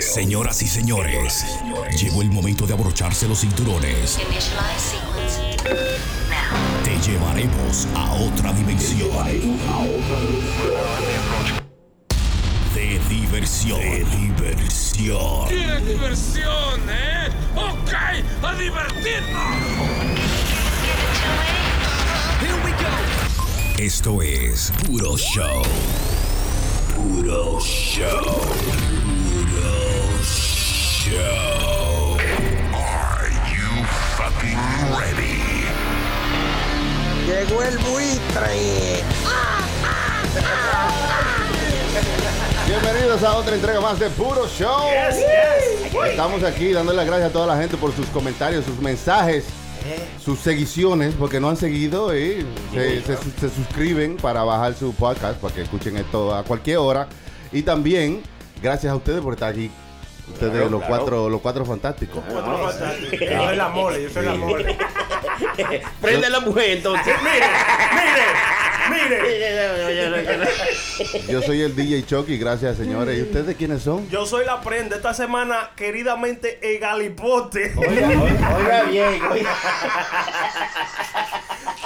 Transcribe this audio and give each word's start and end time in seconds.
señoras 0.00 0.62
y 0.62 0.66
señores, 0.66 1.44
llegó 2.00 2.22
el 2.22 2.30
momento 2.30 2.66
de 2.66 2.74
abrocharse 2.74 3.28
los 3.28 3.40
cinturones. 3.40 4.18
Te 6.84 6.98
llevaremos 7.10 7.86
a 7.94 8.12
otra 8.14 8.52
dimensión. 8.52 9.10
De 12.74 12.98
diversión. 13.08 13.80
De 13.80 14.04
diversión. 14.16 15.48
¡Qué 15.48 15.80
diversión, 15.80 16.80
eh! 16.88 17.28
¡Ok! 17.54 17.92
¡A 18.42 18.54
divertirnos! 18.54 19.86
Esto 23.78 24.22
es 24.22 24.72
Puro 24.86 25.16
Show. 25.18 25.62
Puro 26.94 27.60
Show. 27.60 28.95
Show. 31.06 32.16
Are 32.74 33.30
you 33.52 33.84
fucking 34.16 34.58
ready? 34.98 35.62
Llegó 37.28 37.62
el 37.62 37.78
buitre. 37.78 39.04
Bienvenidos 42.66 43.22
a 43.22 43.36
otra 43.36 43.54
entrega 43.54 43.80
más 43.80 44.00
de 44.00 44.10
Puro 44.10 44.48
Show. 44.48 44.88
Estamos 46.10 46.42
aquí 46.42 46.72
dándole 46.72 46.96
las 46.96 47.06
gracias 47.06 47.30
a 47.30 47.32
toda 47.32 47.46
la 47.46 47.56
gente 47.56 47.76
por 47.76 47.94
sus 47.94 48.06
comentarios, 48.08 48.64
sus 48.64 48.80
mensajes, 48.80 49.44
sus 50.24 50.40
seguiciones, 50.40 51.14
porque 51.14 51.38
no 51.38 51.48
han 51.50 51.56
seguido 51.56 52.16
y 52.18 52.44
se, 52.74 53.00
se- 53.02 53.16
se 53.16 53.50
suscriben 53.50 54.16
para 54.16 54.42
bajar 54.42 54.74
su 54.74 54.92
podcast, 54.92 55.38
para 55.38 55.54
que 55.54 55.62
escuchen 55.62 55.98
esto 55.98 56.34
a 56.34 56.42
cualquier 56.42 56.78
hora. 56.78 57.06
Y 57.52 57.62
también, 57.62 58.22
gracias 58.60 58.92
a 58.92 58.96
ustedes 58.96 59.20
por 59.20 59.34
estar 59.34 59.50
aquí. 59.52 59.70
Ustedes, 60.32 60.70
los, 60.70 60.82
Cuatro, 60.84 61.28
los 61.28 61.40
cuatro 61.40 61.64
fantásticos. 61.64 62.22
Yo 62.28 62.72
soy 63.44 63.56
la 63.56 63.68
mole, 63.68 64.02
yo 64.02 64.10
soy 64.10 64.26
la 64.26 64.34
mole. 64.44 64.76
Prende 66.00 66.30
la 66.30 66.40
mujer 66.40 66.70
entonces. 66.70 67.14
Mire, 67.22 67.46
mire. 68.00 68.26
Yo 71.28 71.42
soy 71.42 71.62
el 71.62 71.74
DJ 71.74 72.06
Chucky, 72.06 72.38
gracias 72.38 72.76
señores. 72.76 73.18
¿Y 73.18 73.22
ustedes 73.22 73.56
quiénes 73.56 73.82
son? 73.82 74.08
Yo 74.10 74.26
soy 74.26 74.44
la 74.44 74.60
prenda 74.60 74.96
esta 74.96 75.14
semana, 75.14 75.70
queridamente 75.76 76.58
el 76.62 76.78
galipote. 76.80 77.72
Oiga 77.76 78.82
bien, 78.84 79.20
oiga. 79.30 79.50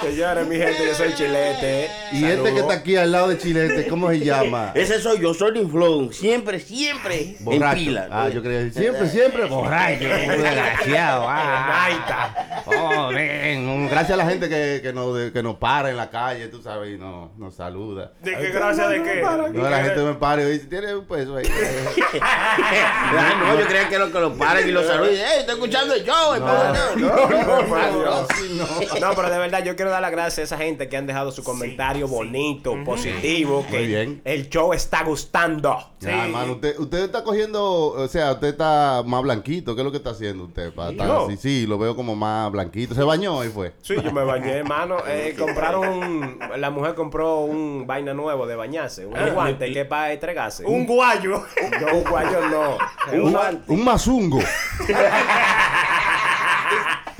Señores, 0.01 0.47
mi 0.47 0.55
gente, 0.57 0.85
yo 0.85 0.95
soy 0.95 1.13
chilete. 1.13 1.85
eh. 1.85 1.89
Y 2.13 2.25
este 2.25 2.53
que 2.53 2.59
está 2.59 2.73
aquí 2.73 2.95
al 2.95 3.11
lado 3.11 3.27
de 3.29 3.37
Chilete, 3.37 3.87
¿cómo 3.87 4.09
se 4.09 4.19
llama? 4.19 4.71
Ese 4.75 4.99
soy 4.99 5.19
yo, 5.19 5.33
Sonic 5.33 5.69
Flow. 5.69 6.11
Siempre, 6.11 6.59
siempre 6.59 7.37
en 7.45 7.71
pila. 7.73 8.07
Ah, 8.11 8.27
yo 8.29 8.41
quería 8.41 8.59
decir, 8.59 8.81
siempre, 8.81 9.07
siempre 9.09 9.45
borracho. 9.45 10.03
un 10.05 10.41
desgraciado. 10.43 11.25
Ah. 11.27 12.61
Oh, 12.65 13.07
ven, 13.09 13.89
Gracias 13.89 14.11
a 14.11 14.23
la 14.23 14.29
gente 14.29 14.49
que, 14.49 14.79
que, 14.81 14.91
nos, 14.93 15.31
que 15.31 15.43
nos 15.43 15.55
para 15.57 15.89
en 15.91 15.97
la 15.97 16.09
calle, 16.09 16.47
tú 16.47 16.61
sabes, 16.61 16.95
y 16.95 16.97
nos, 16.97 17.35
nos 17.37 17.55
saluda. 17.55 18.11
¿De 18.21 18.35
qué 18.37 18.49
gracia 18.49 18.87
de 18.87 19.03
qué? 19.03 19.21
No, 19.53 19.69
la 19.69 19.83
gente 19.83 20.01
me 20.01 20.13
para 20.15 20.41
y 20.41 20.51
dice, 20.51 20.65
tiene 20.65 20.95
un 20.95 21.05
peso 21.05 21.35
ahí. 21.37 21.45
Ah, 22.23 23.33
no, 23.39 23.59
yo 23.59 23.67
creía 23.67 23.89
que 23.89 23.99
lo 23.99 24.11
que 24.11 24.19
lo 24.19 24.33
paren 24.35 24.67
y 24.67 24.71
lo 24.71 24.83
saluden. 24.85 25.13
¡Ey, 25.15 25.39
estoy 25.39 25.55
escuchando 25.55 25.93
el 25.93 26.03
show! 26.05 26.33
el 26.33 26.41
programa". 26.41 26.77
No, 26.95 27.67
por 27.67 27.99
Dios. 27.99 28.25
Así 28.29 28.53
no. 28.53 28.99
No, 28.99 29.15
pero 29.15 29.29
de 29.29 29.37
verdad 29.37 29.63
yo 29.63 29.75
quiero 29.75 29.90
dar 29.91 30.01
las 30.01 30.11
gracias 30.11 30.39
a 30.39 30.55
esa 30.55 30.57
gente 30.63 30.89
que 30.89 30.97
han 30.97 31.05
dejado 31.07 31.31
su 31.31 31.43
comentario 31.43 32.07
bonito, 32.07 32.75
positivo, 32.83 33.65
que 33.69 33.77
Muy 33.79 33.87
bien. 33.87 34.21
el 34.25 34.49
show 34.49 34.73
está 34.73 35.03
gustando. 35.03 35.77
Ya, 35.99 36.25
hermano, 36.25 36.53
usted, 36.53 36.79
usted 36.79 37.03
está 37.03 37.23
cogiendo, 37.23 37.63
o 37.89 38.07
sea, 38.07 38.31
usted 38.31 38.47
está 38.47 39.03
más 39.05 39.21
blanquito. 39.21 39.75
¿Qué 39.75 39.81
es 39.81 39.85
lo 39.85 39.91
que 39.91 39.97
está 39.97 40.09
haciendo 40.11 40.45
usted? 40.45 40.73
Para 40.73 40.89
estar 40.91 41.05
Yo. 41.07 41.25
así? 41.27 41.37
Sí, 41.37 41.67
lo 41.67 41.77
veo 41.77 41.95
como 41.95 42.15
más 42.15 42.51
blanquito. 42.51 42.95
¿Se 42.95 43.03
bañó 43.03 43.43
y 43.43 43.49
fue? 43.49 43.73
Sí, 43.83 43.93
yo 44.03 44.11
me 44.11 44.23
bañé, 44.23 44.51
hermano. 44.57 44.97
Eh, 45.11 45.35
compraron 45.37 45.87
un- 45.87 46.39
la 46.57 46.69
mujer 46.71 46.95
compró 46.95 47.41
un 47.41 47.85
vaina 47.85 48.13
nuevo 48.13 48.47
de 48.47 48.55
bañarse, 48.55 49.05
un 49.05 49.13
guante 49.33 49.71
que 49.73 49.81
es 49.81 49.87
para 49.87 50.13
entregarse. 50.13 50.63
Un 50.65 50.85
guayo. 50.87 51.43
No, 51.81 51.97
un 51.97 52.03
guayo 52.03 52.39
no. 52.49 52.77
Un, 53.13 53.63
un 53.67 53.83
mazungo. 53.83 54.39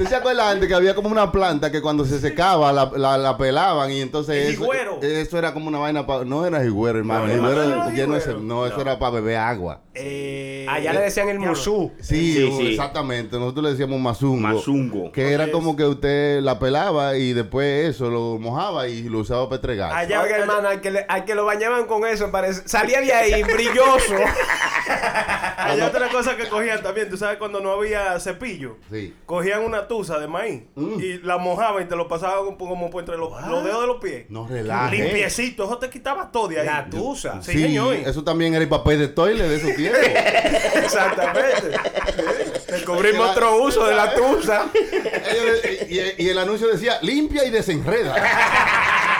¿Usted 0.02 0.10
se 0.10 0.16
acuerda 0.16 0.50
antes 0.50 0.68
que 0.68 0.74
había 0.74 0.96
como 0.96 1.10
una 1.10 1.32
planta 1.32 1.72
que 1.72 1.82
cuando 1.82 2.06
se 2.06 2.20
secaba 2.20 2.72
la, 2.74 2.92
la, 2.96 3.18
la 3.18 3.38
pelaban 3.38 3.92
y 3.92 4.02
entonces 4.02 4.48
El 4.48 4.54
eso, 4.56 5.02
eso 5.02 5.38
era 5.38 5.54
como 5.54 5.68
una 5.68 5.78
vaina 5.78 6.06
para... 6.08 6.26
No 6.26 6.46
era 6.46 6.62
jigüero, 6.62 6.98
hermano. 7.00 7.28
No, 8.42 8.66
eso 8.66 8.82
era 8.82 8.98
para 9.00 9.12
beber 9.12 9.38
agua. 9.38 9.82
Eh, 9.94 10.66
allá 10.70 10.94
le 10.94 11.02
decían 11.02 11.30
el 11.30 11.40
musú. 11.40 11.92
Sí, 12.00 12.34
Sí, 12.34 12.52
sí. 12.58 12.68
exactamente. 12.72 13.38
Nosotros 13.38 13.64
le 13.66 13.72
decíamos 13.72 14.00
mazungo. 14.00 14.40
Mazungo. 14.48 15.12
Que 15.12 15.32
era 15.34 15.52
como 15.52 15.76
que 15.76 15.86
usted 15.86 16.42
la 16.42 16.58
pelaba 16.60 17.18
y 17.18 17.34
después 17.34 17.90
eso 17.90 18.10
lo 18.10 18.38
mojaba 18.40 18.88
y 18.88 19.04
lo 19.04 19.20
usaba 19.20 19.46
para 19.50 19.58
entregar. 19.58 19.94
Allá, 19.94 20.22
oiga, 20.24 20.38
hermano, 20.38 20.68
al 20.70 20.82
que, 20.82 20.92
le- 20.92 21.06
al 21.08 21.26
que 21.26 21.36
lo 21.36 21.46
bañaban 21.46 21.86
con 21.86 22.06
eso, 22.08 22.32
parece, 22.32 22.68
salía 22.68 23.02
de 23.02 23.14
ahí 23.14 23.44
brilloso. 23.54 24.16
Hay 25.58 25.82
otra 25.82 26.10
cosa 26.10 26.36
que 26.38 26.48
cogían 26.48 26.82
también, 26.82 27.10
tú 27.10 27.18
sabes, 27.18 27.38
cuando 27.38 27.60
no 27.60 27.72
había 27.72 28.20
cepillo, 28.20 28.78
Sí. 28.90 29.14
cogían 29.26 29.64
una 29.64 29.88
tusa 29.92 30.20
de 30.20 30.28
maíz 30.28 30.62
Mm. 30.76 31.00
y 31.02 31.18
la 31.18 31.38
mojaban 31.38 31.84
y 31.84 31.86
te 31.86 31.98
lo 31.98 32.08
pasaban 32.08 32.46
como, 32.56 32.58
como 32.58 32.90
por 32.90 33.02
entre 33.02 33.18
los, 33.18 33.30
los 33.50 33.62
dedos 33.66 33.82
de 33.82 33.88
los 33.88 33.98
pies. 33.98 34.26
No 34.30 34.48
relaje. 34.48 34.96
Limpiecito, 34.96 35.66
eso 35.66 35.78
te 35.80 35.90
quitaba 35.90 36.32
todo 36.32 36.48
de 36.48 36.62
ahí. 36.62 36.66
La 36.66 36.90
tusa. 36.90 37.42
Sí, 37.42 37.52
Sí, 37.52 37.62
señor. 37.64 37.96
eso 37.96 38.24
también 38.24 38.54
era 38.54 38.64
el 38.64 38.70
papel 38.70 39.00
de 39.00 39.10
toile 39.10 39.50
de 39.50 39.56
esos 39.58 39.76
tiempos. 39.76 40.00
Exactamente. 40.76 41.78
Descubrimos 42.70 43.32
otro 43.32 43.62
uso 43.62 43.86
de 43.86 43.96
la 43.96 44.16
tusa. 44.16 44.68
Y, 45.90 46.24
y 46.24 46.30
el 46.30 46.38
anuncio 46.38 46.70
decía 46.70 46.98
limpia 47.02 47.44
y 47.44 47.50
desenreda. 47.50 48.16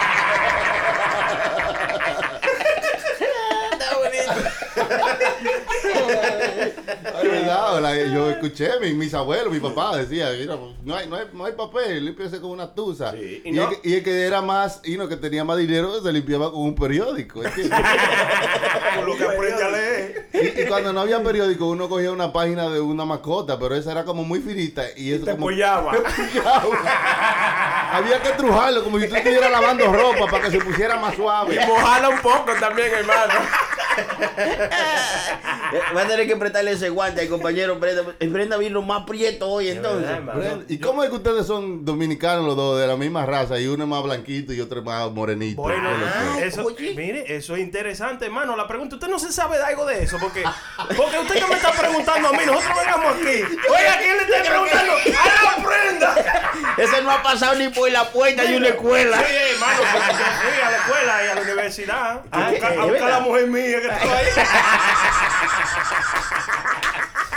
Ay, 7.22 7.28
verdad, 7.28 7.82
la- 7.82 7.96
yo 8.06 8.30
escuché, 8.30 8.70
mi- 8.82 8.94
mis 8.94 9.14
abuelos, 9.14 9.52
mi 9.54 9.60
papá 9.60 9.98
decía, 9.98 10.30
mira, 10.38 10.56
no 10.84 10.96
hay, 10.96 11.08
no 11.08 11.16
hay, 11.16 11.26
no 11.34 11.46
hay 11.46 11.54
papel, 11.54 12.06
límpiese 12.06 12.40
con 12.40 12.52
una 12.52 12.74
tusa. 12.74 13.12
Sí, 13.12 13.42
y 13.46 13.50
y, 13.50 13.52
no- 13.52 13.70
el, 13.70 13.70
que- 13.82 13.90
y 13.90 13.94
el 13.96 14.04
que 14.04 14.26
era 14.26 14.42
más, 14.42 14.82
y 14.84 14.98
no, 14.98 15.08
que 15.08 15.18
tenía 15.18 15.44
más 15.44 15.58
dinero, 15.58 16.02
se 16.02 16.12
limpiaba 16.14 16.52
con 16.52 16.62
un 16.62 16.76
periódico. 16.76 17.44
¿entiendes? 17.44 17.80
Por 18.96 19.08
lo 19.08 19.18
que 19.18 19.24
aprende 19.24 19.64
a 19.64 19.70
leer. 19.70 20.30
y, 20.34 20.62
y 20.62 20.66
cuando 20.68 20.92
no 20.94 21.02
había 21.02 21.22
periódico, 21.24 21.68
uno 21.68 21.88
cogía 21.90 22.12
una 22.12 22.32
página 22.34 22.70
de 22.70 22.80
una 22.80 23.06
mascota, 23.06 23.58
pero 23.60 23.76
esa 23.76 23.92
era 23.92 24.04
como 24.04 24.24
muy 24.24 24.40
finita. 24.40 24.84
Y, 24.96 25.14
eso 25.14 25.26
Te 25.26 25.32
como, 25.32 25.46
apoyaba. 25.48 25.94
Había 27.94 28.22
que 28.22 28.30
trujarlo 28.32 28.84
como 28.84 29.00
si 29.00 29.08
tú 29.08 29.16
estuvieras 29.16 29.52
lavando 29.52 29.92
ropa 29.92 30.26
para 30.30 30.44
que 30.46 30.52
se 30.52 30.60
pusiera 30.60 30.98
más 30.98 31.14
Y 31.14 31.18
suave. 31.18 31.66
mojarla 31.68 32.10
un 32.10 32.20
poco 32.20 32.52
también, 32.60 32.90
hermano. 32.94 33.34
Va 35.96 36.02
a 36.02 36.08
tener 36.08 36.28
que 36.28 36.36
prestarle 36.36 36.72
ese 36.72 36.90
guante 36.90 37.22
al 37.22 37.28
compañero 37.30 37.76
Brenda. 37.78 38.04
El 38.20 38.30
Brenda 38.30 38.58
vino 38.58 38.82
más 38.82 39.04
prieto 39.06 39.48
hoy 39.50 39.70
entonces. 39.70 40.10
Brenda, 40.26 40.66
¿Y 40.68 40.78
cómo 40.80 41.04
es 41.04 41.10
que 41.10 41.16
ustedes 41.16 41.46
son 41.48 41.86
dominicanos 41.86 42.46
los 42.46 42.56
dos 42.56 42.80
de 42.80 42.88
la 42.88 42.96
misma 42.98 43.26
raza 43.26 43.60
y 43.60 43.68
uno 43.68 43.84
es 43.84 43.90
más 43.90 44.04
blanquito 44.04 44.54
y 44.54 44.62
otro 44.62 44.80
es 44.80 44.86
más 44.86 45.12
morenito? 45.12 45.62
Bueno, 45.62 45.90
¿Qué 45.90 45.96
es 45.96 46.02
lo 46.26 46.26
que- 46.38 46.38
eso, 46.48 46.66
oye. 46.66 46.94
mire, 46.96 47.36
eso 47.36 47.56
es 47.56 47.62
interesante, 47.62 48.26
hermano. 48.26 48.56
La 48.56 48.68
pregunta, 48.68 48.96
usted 48.96 49.08
no 49.08 49.20
se 49.20 49.32
sabe 49.32 49.58
de 49.58 49.64
algo 49.64 49.86
de 49.86 50.04
eso, 50.04 50.18
porque, 50.20 50.44
porque 50.98 51.20
usted 51.20 51.40
no 51.42 51.48
me 51.48 51.56
está 51.56 51.72
preguntando 51.72 52.30
a 52.30 52.32
mí, 52.34 52.40
nosotros 52.46 52.74
venimos 52.78 53.16
aquí. 53.16 53.44
Oiga, 53.70 53.98
¿quién 54.02 54.18
le 54.18 54.24
está 54.24 54.44
preguntando? 54.50 54.94
¡A 54.94 55.58
la 55.58 55.64
prenda! 55.64 56.16
Ese 56.78 57.02
no 57.02 57.12
ha 57.12 57.22
pasado 57.24 57.56
ni 57.56 57.70
por 57.70 57.90
la 57.92 58.10
puerta 58.10 58.44
de 58.44 58.58
una 58.58 58.68
escuela. 58.70 59.18
Sí, 59.20 59.36
hermano, 59.54 59.82
yo 59.82 59.88
fui 60.42 60.62
a 60.62 60.70
la 60.72 60.78
escuela 60.78 61.26
y 61.26 61.28
a 61.30 61.36
la 61.36 61.42
universidad 61.42 62.02
a 62.02 62.24
Ah, 62.32 62.50
buscar, 62.52 62.74
¿es 62.74 62.80
a, 62.80 62.84
buscar 62.84 62.84
a 62.84 62.86
verdad? 63.06 63.10
la 63.10 63.20
mujer 63.22 63.48
mía 63.48 63.81
que 63.82 63.88
estaba 63.88 64.18
ahí. 64.18 64.26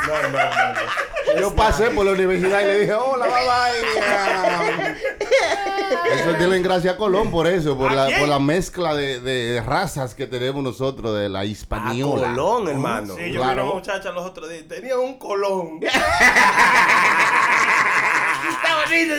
No, 0.07 0.13
no, 0.21 0.29
no, 0.29 0.39
no. 1.35 1.41
Yo 1.41 1.55
pasé 1.55 1.89
por 1.89 2.05
la 2.05 2.13
universidad 2.13 2.61
y 2.61 2.65
le 2.65 2.79
dije, 2.81 2.93
hola, 2.93 3.25
bye 3.25 3.35
bye. 4.85 4.97
Eso 6.21 6.35
tiene 6.37 6.59
gracia 6.61 6.91
a 6.93 6.97
Colón 6.99 7.31
por 7.31 7.47
eso, 7.47 7.79
por 7.79 7.91
¿A 7.91 7.95
la, 8.11 8.19
por 8.19 8.29
la 8.29 8.39
mezcla 8.39 8.95
de, 8.95 9.21
de 9.21 9.63
razas 9.63 10.15
que 10.15 10.27
tenemos 10.27 10.63
nosotros 10.63 11.17
de 11.19 11.31
la 11.31 11.47
hispaniola. 11.47 12.29
Colón, 12.35 12.69
hermano. 12.69 13.15
Sí, 13.17 13.33
yo 13.33 13.41
Claro. 13.41 13.63
vi 13.63 13.69
una 13.69 13.75
muchacha 13.77 14.11
los 14.13 14.27
otros 14.27 14.51
días, 14.51 14.65
tenía 14.69 14.99
un 14.99 15.19
colón. 15.19 15.81
Está 18.51 18.85
bonito. 18.85 19.15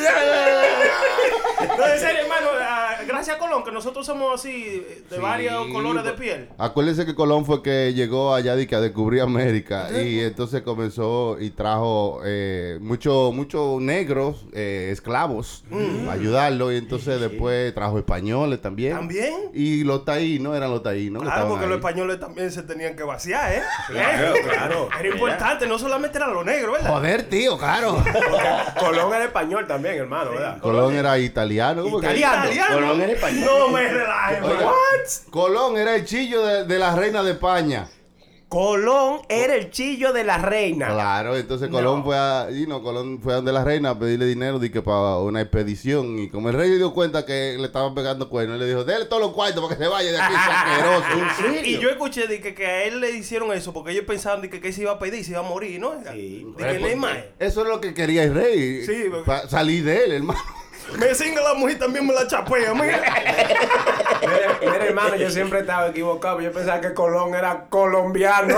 No, 1.77 1.87
en 1.87 1.99
serio, 1.99 2.21
hermano, 2.23 2.47
ah, 2.61 2.95
gracias 3.07 3.35
a 3.35 3.39
Colón, 3.39 3.63
que 3.63 3.71
nosotros 3.71 4.05
somos 4.05 4.39
así, 4.39 4.85
de 5.09 5.17
varios 5.19 5.65
Sí, 5.65 5.73
colores 5.73 6.03
de 6.03 6.11
pues, 6.11 6.21
piel. 6.21 6.49
Acuérdense 6.57 7.05
que 7.05 7.15
Colón 7.15 7.45
fue 7.45 7.61
que 7.63 7.93
llegó 7.93 8.33
allá 8.35 8.55
de 8.55 8.67
que 8.67 8.75
a 8.75 8.81
descubrir 8.81 9.21
América 9.21 9.87
y 9.91 10.19
entonces 10.19 10.61
comenzó 10.61 11.37
y 11.39 11.49
trajo 11.51 12.21
eh, 12.25 12.77
muchos 12.81 13.33
muchos 13.33 13.81
negros 13.81 14.45
eh, 14.53 14.89
esclavos 14.91 15.63
Mm. 15.69 16.05
para 16.05 16.13
ayudarlo 16.19 16.71
y 16.71 16.77
entonces 16.77 17.19
después 17.19 17.73
trajo 17.73 17.97
españoles 17.97 18.61
también. 18.61 18.93
¿También? 18.95 19.33
Y 19.53 19.83
los 19.83 20.05
taínos 20.05 20.55
eran 20.55 20.69
los 20.71 20.83
taínos. 20.83 21.23
Claro, 21.23 21.47
porque 21.49 21.65
los 21.65 21.73
ahí. 21.73 21.77
españoles 21.79 22.19
también 22.19 22.51
se 22.51 22.63
tenían 22.63 22.95
que 22.95 23.03
vaciar, 23.03 23.51
¿eh? 23.53 23.61
Claro, 23.87 24.35
¿Eh? 24.35 24.41
claro. 24.43 24.89
Era 24.99 25.09
importante, 25.09 25.67
no 25.67 25.79
solamente 25.79 26.17
eran 26.17 26.33
los 26.33 26.45
negros, 26.45 26.73
¿verdad? 26.73 26.89
Joder, 26.91 27.23
tío, 27.29 27.57
claro. 27.57 28.03
Colón 28.79 29.13
era 29.15 29.25
español 29.25 29.67
también, 29.67 29.95
hermano, 29.95 30.31
¿verdad? 30.31 30.59
Colón 30.59 30.95
era 30.95 31.17
italiano. 31.17 31.83
¿cómo 31.83 31.99
que? 31.99 32.07
Italiano. 32.07 32.49
Colón 32.73 33.01
era 33.01 33.11
español. 33.13 33.45
No 33.45 33.67
me 33.69 33.87
relajes. 33.87 35.23
Colón 35.29 35.77
era 35.77 35.95
el 35.95 36.05
chillo 36.05 36.45
de, 36.45 36.65
de 36.65 36.79
la 36.79 36.95
reina 36.95 37.23
de 37.23 37.31
España. 37.31 37.87
Colón 38.49 39.21
era 39.27 39.55
el 39.55 39.71
chillo 39.71 40.13
de 40.13 40.23
la 40.23 40.37
reina. 40.37 40.87
Claro, 40.87 41.35
entonces 41.35 41.67
Colón 41.69 42.03
fue 42.03 42.15
a, 42.17 42.47
y 42.51 42.67
no, 42.67 42.83
Colón 42.83 43.19
fue 43.21 43.33
a 43.33 43.37
donde 43.37 43.51
la 43.51 43.63
reina 43.63 43.89
a 43.91 43.99
pedirle 43.99 44.25
dinero 44.27 44.59
de 44.59 44.71
que 44.71 44.81
para 44.81 45.17
una 45.17 45.41
expedición 45.41 46.19
y 46.19 46.29
como 46.29 46.49
el 46.49 46.55
rey 46.55 46.69
se 46.69 46.77
dio 46.77 46.93
cuenta 46.93 47.25
que 47.25 47.55
le 47.57 47.65
estaban 47.65 47.95
pegando 47.95 48.29
cuernos, 48.29 48.55
él 48.55 48.61
le 48.61 48.67
dijo, 48.67 48.83
dele 48.83 49.05
todos 49.05 49.21
los 49.21 49.31
cuartos 49.33 49.63
para 49.63 49.75
que 49.75 49.83
se 49.83 49.89
vaya 49.89 50.11
de 50.11 50.19
aquí, 50.21 50.33
asqueroso. 50.37 51.65
Y 51.65 51.79
yo 51.79 51.89
escuché 51.89 52.27
de 52.27 52.39
que, 52.39 52.53
que 52.53 52.65
a 52.65 52.83
él 52.85 53.01
le 53.01 53.11
hicieron 53.11 53.51
eso 53.51 53.73
porque 53.73 53.91
ellos 53.91 54.05
pensaban 54.05 54.41
de 54.41 54.49
que, 54.49 54.61
que 54.61 54.71
se 54.71 54.83
iba 54.83 54.91
a 54.91 54.99
pedir, 54.99 55.25
se 55.25 55.31
iba 55.31 55.39
a 55.39 55.43
morir, 55.43 55.79
¿no? 55.79 55.93
Sí. 56.13 56.45
De 56.57 56.77
que 56.77 56.95
más. 56.95 57.17
Eso 57.39 57.63
es 57.63 57.67
lo 57.67 57.81
que 57.81 57.93
quería 57.93 58.23
el 58.23 58.33
rey. 58.35 58.85
Sí, 58.85 59.05
porque- 59.11 59.49
salir 59.49 59.83
de 59.83 60.05
él, 60.05 60.11
hermano. 60.13 60.39
Me 60.97 61.13
singa 61.13 61.41
la 61.41 61.53
mujer 61.55 61.77
también 61.79 62.05
me 62.05 62.13
la 62.13 62.25
chapea, 62.27 62.73
mira. 62.73 63.01
Mira, 64.21 64.57
mira, 64.61 64.85
hermano, 64.85 65.15
yo 65.15 65.29
siempre 65.29 65.59
estaba 65.59 65.87
equivocado. 65.89 66.41
Yo 66.41 66.51
pensaba 66.51 66.81
que 66.81 66.93
Colón 66.93 67.35
era 67.35 67.65
colombiano. 67.69 68.57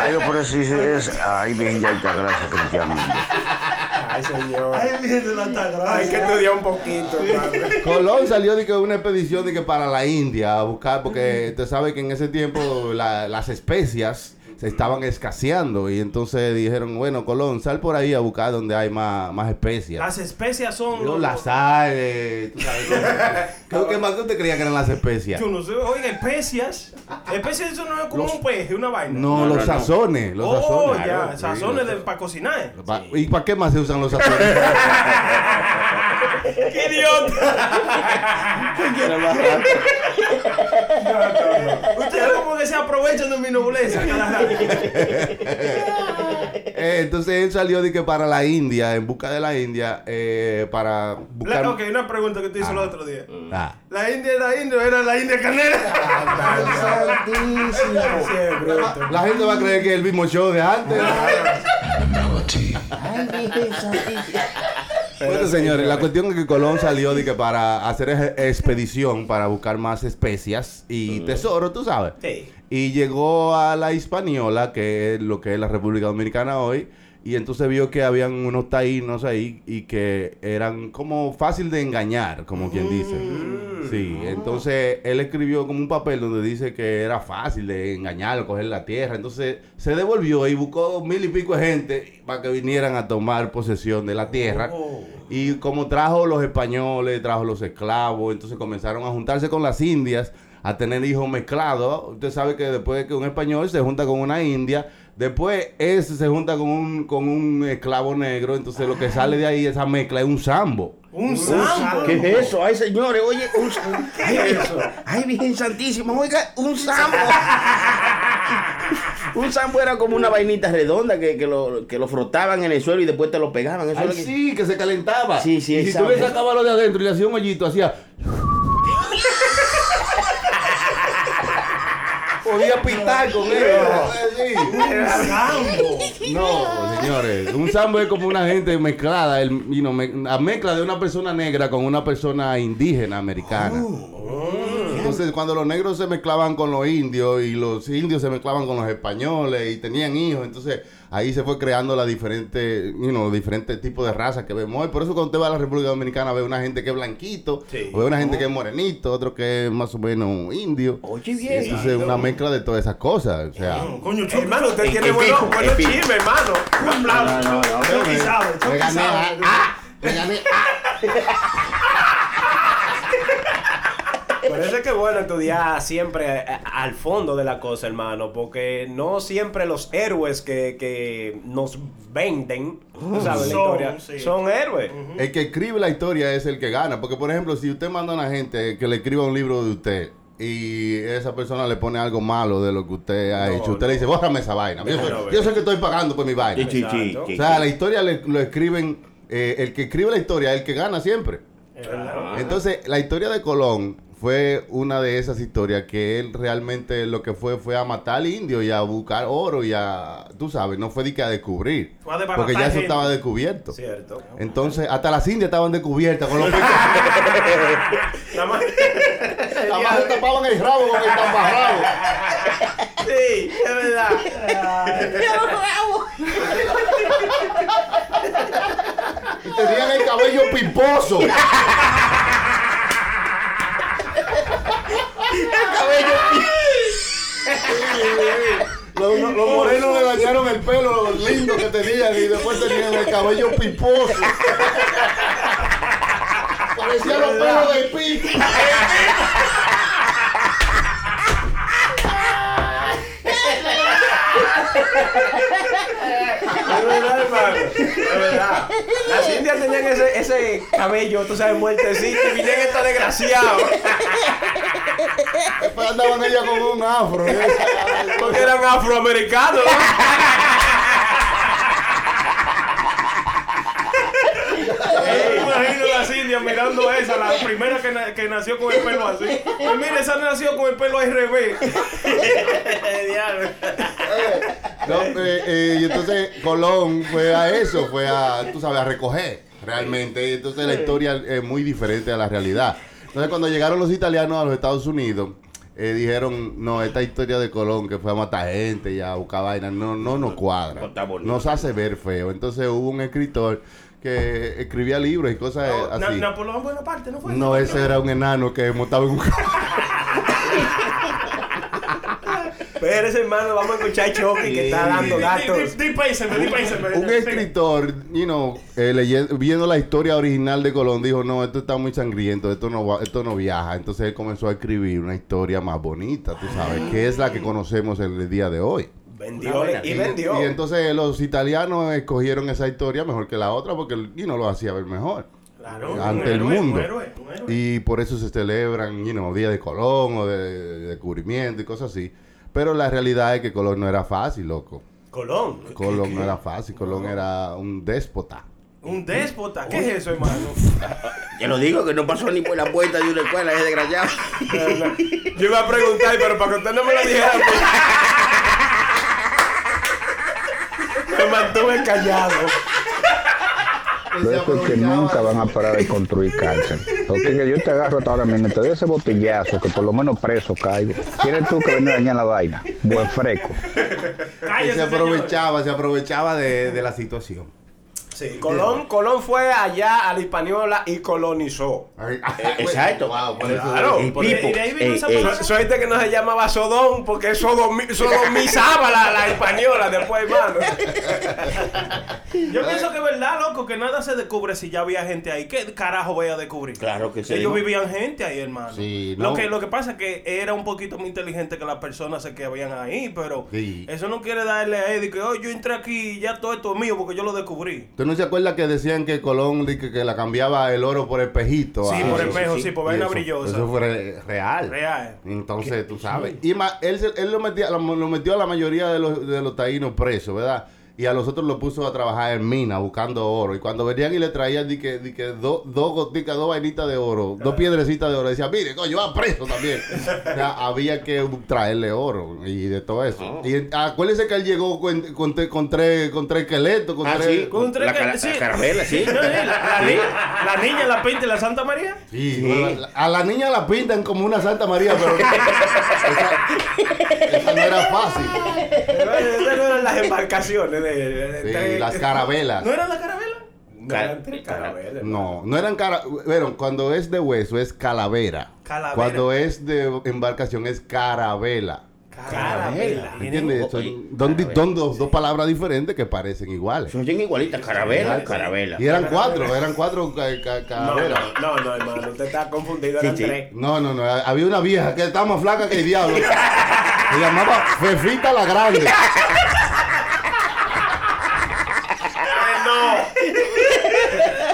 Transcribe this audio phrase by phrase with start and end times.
[0.00, 2.94] Ay, por eso es, ay, bien, ya, gracias, Cristiano.
[4.08, 4.74] Ay, señor.
[4.74, 7.52] Ay, viene la Hay que estudiar un poquito, hermano.
[7.84, 11.66] Colón salió de que una expedición de que para la India a buscar, porque usted
[11.66, 17.24] sabe que en ese tiempo la- las especias se estaban escaseando y entonces dijeron, bueno,
[17.24, 19.98] Colón, sal por ahí a buscar donde hay más, más especias.
[19.98, 20.98] Las especias son.
[21.02, 22.86] No, los- la sal, eh, tú sabes,
[23.70, 25.40] ¿qué- ¿Qué más que usted creía que eran las especias?
[25.40, 26.92] Yo no sé, oiga, especias.
[27.32, 29.18] Especias eso no es como un peje, una vaina.
[29.18, 31.06] No, los sazones, los oh, sazones.
[31.06, 32.74] ya, sazones para cocinar.
[32.84, 34.38] Pa- ¿Y para qué más se usan los sazones?
[36.42, 37.70] ¡Qué idiota!
[41.98, 44.46] Ustedes como que se aprovechan de mi nobleza cada rato.
[46.82, 50.66] Eh, entonces él salió de que para la India, en busca de la India, eh,
[50.70, 51.62] para buscar...
[51.62, 53.26] La- ok, una pregunta que te hice el otro día.
[53.52, 53.74] Ah.
[53.90, 55.76] ¿La India era india o era la India canela?
[57.70, 59.08] Es bruto.
[59.10, 60.98] La gente va a creer que es el mismo show de antes.
[65.26, 69.76] Bueno, señores, la cuestión es que Colón salió de que para hacer expedición para buscar
[69.76, 72.14] más especias y tesoro, tú sabes.
[72.22, 72.48] Sí.
[72.70, 76.88] Y llegó a la Hispaniola, que es lo que es la República Dominicana hoy,
[77.22, 82.46] y entonces vio que habían unos taínos ahí y que eran como fácil de engañar,
[82.46, 83.14] como quien dice.
[83.90, 88.66] Sí, entonces él escribió como un papel donde dice que era fácil de engañar, coger
[88.66, 89.16] la tierra.
[89.16, 93.52] Entonces se devolvió y buscó mil y pico de gente para que vinieran a tomar
[93.52, 94.70] posesión de la tierra.
[95.28, 100.32] Y como trajo los españoles, trajo los esclavos, entonces comenzaron a juntarse con las indias,
[100.62, 102.14] a tener hijos mezclados.
[102.14, 106.28] Usted sabe que después que un español se junta con una india, después ese se
[106.28, 110.20] junta con un, con un esclavo negro, entonces lo que sale de ahí, esa mezcla,
[110.20, 110.96] es un sambo.
[111.12, 112.04] Un sambo.
[112.06, 112.64] ¿Qué es eso?
[112.64, 113.68] Ay, señores, oye, un
[114.16, 114.78] ¿Qué es eso?
[115.04, 117.16] Ay, Virgen Santísima, oiga, un sambo.
[119.34, 122.80] un sambo era como una vainita redonda que, que, lo, que lo frotaban en el
[122.82, 123.88] suelo y después te lo pegaban.
[123.90, 125.40] Eso Ay, que- sí, que se calentaba.
[125.40, 127.66] Sí, sí, Y si tú le sacabas lo de adentro y le hacías un hoyito,
[127.66, 127.92] hacía...
[132.44, 133.76] Podía pitar con él.
[136.32, 137.54] No, señores.
[137.54, 140.98] Un sambo es como una gente mezclada, el, you know, me- la mezcla de una
[140.98, 143.84] persona negra con una persona indígena americana.
[144.96, 148.76] Entonces, cuando los negros se mezclaban con los indios y los indios se mezclaban con
[148.76, 153.80] los españoles y tenían hijos, entonces ahí se fue creando la diferente, you know, diferentes
[153.80, 154.88] tipos de razas que vemos hoy.
[154.88, 157.64] Por eso cuando usted va a la República Dominicana ve una gente que es blanquito,
[157.70, 157.90] Sí.
[157.92, 160.98] o ve una gente que es morenito, otro que es más o menos indio.
[161.02, 161.64] Oye, bien.
[161.64, 163.50] Entonces, una mezcla de todas esas cosas.
[163.50, 164.42] O sea, Coño, chulo.
[164.42, 166.52] Hermano, usted Es tiene que- buenos es buenos que- chismes, hermano.
[166.82, 167.48] Un aplauso.
[167.50, 169.38] No, no, no, Chucky me- sabe, me Chucky gané, sabe.
[169.44, 170.40] ah, me gané,
[174.60, 178.32] Por eso es que es bueno estudiar siempre eh, al fondo de la cosa, hermano,
[178.32, 181.78] porque no siempre los héroes que, que nos
[182.12, 182.80] venden,
[183.22, 184.18] sabes, la Son, historia, sí.
[184.20, 184.90] son héroes.
[185.18, 187.00] El que escribe la historia es el que gana.
[187.00, 189.70] Porque, por ejemplo, si usted manda a una gente que le escriba un libro de
[189.70, 193.72] usted y esa persona le pone algo malo de lo que usted ha No, hecho,
[193.72, 193.86] usted no.
[193.88, 194.84] le dice, bórrame esa vaina.
[194.84, 196.64] Yo, No, no, yo sé que estoy pagando por mi vaina.
[196.70, 197.24] Sí, sí, sí, Exacto.
[197.26, 198.98] sí, O sea, la historia le- lo escriben,
[199.28, 201.40] eh, el que escribe la historia es el que gana siempre.
[202.38, 207.32] Entonces, la historia de Colón fue una de esas historias que él realmente lo que
[207.32, 211.04] fue fue a matar indios y a buscar oro y a, tú sabes, no fue
[211.04, 211.96] de que a descubrir.
[212.04, 212.86] Fue a desbaratar Porque ya eso gente.
[212.86, 213.72] estaba descubierto.
[213.72, 214.22] Cierto.
[214.38, 216.60] Entonces, hasta las indias estaban descubiertas con los picos.
[218.34, 218.62] Nada más.
[219.68, 221.82] Nada más se tapaban el rabo con el taparrabo.
[223.06, 224.10] Sí, es verdad.
[229.44, 231.20] Y tenían el cabello piposo.
[238.98, 243.06] Los, los- los morenos le dañaron el pelo lindo que tenían y después tenían el
[243.10, 244.12] cabello piposo.
[246.76, 248.22] Parecía los pelos de pi.
[256.70, 257.56] Es verdad, hermano.
[257.56, 258.68] Es verdad.
[259.08, 262.18] Las indias tenían ese, ese cabello, tú sabes, muertecito.
[262.32, 263.62] Y vinieron estos desgraciados.
[265.60, 267.26] Después andaban ellas con un afro.
[268.18, 269.62] Porque eran afroamericanos.
[275.04, 279.06] Me imagino las indias mirando esa, la primera que, na- que nació con el pelo
[279.06, 279.24] así.
[279.44, 281.56] Pues mire, esa nació con el pelo al revés.
[284.88, 289.42] No, eh, eh, y entonces Colón fue a eso, fue a, tú sabes, a recoger
[289.64, 290.26] realmente.
[290.28, 292.76] Y entonces la historia es muy diferente a la realidad.
[293.10, 295.30] Entonces cuando llegaron los italianos a los Estados Unidos,
[295.76, 299.42] eh, dijeron, no, esta historia de Colón que fue a matar gente y a buscar
[299.42, 300.80] vainas, no, no nos cuadra.
[300.94, 301.18] No.
[301.20, 302.30] Nos hace ver feo.
[302.30, 303.62] Entonces hubo un escritor
[304.00, 306.20] que escribía libros y cosas Na- así.
[306.20, 307.34] Napoleón Bonaparte, ¿no fue?
[307.34, 309.18] No, ese era un enano que montaba en un
[312.80, 315.56] Espérese, hermano, vamos a escuchar a Chucky que está dando datos.
[316.96, 321.58] un escritor, you know, eh, leyendo- viendo la historia original de Colón, dijo, no, esto
[321.58, 323.76] está muy sangriento, esto no, va- esto no viaja.
[323.76, 327.40] Entonces él comenzó a escribir una historia más bonita, tú sabes, que es la que
[327.42, 328.88] conocemos en el día de hoy.
[329.18, 330.40] Vendió y vendió.
[330.40, 334.48] Y entonces los italianos escogieron esa historia mejor que la otra porque you know, lo
[334.48, 335.26] hacía ver mejor.
[335.58, 336.76] Claro, ante un el héroe, mundo.
[336.78, 337.44] un héroe, un héroe.
[337.54, 341.66] Y por eso se celebran, you know, Día de Colón o de, de descubrimiento y
[341.66, 342.10] cosas así.
[342.52, 344.82] Pero la realidad es que Colón no era fácil, loco.
[345.10, 345.60] Colón.
[345.74, 348.44] Colón no era fácil, Colón era un déspota.
[348.82, 349.68] Un déspota.
[349.68, 350.34] ¿Qué es eso, hermano?
[351.38, 354.08] Te lo digo que no pasó ni por la puerta de una escuela, ese desgraciado.
[355.38, 357.32] Yo iba a preguntar, pero para que usted no me lo dijera,
[361.08, 362.34] pues, me mantuve callado.
[364.22, 366.80] Loco es que nunca van a parar de construir cárcel.
[367.16, 370.54] Yo te agarro hasta ahora mismo, te doy ese botellazo, que por lo menos preso
[370.54, 370.92] caigo.
[371.22, 372.62] ¿Quieres tú que venga a dañar la vaina?
[372.82, 373.50] Buen fresco.
[374.64, 377.59] Y se aprovechaba, se aprovechaba de, de la situación.
[378.20, 381.88] Sí, Colón, Colón fue allá a la Hispaniola y colonizó.
[382.58, 383.08] Exacto.
[383.08, 384.22] Wow, por eso- Claro, El Pipo.
[384.22, 385.08] y de ahí vino Ey, esa
[385.38, 390.60] Su- Suerte que no se llamaba Sodón, porque sodomi- sodomizaba la, la española después, hermano.
[392.52, 395.46] Yo pienso que es verdad, loco, que nada se descubre si ya había gente ahí.
[395.48, 396.78] ¿Qué carajo voy a descubrir?
[396.78, 397.34] Claro que sí.
[397.34, 398.74] Ellos vivían gente ahí, hermano.
[398.74, 401.76] Sí, lo, que, lo que pasa es que era un poquito más inteligente que las
[401.76, 403.86] personas que habían ahí, pero Sí.
[403.88, 406.74] eso no quiere darle a Eddie que, oh, yo entré aquí y ya todo esto
[406.74, 407.88] es mío porque yo lo descubrí.
[407.96, 411.20] ¿Tú no se acuerdas que decían que Colón que, que la cambiaba el oro por
[411.20, 411.84] espejito?
[411.84, 413.52] Sí, Ah, por espejo, sí, sí, por vaina brillosa.
[413.56, 414.70] Eso fue re- real.
[414.70, 415.16] Real.
[415.24, 416.34] Entonces, tú sabes.
[416.42, 419.40] Y ma- él, él lo, metía, lo, lo metió a la mayoría de los, de
[419.42, 420.66] los taínos presos, ¿verdad?
[421.00, 423.54] Y a los otros lo puso a trabajar en mina buscando oro.
[423.54, 426.86] Y cuando venían y le traían di que, di que do- dos goticas, dos vainitas
[426.88, 429.80] de oro, dos piedrecitas de oro, decía, mire, coño, va preso también.
[429.94, 433.40] o sea, había que traerle oro y de todo eso.
[433.44, 437.14] Y en- acuérdense que él llegó con, con, con tres, con tres esqueletos, con Ah,
[437.16, 437.44] tres.
[437.44, 437.46] sí.
[437.46, 438.28] Con un tren La sí.
[438.28, 438.34] No,
[438.84, 441.96] sí, La, la ni- la niña, la pinta y la Santa María.
[442.10, 447.52] Sí, bueno, la- a la niña la pintan como una Santa María, pero esa, esa
[447.54, 448.26] no era fácil.
[448.90, 452.64] Esas no eran las embarcaciones de, de- Sí, de- las carabelas.
[452.64, 452.72] ¿No
[453.96, 455.02] eran tres carabelas.
[455.02, 456.02] No, no eran cara.
[456.26, 458.50] Bueno, cuando es de hueso es calavera.
[458.62, 458.94] Calavera.
[458.94, 461.84] Cuando es de embarcación es carabela.
[462.30, 463.14] Carabela.
[463.18, 463.70] ¿Entiendes?
[463.70, 466.92] Son dos, dos palabras diferentes que parecen iguales.
[466.92, 468.76] Son igualitas, carabela, carabela.
[468.78, 471.20] Y eran cuatro, eran cuatro ca- ca- No, calaveras.
[471.40, 473.28] no, no, no, hermano, usted está confundido, eran Sí, sí.
[473.28, 473.52] tres.
[473.54, 474.04] No, no, no.
[474.04, 476.16] Había una vieja que estaba más flaca que el diablo.
[477.12, 478.84] Se llamaba Fefita la Grande.
[482.64, 482.96] no.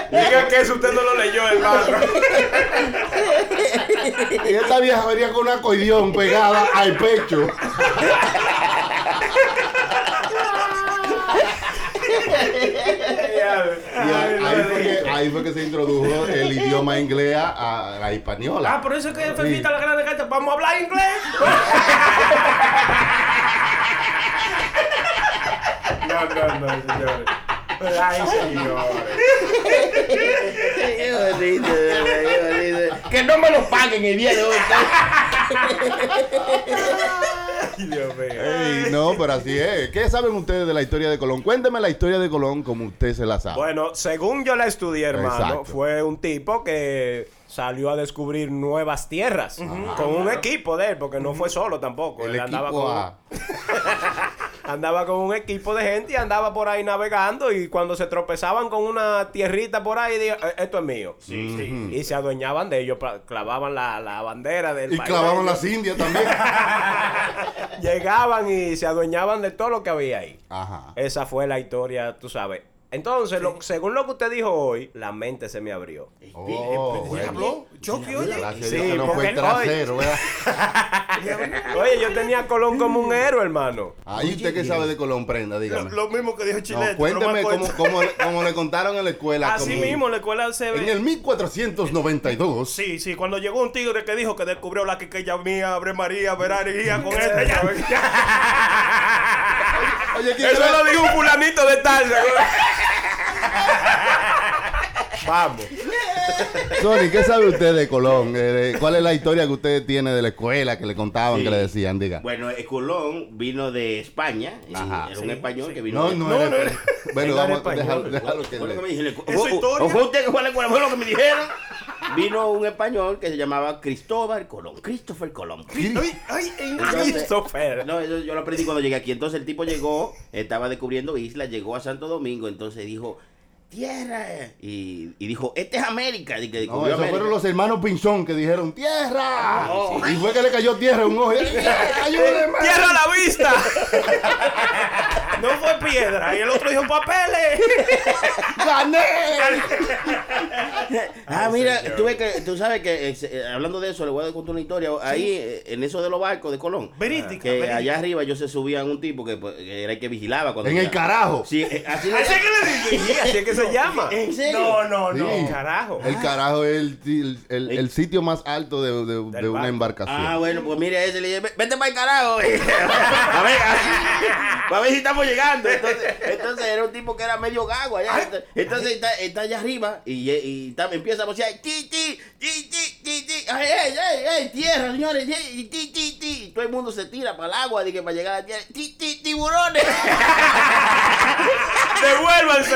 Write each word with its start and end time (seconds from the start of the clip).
Diga 0.09 0.47
que 0.47 0.61
eso 0.61 0.75
usted 0.75 0.93
Y 4.47 4.53
esta 4.53 4.79
vieja 4.79 5.05
venía 5.05 5.29
con 5.31 5.47
una 5.47 5.61
coidión 5.61 6.13
pegada 6.13 6.67
al 6.73 6.95
pecho. 6.97 7.47
Ahí, 13.97 14.63
fue 14.63 14.81
que, 14.81 15.09
ahí 15.09 15.29
fue 15.29 15.43
que 15.43 15.53
se 15.53 15.63
introdujo 15.63 16.25
el 16.27 16.53
idioma 16.53 16.99
inglés 16.99 17.35
a, 17.37 17.97
la 17.99 18.11
española. 18.11 18.75
Ah, 18.75 18.81
por 18.81 18.93
eso 18.93 19.09
es 19.09 19.17
que 19.17 19.33
Fefita 19.33 19.71
la 19.71 19.79
grande 19.79 20.03
carta. 20.03 20.25
Vamos 20.25 20.49
a 20.49 20.53
hablar 20.53 20.81
inglés. 20.81 21.13
No, 26.07 26.23
no, 26.23 26.59
no, 26.59 26.67
señores. 26.81 27.27
Ay, 27.79 28.21
señores. 28.27 28.85
Qué 30.97 31.13
bonito, 31.13 31.67
qué 31.67 32.79
bonito. 32.81 33.09
Que 33.09 33.23
no 33.23 33.37
me 33.37 33.51
lo 33.51 33.69
paguen 33.69 34.03
el 34.05 34.17
día 34.17 34.33
de 34.35 34.43
hoy. 34.43 34.55
Dios 37.77 38.15
mío. 38.15 38.27
Ey, 38.43 38.91
no, 38.91 39.15
pero 39.17 39.33
así 39.33 39.57
es. 39.57 39.89
¿Qué 39.91 40.09
saben 40.09 40.33
ustedes 40.35 40.67
de 40.67 40.73
la 40.73 40.81
historia 40.81 41.09
de 41.09 41.17
Colón? 41.19 41.41
Cuénteme 41.41 41.79
la 41.79 41.89
historia 41.89 42.17
de 42.19 42.29
Colón 42.29 42.63
como 42.63 42.85
usted 42.85 43.13
se 43.13 43.25
la 43.25 43.39
sabe. 43.39 43.55
Bueno, 43.57 43.93
según 43.93 44.43
yo 44.43 44.55
la 44.55 44.65
estudié, 44.65 45.05
hermano, 45.05 45.35
Exacto. 45.35 45.65
fue 45.65 46.01
un 46.01 46.17
tipo 46.17 46.63
que 46.63 47.27
salió 47.47 47.89
a 47.89 47.95
descubrir 47.95 48.51
nuevas 48.51 49.09
tierras 49.09 49.57
con 49.95 50.15
un 50.15 50.29
equipo 50.31 50.77
de 50.77 50.91
él, 50.91 50.97
porque 50.97 51.19
no 51.19 51.33
fue 51.33 51.49
solo 51.49 51.79
tampoco. 51.79 52.25
el 52.25 52.35
él 52.35 52.41
andaba 52.41 52.71
con, 52.71 52.91
A. 52.97 53.13
andaba 54.65 55.05
con 55.05 55.15
un 55.15 55.33
equipo 55.33 55.73
de 55.73 55.83
gente 55.83 56.13
y 56.13 56.15
andaba 56.17 56.53
por 56.53 56.67
ahí 56.67 56.83
navegando 56.83 57.51
y 57.53 57.69
cuando 57.69 57.95
se 57.95 58.05
tropezaban 58.07 58.69
con 58.69 58.83
una 58.83 59.31
tierrita 59.31 59.81
por 59.81 59.97
ahí, 59.97 60.17
dijo, 60.19 60.35
"Eh, 60.45 60.53
esto 60.57 60.79
es 60.79 60.83
mío. 60.83 61.15
Y 61.27 62.03
se 62.03 62.13
adueñaban 62.15 62.69
de 62.69 62.79
ellos, 62.81 62.97
clavaban 63.25 63.73
la, 63.73 63.99
la 64.01 64.21
bandera 64.21 64.73
del 64.73 64.93
Y 64.93 64.97
país 64.97 65.09
clavaban 65.09 65.45
las 65.45 65.63
indias 65.63 65.95
también. 65.97 66.25
Llegaban 67.81 68.49
y 68.51 68.75
se 68.75 68.85
adueñaban 68.87 69.41
de 69.41 69.51
todo 69.51 69.69
lo 69.69 69.83
que 69.83 69.89
había 69.89 70.19
ahí. 70.19 70.39
Ajá. 70.49 70.93
Esa 70.95 71.25
fue 71.25 71.47
la 71.47 71.59
historia, 71.59 72.17
tú 72.19 72.27
sabes. 72.29 72.61
Entonces, 72.89 73.41
lo- 73.41 73.61
según 73.61 73.93
lo 73.93 74.05
que 74.05 74.11
usted 74.11 74.31
dijo 74.31 74.49
hoy, 74.49 74.89
la 74.93 75.11
mente 75.11 75.49
se 75.49 75.59
me 75.59 75.73
abrió. 75.73 76.07
Oh. 76.33 77.09
Diablo, 77.13 77.65
Chucky, 77.81 78.15
oye. 78.15 78.33
Sí, 78.63 78.93
no 78.95 79.07
porque 79.07 79.19
fue 79.21 79.29
él- 79.29 79.35
trasero, 79.35 79.97
¿verdad? 79.97 80.17
Oye, 81.77 81.99
yo 81.99 82.13
tenía 82.13 82.39
a 82.39 82.47
Colón 82.47 82.77
como 82.77 82.99
un 82.99 83.11
héroe, 83.13 83.41
hermano. 83.43 83.95
Ahí 84.05 84.35
usted 84.35 84.53
que 84.53 84.63
sabe 84.63 84.87
de 84.87 84.95
Colón, 84.95 85.25
prenda, 85.25 85.55
Lo, 85.55 85.61
dígame. 85.61 85.89
lo 85.91 86.07
mismo 86.09 86.35
que 86.35 86.45
dijo 86.45 86.59
Chilete. 86.61 86.91
No, 86.93 86.97
cuénteme 86.97 87.43
más 87.43 87.43
cómo, 87.43 87.67
cómo, 87.75 88.03
le- 88.03 88.13
cómo 88.13 88.43
le 88.43 88.53
contaron 88.53 88.95
en 88.95 89.03
la 89.03 89.09
escuela. 89.09 89.55
Así 89.55 89.71
como- 89.71 89.81
mismo, 89.85 90.09
la 90.09 90.17
escuela 90.17 90.53
se 90.53 90.71
ve. 90.71 90.79
En 90.83 90.89
el 90.89 91.01
1492. 91.01 92.69
Sí, 92.71 92.99
sí, 92.99 93.15
cuando 93.15 93.37
llegó 93.39 93.61
un 93.61 93.71
tigre 93.73 94.05
que 94.05 94.15
dijo 94.15 94.35
que 94.35 94.45
descubrió 94.45 94.85
la 94.85 94.97
quiqueya 94.97 95.37
mía, 95.37 95.73
Abre 95.75 95.93
María, 95.93 96.35
veraría 96.35 97.03
con 97.03 97.13
esta. 97.13 97.43
ya. 97.43 97.61
Oye, 100.19 100.35
¿quién 100.35 100.49
Eso 100.49 100.63
era? 100.63 100.83
lo 100.83 100.89
dijo 100.89 101.03
un 101.03 101.09
fulanito 101.09 101.65
de 101.67 101.77
tal. 101.77 102.03
Vamos. 105.25 105.65
Sony, 106.81 107.09
¿qué 107.11 107.23
sabe 107.23 107.47
usted 107.47 107.75
de 107.75 107.87
Colón? 107.87 108.33
Eh, 108.35 108.75
¿Cuál 108.79 108.95
es 108.95 109.01
la 109.01 109.13
historia 109.13 109.45
que 109.47 109.53
usted 109.53 109.85
tiene 109.85 110.11
de 110.11 110.21
la 110.21 110.29
escuela 110.29 110.77
que 110.77 110.85
le 110.85 110.95
contaban, 110.95 111.39
Sí. 111.39 111.43
que 111.45 111.49
le 111.51 111.57
decían? 111.57 111.99
Diga. 111.99 112.19
Bueno, 112.19 112.49
eh, 112.49 112.65
Colón 112.65 113.37
vino 113.37 113.71
de 113.71 113.99
España. 113.99 114.59
y 114.69 114.75
Ajá. 114.75 115.09
era 115.11 115.19
un 115.19 115.29
español 115.31 115.73
que 115.73 115.81
vino 115.81 116.03
No, 116.03 116.09
de 116.09 116.15
no, 116.15 116.27
No, 116.29 116.35
era- 116.35 116.49
no 116.49 116.55
era- 116.57 116.71
Bueno, 117.13 117.35
vamos, 117.35 117.57
español. 117.57 117.83
déjalo, 117.85 118.09
déjalo 118.09 118.41
que 118.49 118.57
Fue 118.57 118.67
lo 118.67 118.75
que 118.75 118.81
me 118.81 119.11
fue 119.89 120.03
usted 120.03 120.25
que 120.25 120.31
fue 120.31 120.39
a 120.39 120.43
la 120.43 120.49
escuela, 120.49 120.69
fue 120.69 120.79
lo 120.79 120.89
que 120.89 120.95
me 120.97 121.05
dijeron. 121.05 121.47
Vino 122.15 122.49
un 122.51 122.65
español 122.65 123.19
que 123.19 123.27
se 123.27 123.37
llamaba 123.37 123.81
Cristóbal 123.81 124.47
Colón. 124.47 124.75
Christopher 124.81 125.31
Colón. 125.33 125.65
Ay, 125.75 126.13
ay, 126.29 126.77
Christopher. 126.91 127.85
No, 127.85 127.99
eso 127.99 128.19
yo 128.19 128.33
lo 128.33 128.41
aprendí 128.41 128.63
cuando 128.63 128.81
llegué 128.81 128.95
aquí. 128.95 129.11
Entonces 129.11 129.39
el 129.39 129.45
tipo 129.45 129.63
llegó, 129.65 130.13
estaba 130.31 130.69
descubriendo 130.69 131.17
islas, 131.17 131.49
llegó 131.49 131.75
a 131.75 131.79
Santo 131.81 132.07
Domingo, 132.07 132.47
entonces 132.47 132.85
dijo, 132.85 133.17
tierra. 133.69 134.25
Y, 134.61 135.09
y 135.19 135.27
dijo, 135.27 135.53
este 135.55 135.77
es 135.77 135.83
América. 135.83 136.39
Y 136.39 136.49
que 136.49 136.65
No, 136.67 136.85
esos 136.85 136.93
América. 136.93 137.09
fueron 137.09 137.29
los 137.29 137.43
hermanos 137.45 137.79
Pinzón 137.83 138.25
que 138.25 138.33
dijeron 138.33 138.71
¡Tierra! 138.73 139.67
Oh. 139.71 140.01
Y 140.07 140.15
fue 140.15 140.33
que 140.33 140.41
le 140.41 140.49
cayó 140.51 140.75
tierra 140.75 141.03
en 141.03 141.09
un 141.11 141.17
ojo. 141.19 141.31
¡Ayúdeme! 142.03 142.59
¡Tierra 142.61 142.89
a 142.89 142.93
la 142.93 143.13
vista! 143.15 143.53
No 145.41 145.49
fue 145.49 145.87
piedra. 145.87 146.35
Y 146.35 146.39
el 146.39 146.49
otro 146.49 146.67
dijo 146.67 146.81
papeles. 146.87 147.61
¡Gané! 148.57 148.97
Ah, 151.27 151.49
mira, 151.53 151.79
tú, 151.95 152.05
ves 152.05 152.15
que, 152.15 152.41
tú 152.41 152.57
sabes 152.57 152.81
que, 152.81 153.09
eh, 153.09 153.17
eh, 153.21 153.43
hablando 153.53 153.79
de 153.79 153.91
eso, 153.91 154.03
le 154.05 154.11
voy 154.11 154.27
a 154.27 154.33
contar 154.33 154.51
una 154.51 154.61
historia. 154.61 154.89
Ahí, 155.01 155.29
eh, 155.33 155.63
en 155.67 155.83
eso 155.83 156.01
de 156.01 156.09
los 156.09 156.19
barcos 156.19 156.51
de 156.51 156.57
Colón. 156.57 156.91
Verídica, 156.97 157.37
Que 157.43 157.51
verídica. 157.51 157.75
allá 157.77 157.99
arriba 157.99 158.23
ellos 158.23 158.39
se 158.39 158.47
subían 158.47 158.89
un 158.89 158.99
tipo 158.99 159.23
que, 159.23 159.37
pues, 159.37 159.55
que 159.57 159.83
era 159.83 159.93
el 159.93 159.99
que 159.99 160.07
vigilaba. 160.07 160.53
Cuando 160.55 160.71
En 160.71 160.77
el 160.77 160.89
carajo. 160.89 161.43
Sí, 161.45 161.61
eh, 161.61 161.83
así 161.87 162.09
le 162.09 162.17
Así 162.17 162.33
que 162.33 162.65
le 162.65 162.97
dije. 162.97 163.13
Sí, 163.13 163.19
así 163.21 163.37
es 163.37 163.45
que 163.45 163.55
se 163.57 163.73
llama. 163.73 164.09
¿En 164.11 164.33
serio? 164.33 164.59
No, 164.59 164.83
no, 164.85 165.13
no. 165.13 165.27
Sí. 165.29 165.45
Carajo. 165.51 165.99
El 166.05 166.19
carajo 166.21 166.63
es 166.63 166.77
el, 166.77 166.99
el, 167.05 167.37
el- 167.49 167.71
el 167.77 167.89
sitio 167.89 168.21
más 168.21 168.41
alto 168.45 168.81
de, 168.81 168.91
de- 169.05 169.41
de 169.41 169.49
una 169.49 169.67
embarcación. 169.67 170.15
Ah, 170.25 170.37
bueno, 170.37 170.61
pues 170.63 170.79
mire 170.79 171.03
ese, 171.05 171.19
le 171.21 171.27
dije, 171.27 171.53
vete 171.57 171.77
para 171.77 171.89
el 171.89 171.93
carajo. 171.95 172.33
a 172.39 172.41
ver, 173.43 173.57
a 174.71 174.79
ver 174.79 174.91
si 174.91 174.97
estamos 174.97 175.25
llegando. 175.25 175.69
Entonces, 175.69 176.15
entonces 176.21 176.65
era 176.65 176.83
un 176.83 176.91
tipo 176.91 177.15
que 177.17 177.23
era 177.23 177.37
medio 177.37 177.65
gago 177.65 177.97
allá. 177.97 178.29
Entonces 178.55 178.93
está, 178.93 179.11
está 179.15 179.41
allá 179.41 179.59
arriba 179.59 180.01
y, 180.05 180.29
y 180.31 180.69
está- 180.69 180.89
empieza 180.91 181.23
a 181.23 181.25
vocear, 181.25 181.51
ti, 181.61 181.87
ti, 181.89 182.19
ti, 182.39 182.69
ti, 182.69 183.01
ti, 183.03 183.21
ti. 183.27 183.33
Ay, 183.49 183.67
ay, 183.67 183.93
ay, 183.97 184.25
ay, 184.25 184.49
tierra, 184.49 184.91
señores, 184.91 185.25
ti, 185.25 185.63
ti, 185.65 185.87
ti, 185.87 186.17
ti. 186.19 186.43
Y 186.47 186.51
todo 186.51 186.63
el 186.63 186.71
mundo 186.71 186.91
se 186.91 187.05
tira 187.05 187.35
para 187.35 187.47
el 187.49 187.53
agua 187.53 187.83
de 187.83 187.91
que 187.93 188.01
para 188.03 188.15
llegar 188.15 188.33
a 188.35 188.39
la 188.39 188.45
tierra, 188.45 188.61
ti, 188.73 188.95
ti, 188.99 189.21
tiburones. 189.23 189.83
Devuélvanse. 192.01 192.75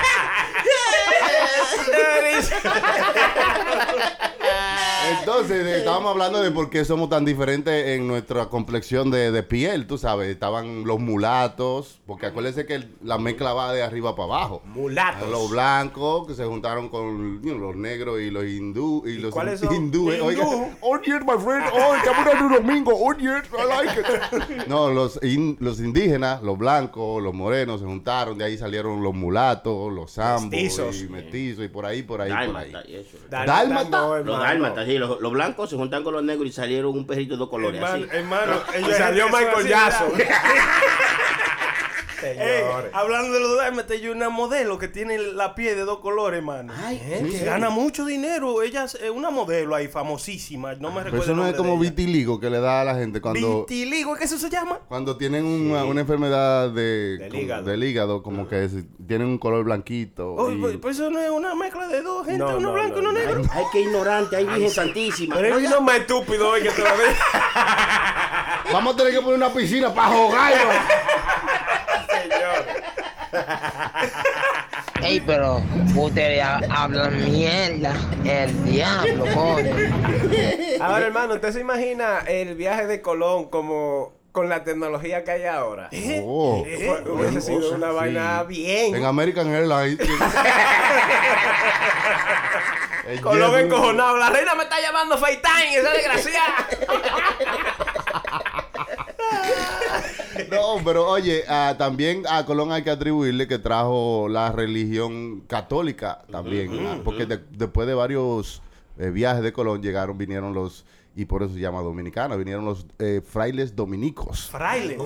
De- 5.51 5.77
estábamos 5.79 6.11
hablando 6.11 6.41
de 6.41 6.51
por 6.51 6.69
qué 6.69 6.85
somos 6.85 7.09
tan 7.09 7.25
diferentes 7.25 7.87
en 7.87 8.07
nuestra 8.07 8.47
complexión 8.47 9.11
de, 9.11 9.31
de 9.31 9.43
piel, 9.43 9.87
tú 9.87 9.97
sabes. 9.97 10.29
Estaban 10.29 10.83
los 10.85 10.99
mulatos, 10.99 11.99
porque 12.05 12.25
acuérdense 12.27 12.65
que 12.65 12.75
el- 12.75 12.95
la 13.03 13.17
mezcla 13.17 13.53
va 13.53 13.73
de 13.73 13.83
arriba 13.83 14.15
para 14.15 14.25
abajo. 14.35 14.61
Mulatos. 14.65 15.29
Los 15.29 15.49
blancos 15.51 16.27
que 16.27 16.33
se 16.33 16.45
juntaron 16.45 16.89
con 16.89 17.41
you 17.43 17.53
know, 17.53 17.57
los 17.71 17.75
negros 17.75 18.19
y 18.21 18.29
los 18.31 18.45
hindú 18.45 19.03
y 19.05 19.17
los 19.17 19.33
cuáles 19.33 19.59
son? 19.59 19.73
hindúes. 19.75 20.15
Hindú. 20.15 20.27
Oiga, 20.27 20.43
oh 20.81 20.99
yes, 21.01 21.21
my 21.21 21.37
friend, 21.43 21.65
oh, 21.73 21.95
estamos 21.95 22.33
en 22.33 22.43
un 22.43 22.53
domingo, 22.53 22.91
oh 22.95 23.13
yes, 23.13 23.43
I 23.51 23.67
like 23.67 23.99
it. 23.99 24.67
No, 24.67 24.89
los, 24.89 25.19
in- 25.23 25.57
los 25.59 25.79
indígenas, 25.79 26.41
los 26.43 26.57
blancos, 26.57 27.21
los 27.21 27.33
morenos 27.33 27.79
se 27.81 27.85
juntaron, 27.85 28.37
de 28.37 28.45
ahí 28.45 28.57
salieron 28.57 29.01
los 29.03 29.13
mulatos, 29.13 29.91
los 29.91 30.13
zambos 30.13 30.49
Mestizos. 30.51 31.01
y 31.01 31.07
mestizos 31.07 31.65
y 31.65 31.67
por 31.67 31.85
ahí, 31.85 32.03
por 32.03 32.21
ahí, 32.21 32.29
por 32.47 32.55
ahí. 32.57 32.71
Dálmata. 33.29 33.45
Dálmata. 33.45 34.19
Los 34.23 34.39
dálmatas, 34.39 34.85
sí, 34.87 34.97
los, 34.97 35.19
los 35.21 35.31
blancos 35.31 35.40
se 35.67 35.75
juntan 35.75 36.03
con 36.03 36.13
los 36.13 36.23
negros 36.23 36.47
y 36.47 36.51
salieron 36.51 36.97
un 36.97 37.05
perrito 37.05 37.33
de 37.33 37.39
dos 37.39 37.49
colores. 37.49 37.81
Hermano, 37.81 38.05
así. 38.05 38.17
hermano. 38.17 38.61
salió 38.97 39.25
Michael 39.29 39.67
Jackson. 39.67 40.11
Señores. 42.21 42.91
hablando 42.93 43.33
de 43.33 43.39
los 43.39 43.57
dálmatas, 43.57 43.91
hay 43.91 44.07
una 44.07 44.29
modelo 44.29 44.77
que 44.77 44.87
tiene 44.87 45.17
la 45.17 45.55
piel 45.55 45.75
de 45.75 45.81
dos 45.81 45.99
colores, 45.99 46.37
hermano. 46.37 46.71
Ay, 46.85 47.01
Eh, 47.03 47.27
que 47.31 47.43
gana 47.45 47.69
mucho 47.69 48.05
dinero. 48.05 48.61
Ella 48.61 48.83
es 48.85 48.95
eh, 49.01 49.09
una 49.09 49.29
modelo 49.31 49.75
ahí 49.75 49.87
famosísima. 49.87 50.73
No 50.75 50.89
me 50.89 51.01
Pero 51.01 51.05
recuerdo. 51.05 51.23
eso 51.23 51.31
el 51.31 51.37
no 51.37 51.47
es 51.47 51.55
como 51.55 51.77
vitiligo 51.79 52.39
que 52.39 52.49
le 52.49 52.59
da 52.59 52.81
a 52.81 52.83
la 52.85 52.95
gente 52.95 53.19
cuando, 53.21 53.61
Vitiligo, 53.65 54.13
¿es 54.13 54.19
que 54.19 54.25
eso 54.25 54.37
se 54.37 54.49
llama? 54.49 54.79
cuando 54.87 55.17
tienen 55.17 55.45
una, 55.45 55.83
una 55.83 56.01
enfermedad 56.01 56.69
de, 56.69 57.17
Del 57.17 57.29
como- 57.29 57.41
hígado. 57.41 57.63
del 57.63 57.83
hígado, 57.83 58.23
como 58.23 58.47
que 58.47 58.65
es- 58.65 58.71
tienen 59.07 59.27
un 59.27 59.37
color 59.37 59.63
blanquito. 59.63 60.33
Oh, 60.35 60.51
y- 60.51 60.55
pues, 60.57 60.77
pues 60.77 60.97
eso 60.97 61.09
no 61.09 61.19
es 61.19 61.29
una 61.29 61.55
mezcla 61.55 61.87
de 61.87 62.01
dos 62.01 62.25
gente, 62.25 62.39
No, 62.39 62.49
uno 62.57 62.59
no, 62.59 62.73
blanco 62.73 62.99
y 62.99 63.03
no, 63.03 63.09
uno 63.09 63.19
no. 63.19 63.25
negro. 63.25 63.41
Ay, 63.51 63.63
qué 63.71 63.81
ignorante, 63.81 64.35
ay, 64.35 64.45
Virgen 64.45 64.69
Santísima. 64.69 65.35
Pero 65.35 65.55
hay 65.55 65.65
uno 65.65 65.81
más 65.81 65.97
estúpido 65.97 66.49
hoy 66.49 66.61
que 66.61 66.69
te 66.69 66.81
lo. 66.81 66.87
Vamos 68.71 68.93
a 68.93 68.97
tener 68.97 69.13
que 69.13 69.19
poner 69.21 69.35
una 69.35 69.49
piscina 69.53 69.93
para 69.93 70.07
jugarlo. 70.09 70.71
Ey, 75.03 75.19
pero 75.21 75.61
ustedes 75.95 76.43
ha- 76.43 76.59
hablan 76.69 77.31
mierda. 77.31 77.95
El 78.23 78.63
diablo, 78.65 79.25
coño. 79.33 79.75
Ahora, 80.79 81.05
hermano, 81.07 81.33
¿usted 81.35 81.51
se 81.53 81.59
imagina 81.61 82.19
el 82.27 82.53
viaje 82.55 82.85
de 82.87 83.01
Colón 83.01 83.49
como 83.49 84.13
con 84.31 84.47
la 84.47 84.63
tecnología 84.63 85.23
que 85.23 85.31
hay 85.31 85.45
ahora? 85.45 85.89
Oh. 86.23 86.63
Fue- 86.63 87.03
hubiese 87.11 87.41
sido 87.41 87.73
una 87.75 87.91
vaina 87.91 88.43
bien. 88.43 88.95
En 88.95 89.05
American 89.05 89.51
Airlines. 89.53 89.97
El 93.07 93.19
Colón 93.19 93.59
encojonado. 93.59 94.15
La 94.17 94.29
reina 94.29 94.53
me 94.55 94.63
está 94.63 94.79
llamando 94.79 95.17
FaceTime, 95.17 95.75
esa 95.75 95.89
desgraciada. 95.91 96.67
No, 100.49 100.77
pero 100.83 101.07
oye, 101.09 101.43
ah, 101.47 101.75
también 101.77 102.23
a 102.29 102.45
Colón 102.45 102.71
hay 102.71 102.83
que 102.83 102.89
atribuirle 102.89 103.47
que 103.47 103.59
trajo 103.59 104.27
la 104.29 104.51
religión 104.51 105.41
católica 105.41 106.23
también, 106.31 106.71
ah, 106.87 106.99
porque 107.03 107.25
de- 107.25 107.39
después 107.51 107.87
de 107.87 107.93
varios 107.93 108.61
eh, 108.97 109.09
viajes 109.09 109.43
de 109.43 109.51
Colón 109.53 109.81
llegaron, 109.81 110.17
vinieron 110.17 110.53
los, 110.53 110.85
y 111.15 111.25
por 111.25 111.43
eso 111.43 111.53
se 111.53 111.59
llama 111.59 111.81
dominicana, 111.81 112.35
vinieron 112.35 112.65
los 112.65 112.85
eh, 112.99 113.21
frailes 113.25 113.75
dominicos. 113.75 114.49
Fraile. 114.49 114.97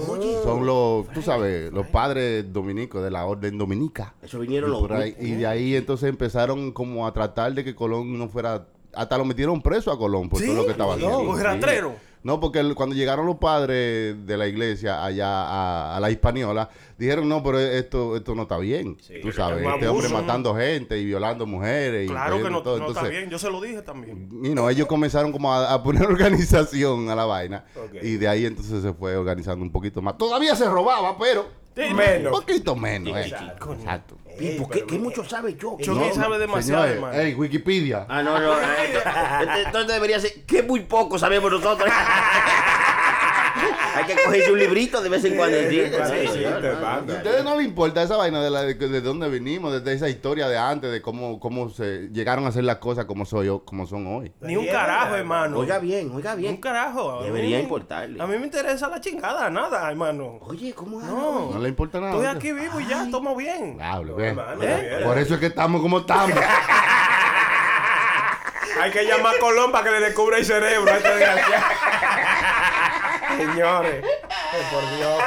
Son 0.43 0.65
los, 0.65 1.07
tú 1.09 1.21
sabes, 1.21 1.71
los 1.71 1.87
padres 1.87 2.51
dominicos 2.51 3.03
de 3.03 3.11
la 3.11 3.25
orden 3.25 3.57
dominica. 3.57 4.13
Eso 4.21 4.39
vinieron 4.39 4.69
Y, 4.69 4.73
los 4.81 4.91
ahí- 4.91 5.15
y 5.19 5.31
de 5.31 5.47
ahí 5.47 5.75
entonces 5.75 6.09
empezaron 6.09 6.71
como 6.71 7.07
a 7.07 7.13
tratar 7.13 7.53
de 7.53 7.63
que 7.63 7.73
Colón 7.75 8.17
no 8.17 8.27
fuera, 8.29 8.67
hasta 8.93 9.17
lo 9.17 9.25
metieron 9.25 9.61
preso 9.61 9.91
a 9.91 9.97
Colón 9.97 10.29
por 10.29 10.39
Sí, 10.39 10.45
todo 10.47 10.55
lo 10.57 10.65
que 10.65 10.71
estaba 10.71 10.95
no, 10.97 11.05
haciendo. 11.07 11.25
pues 11.25 11.37
Sí. 11.39 11.43
rastrero. 11.43 11.95
No, 12.25 12.39
porque 12.39 12.59
el- 12.59 12.73
cuando 12.73 12.95
llegaron 12.95 13.25
los 13.27 13.35
padres 13.37 14.25
de 14.25 14.35
la 14.37 14.47
iglesia 14.47 15.05
allá 15.05 15.27
a, 15.27 15.95
a 15.95 15.99
la 15.99 16.09
hispaniola, 16.09 16.69
dijeron, 16.97 17.29
no, 17.29 17.43
pero 17.43 17.59
esto, 17.59 18.17
esto 18.17 18.33
no 18.33 18.41
está 18.41 18.57
bien. 18.57 18.97
Tú 19.21 19.31
sabes, 19.31 19.63
es 19.63 19.73
este 19.75 19.87
hombre 19.87 20.09
matando 20.09 20.55
gente 20.55 20.97
y 20.97 21.05
violando 21.05 21.45
mujeres. 21.45 22.05
y 22.05 22.07
Claro 22.09 22.41
que 22.41 22.49
no, 22.49 22.63
todo. 22.63 22.79
no 22.79 22.87
está 22.87 23.03
bien. 23.03 23.29
Yo 23.29 23.37
se 23.37 23.49
lo 23.49 23.61
dije 23.61 23.83
también. 23.83 24.27
y 24.43 24.49
no, 24.55 24.67
ellos 24.69 24.87
comenzaron 24.87 25.31
como 25.31 25.53
a, 25.53 25.71
a 25.71 25.83
poner 25.83 26.03
organización 26.07 27.09
a 27.09 27.15
la 27.15 27.25
vaina. 27.25 27.63
Y 28.01 28.15
de 28.17 28.27
ahí 28.27 28.45
entonces 28.45 28.81
se 28.81 28.91
fue 28.93 29.15
organizando 29.15 29.63
un 29.63 29.71
poquito 29.71 30.01
más. 30.01 30.17
Todavía 30.17 30.55
se 30.55 30.65
robaba, 30.67 31.17
pero 31.19 31.45
un 31.77 31.95
Menos. 31.95 32.31
poquito 32.31 32.75
menos. 32.75 33.17
eh. 33.17 33.25
Exacto. 33.27 34.17
Pipo, 34.37 34.67
¿qué, 34.69 34.85
qué 34.85 34.97
mucho 34.99 35.23
sabe 35.23 35.53
yo? 35.55 35.77
Chucky 35.81 36.13
sabe 36.13 36.37
demasiado, 36.37 36.83
Señores, 36.83 36.95
hermano. 36.95 37.19
ey, 37.19 37.33
Wikipedia. 37.35 38.05
Ah, 38.09 38.21
no, 38.21 38.37
no. 38.39 38.53
eh, 38.61 38.65
Entonces, 38.93 39.65
entonces 39.65 39.93
debería 39.93 40.19
ser 40.19 40.43
que 40.45 40.61
muy 40.63 40.81
poco 40.81 41.17
sabemos 41.17 41.49
nosotros. 41.51 41.89
Hay 43.95 44.05
que 44.05 44.15
cogerse 44.23 44.51
un 44.51 44.59
librito 44.59 45.01
de 45.01 45.09
vez 45.09 45.23
en 45.25 45.35
cuando. 45.35 45.57
¿A 45.57 45.61
ustedes 46.99 47.43
no 47.43 47.55
les 47.57 47.65
importa 47.65 48.03
esa 48.03 48.17
vaina 48.17 48.41
de, 48.43 48.49
la, 48.49 48.63
de, 48.63 48.73
de 48.75 49.01
dónde 49.01 49.29
venimos, 49.29 49.83
de, 49.83 49.93
esa 49.93 50.09
historia 50.09 50.47
de 50.47 50.57
antes, 50.57 50.91
de 50.91 51.01
cómo, 51.01 51.39
cómo 51.39 51.69
se 51.69 52.09
llegaron 52.11 52.45
a 52.45 52.49
hacer 52.49 52.63
las 52.63 52.77
cosas 52.77 53.05
como, 53.05 53.25
soy 53.25 53.47
yo, 53.47 53.63
como 53.63 53.87
son 53.87 54.05
hoy? 54.07 54.31
Ni 54.41 54.55
un 54.55 54.67
carajo, 54.67 55.15
hermano. 55.15 55.59
Oiga 55.59 55.79
bien, 55.79 56.11
oiga 56.13 56.31
Ni 56.35 56.43
un 56.45 56.51
bien. 56.51 56.57
carajo. 56.57 57.23
Debería 57.23 57.59
importarle. 57.59 58.21
A 58.21 58.27
mí 58.27 58.37
me 58.37 58.45
interesa 58.45 58.87
la 58.87 58.99
chingada, 58.99 59.49
nada, 59.49 59.89
hermano. 59.89 60.39
Oye, 60.41 60.73
¿cómo 60.73 61.01
No. 61.01 61.51
No 61.53 61.59
le 61.59 61.69
importa 61.69 61.99
nada. 61.99 62.13
Estoy 62.13 62.27
aquí 62.27 62.51
vivo 62.51 62.79
y 62.79 62.87
ya, 62.87 63.07
tomo 63.09 63.35
bien. 63.35 63.77
¿Eh? 63.79 65.01
Por 65.03 65.17
eso 65.17 65.35
es 65.35 65.39
que 65.39 65.47
estamos 65.47 65.81
como 65.81 65.99
estamos. 65.99 66.37
Hay 68.81 68.91
que 68.91 69.05
llamar 69.05 69.35
a 69.35 69.39
Colón 69.39 69.71
para 69.71 69.85
que 69.85 69.91
le 69.91 69.99
descubra 70.01 70.37
el 70.37 70.45
cerebro 70.45 70.91
a 70.91 70.97
este 70.97 71.09
desgraciado. 71.09 71.63
Señores, 73.37 74.05
por 74.71 74.97
Dios. 74.97 75.23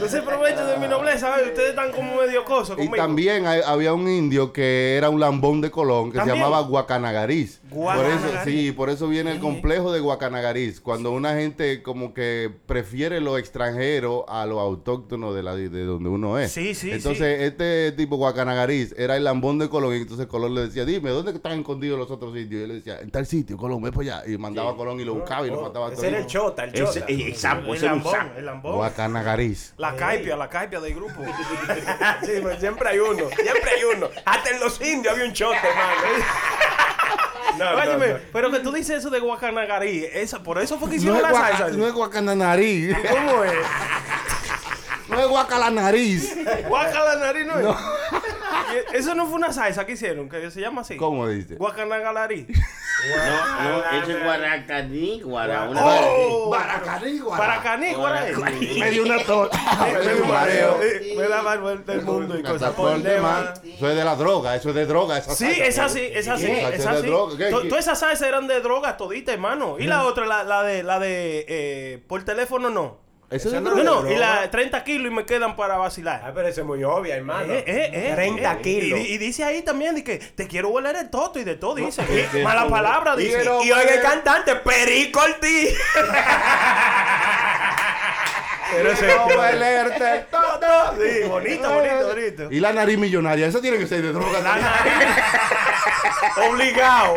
No 0.00 0.08
se 0.08 0.18
aprovechen 0.18 0.66
de 0.66 0.76
mi 0.78 0.88
nobleza, 0.88 1.38
¿eh? 1.40 1.46
ustedes 1.48 1.70
están 1.70 1.90
como 1.92 2.16
medio 2.16 2.44
cosos 2.44 2.70
Y 2.76 2.86
conmigo. 2.86 2.96
también 2.96 3.46
hay- 3.46 3.60
había 3.66 3.92
un 3.94 4.08
indio 4.08 4.52
que 4.52 4.96
era 4.96 5.10
un 5.10 5.20
lambón 5.20 5.60
de 5.60 5.70
Colón 5.70 6.10
que 6.12 6.18
¿También? 6.18 6.36
se 6.38 6.42
llamaba 6.42 6.62
Guacanagariz. 6.66 7.60
Por 7.68 7.94
eso, 7.96 8.18
Guacanagariz. 8.18 8.54
sí, 8.54 8.72
por 8.72 8.90
eso 8.90 9.08
viene 9.08 9.32
el 9.32 9.40
complejo 9.40 9.92
de 9.92 10.00
Guacanagariz. 10.00 10.80
Cuando 10.80 11.12
una 11.12 11.34
gente 11.34 11.82
como 11.82 12.14
que 12.14 12.50
prefiere 12.66 13.20
lo 13.20 13.38
extranjero 13.38 14.24
a 14.28 14.46
lo 14.46 14.60
autóctono 14.60 15.32
de, 15.34 15.42
la, 15.42 15.54
de 15.56 15.84
donde 15.84 16.08
uno 16.08 16.38
es. 16.38 16.52
Sí, 16.52 16.74
sí, 16.74 16.90
Entonces, 16.92 17.42
este 17.42 17.92
tipo 17.92 18.16
Guacanagariz 18.16 18.94
era 18.96 19.16
el 19.16 19.24
lambón 19.24 19.58
de 19.58 19.68
Colón. 19.68 19.94
Y 19.94 19.98
entonces 19.98 20.26
Colón 20.26 20.54
le 20.54 20.62
decía, 20.62 20.84
dime, 20.84 21.10
¿dónde 21.10 21.32
están 21.32 21.58
escondidos 21.58 21.98
los 21.98 22.10
otros 22.10 22.36
indios? 22.36 22.60
Y 22.60 22.62
él 22.64 22.68
le 22.68 22.74
decía, 22.76 23.00
en 23.00 23.10
tal 23.10 23.26
sitio, 23.26 23.56
Colón, 23.56 23.82
ve 23.82 23.90
para 23.92 24.18
allá. 24.18 24.22
Y 24.32 24.38
mandaba 24.38 24.70
a 24.72 24.76
Colón 24.76 25.00
y 25.00 25.04
lo 25.04 25.14
buscaba 25.14 25.46
y 25.46 25.50
lo 25.50 25.60
mataba 25.62 25.88
a 25.88 25.92
Ese 25.92 26.08
era 26.08 26.18
el 26.18 26.26
chota, 26.26 26.64
el 26.64 26.74
Ese, 26.74 26.84
chota. 26.84 26.98
eh, 27.00 27.04
el 27.08 27.20
el 27.20 27.28
ese 27.32 27.46
es 27.48 27.82
un 27.82 27.82
lambón, 27.88 28.14
el 28.36 28.44
lambón. 28.46 28.76
Guacanagariz. 28.76 29.74
La 29.76 29.87
caipia, 29.96 30.36
la 30.36 30.48
caipia 30.48 30.80
del 30.80 30.94
grupo. 30.94 31.22
Sí, 32.24 32.32
pues 32.42 32.58
siempre 32.60 32.88
hay 32.88 32.98
uno, 32.98 33.28
siempre 33.28 33.70
hay 33.76 33.84
uno. 33.96 34.08
Hasta 34.24 34.50
en 34.50 34.60
los 34.60 34.80
indios 34.80 35.12
había 35.14 35.26
un 35.26 35.32
chote, 35.32 35.56
hermano. 35.56 36.02
No, 37.58 37.72
no, 37.72 37.78
Óyeme, 37.78 38.08
no. 38.08 38.18
pero 38.32 38.50
que 38.52 38.60
tú 38.60 38.70
dices 38.70 38.98
eso 38.98 39.10
de 39.10 39.18
Guacanagarí, 39.18 40.04
esa, 40.12 40.42
por 40.44 40.60
eso 40.60 40.78
fue 40.78 40.90
que 40.90 40.96
hicieron 40.96 41.20
la 41.20 41.30
guaca- 41.30 41.56
salsa. 41.58 41.76
no 41.76 41.86
es 41.88 41.92
Guacananariz. 41.92 42.96
¿Cómo 43.10 43.42
es? 43.42 43.52
no 45.08 45.18
es 45.20 45.26
Guacalanariz. 45.26 46.36
Guaca 46.68 47.02
la 47.04 47.16
nariz 47.16 47.46
no 47.46 47.58
es. 47.58 47.76
Eso 48.92 49.14
no 49.14 49.26
fue 49.26 49.36
una 49.36 49.52
salsa 49.52 49.86
que 49.86 49.92
hicieron, 49.92 50.28
que 50.28 50.50
se 50.50 50.60
llama 50.60 50.82
así. 50.82 50.96
¿Cómo 50.96 51.26
dice? 51.26 51.54
Guacanagalarí. 51.56 52.46
No, 53.06 53.62
no, 53.70 54.02
ese 54.02 54.12
es 54.12 54.24
guaracaní, 54.24 55.20
guara. 55.20 55.68
Una 55.68 55.80
Oh, 55.84 56.50
Baracaní, 56.50 57.92
guara. 57.94 58.26
Me 58.78 58.90
dio 58.90 59.04
una 59.04 59.18
tos. 59.24 59.48
Me 59.92 60.00
dio 60.00 60.22
un 60.24 60.28
mareo. 60.28 60.78
Me 61.16 61.28
da 61.28 61.42
más 61.42 61.60
vuelta 61.60 61.92
el 61.92 62.02
mundo 62.02 62.38
y 62.38 62.42
cosas 62.42 62.72
por 62.74 63.00
demás. 63.00 63.60
Eso 63.64 63.88
es 63.88 63.96
de 63.96 64.04
la 64.04 64.16
droga, 64.16 64.56
eso 64.56 64.70
es 64.70 64.74
de 64.74 64.86
droga. 64.86 65.18
Esa 65.18 65.34
Sí, 65.34 65.46
es 65.46 65.78
así, 65.78 66.00
es 66.12 66.26
así, 66.28 66.50
es 66.50 66.86
así. 66.86 67.06
Todas 67.08 67.78
esas 67.78 68.00
salsas 68.00 68.22
eran 68.28 68.46
de 68.48 68.60
droga 68.60 68.96
todita, 68.96 69.32
hermano. 69.32 69.76
Y 69.78 69.84
la 69.86 70.04
otra, 70.04 70.26
la, 70.26 70.42
la 70.42 70.62
de, 70.64 70.82
la 70.82 70.98
de, 70.98 71.46
eh, 71.48 72.04
por 72.08 72.24
teléfono 72.24 72.68
no. 72.70 73.07
Eso 73.30 73.50
no. 73.60 73.74
No, 73.74 73.82
no, 74.02 74.10
y 74.10 74.16
la 74.16 74.50
30 74.50 74.82
kilos 74.84 75.12
y 75.12 75.14
me 75.14 75.26
quedan 75.26 75.54
para 75.54 75.74
Ah, 75.74 75.78
vacilar. 75.78 76.32
pero 76.34 76.48
ese 76.48 76.62
es 76.62 76.66
muy 76.66 76.82
obvia, 76.82 77.14
hermano. 77.16 77.52
Eh, 77.52 77.62
eh, 77.66 77.90
eh, 77.92 78.12
30 78.14 78.52
eh, 78.54 78.60
kilos. 78.62 79.00
Y, 79.00 79.02
y 79.02 79.18
dice 79.18 79.44
ahí 79.44 79.60
también 79.60 79.94
de 79.94 80.02
que 80.02 80.16
te 80.18 80.46
quiero 80.46 80.70
volar 80.70 80.96
el 80.96 81.10
toto 81.10 81.38
y 81.38 81.44
de 81.44 81.54
todo, 81.56 81.74
dice. 81.74 82.02
Y 82.32 82.38
Mala 82.42 82.66
palabra, 82.68 83.14
dice. 83.16 83.36
Quiero- 83.36 83.62
Y 83.62 83.70
oiga 83.70 83.94
el 83.94 84.00
cantante, 84.00 84.54
Perico 84.56 85.20
Ortiz. 85.20 85.78
Pero 88.70 88.92
ese 88.92 89.06
todo. 89.08 90.96
Sí, 90.98 91.28
bonito, 91.28 91.70
bonito, 91.72 92.06
bonito. 92.08 92.48
Y 92.50 92.60
la 92.60 92.72
nariz 92.72 92.98
millonaria, 92.98 93.46
eso 93.46 93.60
tiene 93.60 93.78
que 93.78 93.86
ser 93.86 94.02
de 94.02 94.12
droga. 94.12 94.40
La 94.40 94.56
nariz. 94.56 95.08
Obligado. 96.50 97.14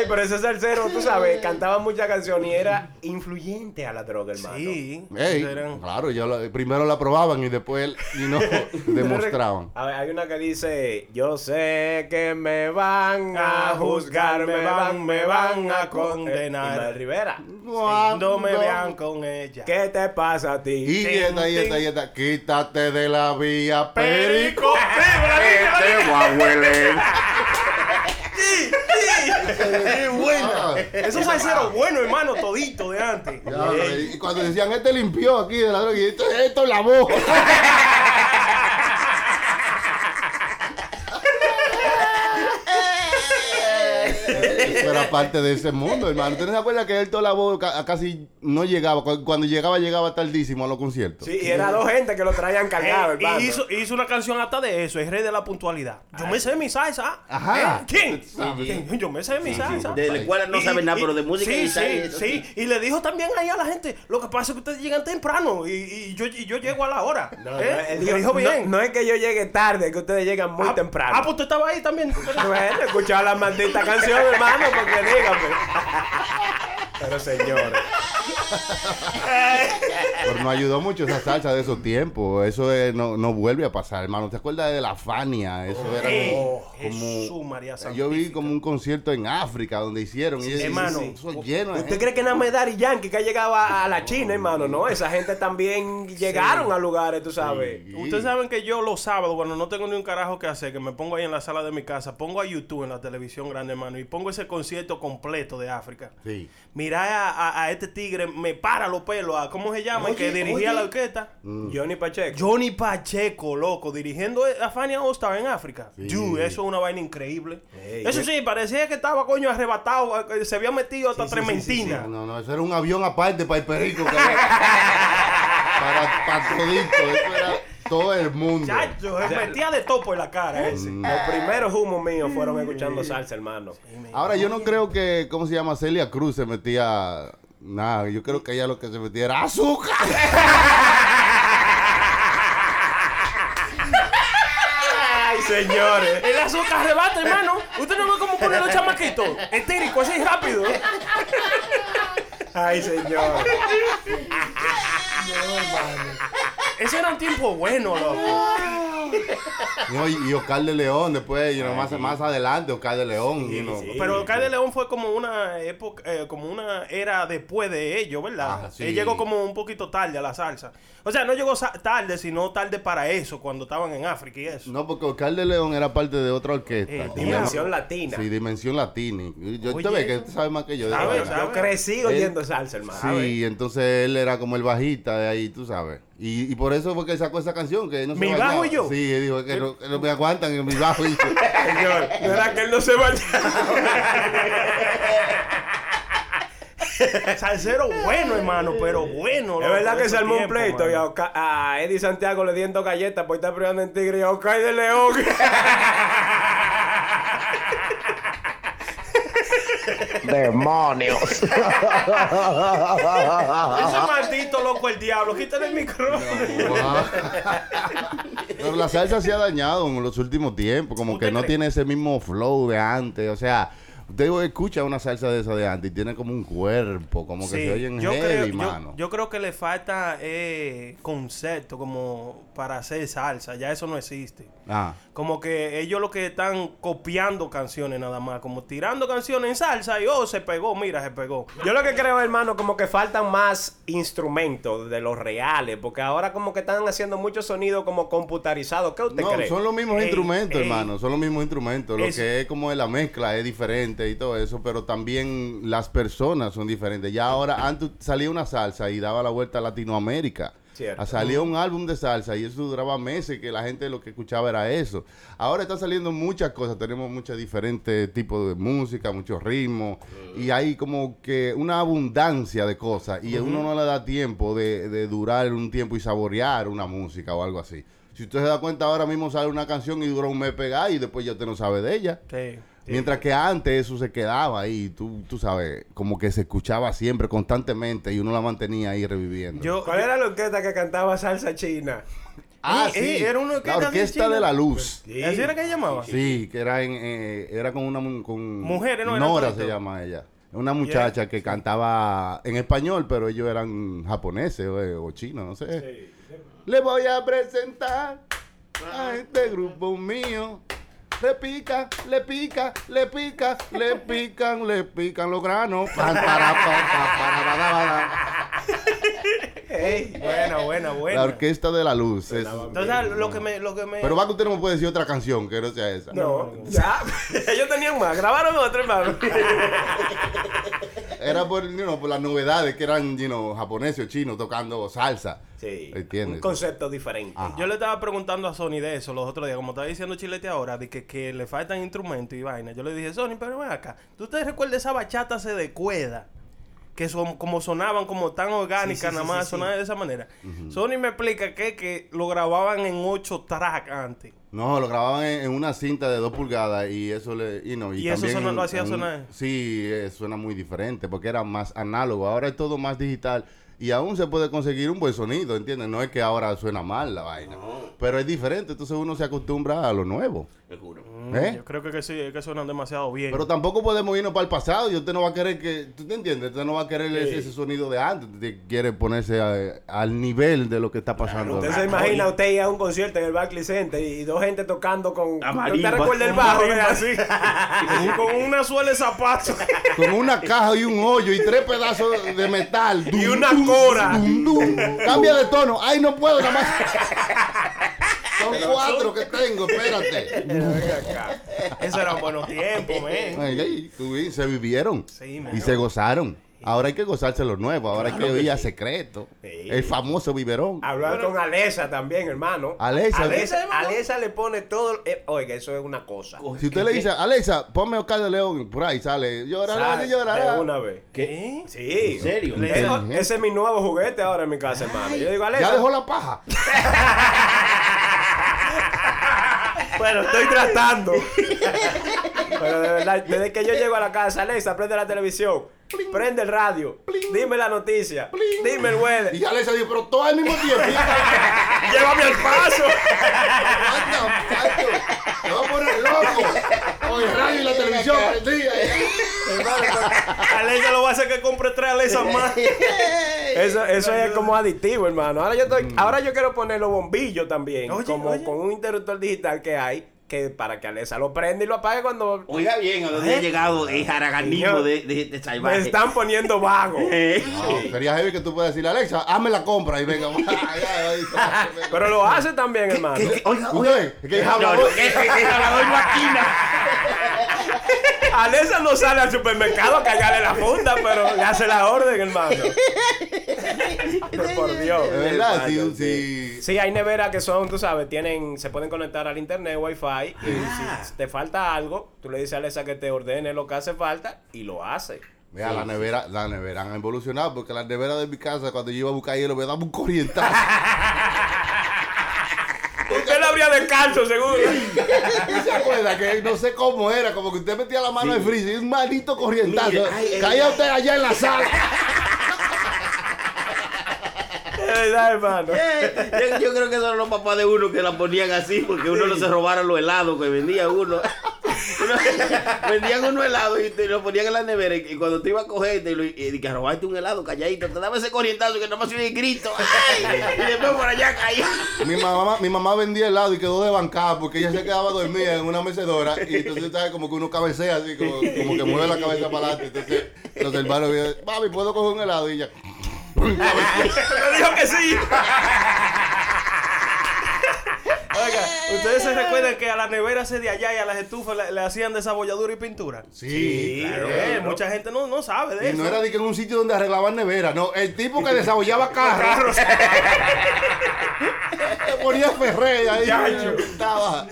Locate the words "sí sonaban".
349.46-349.76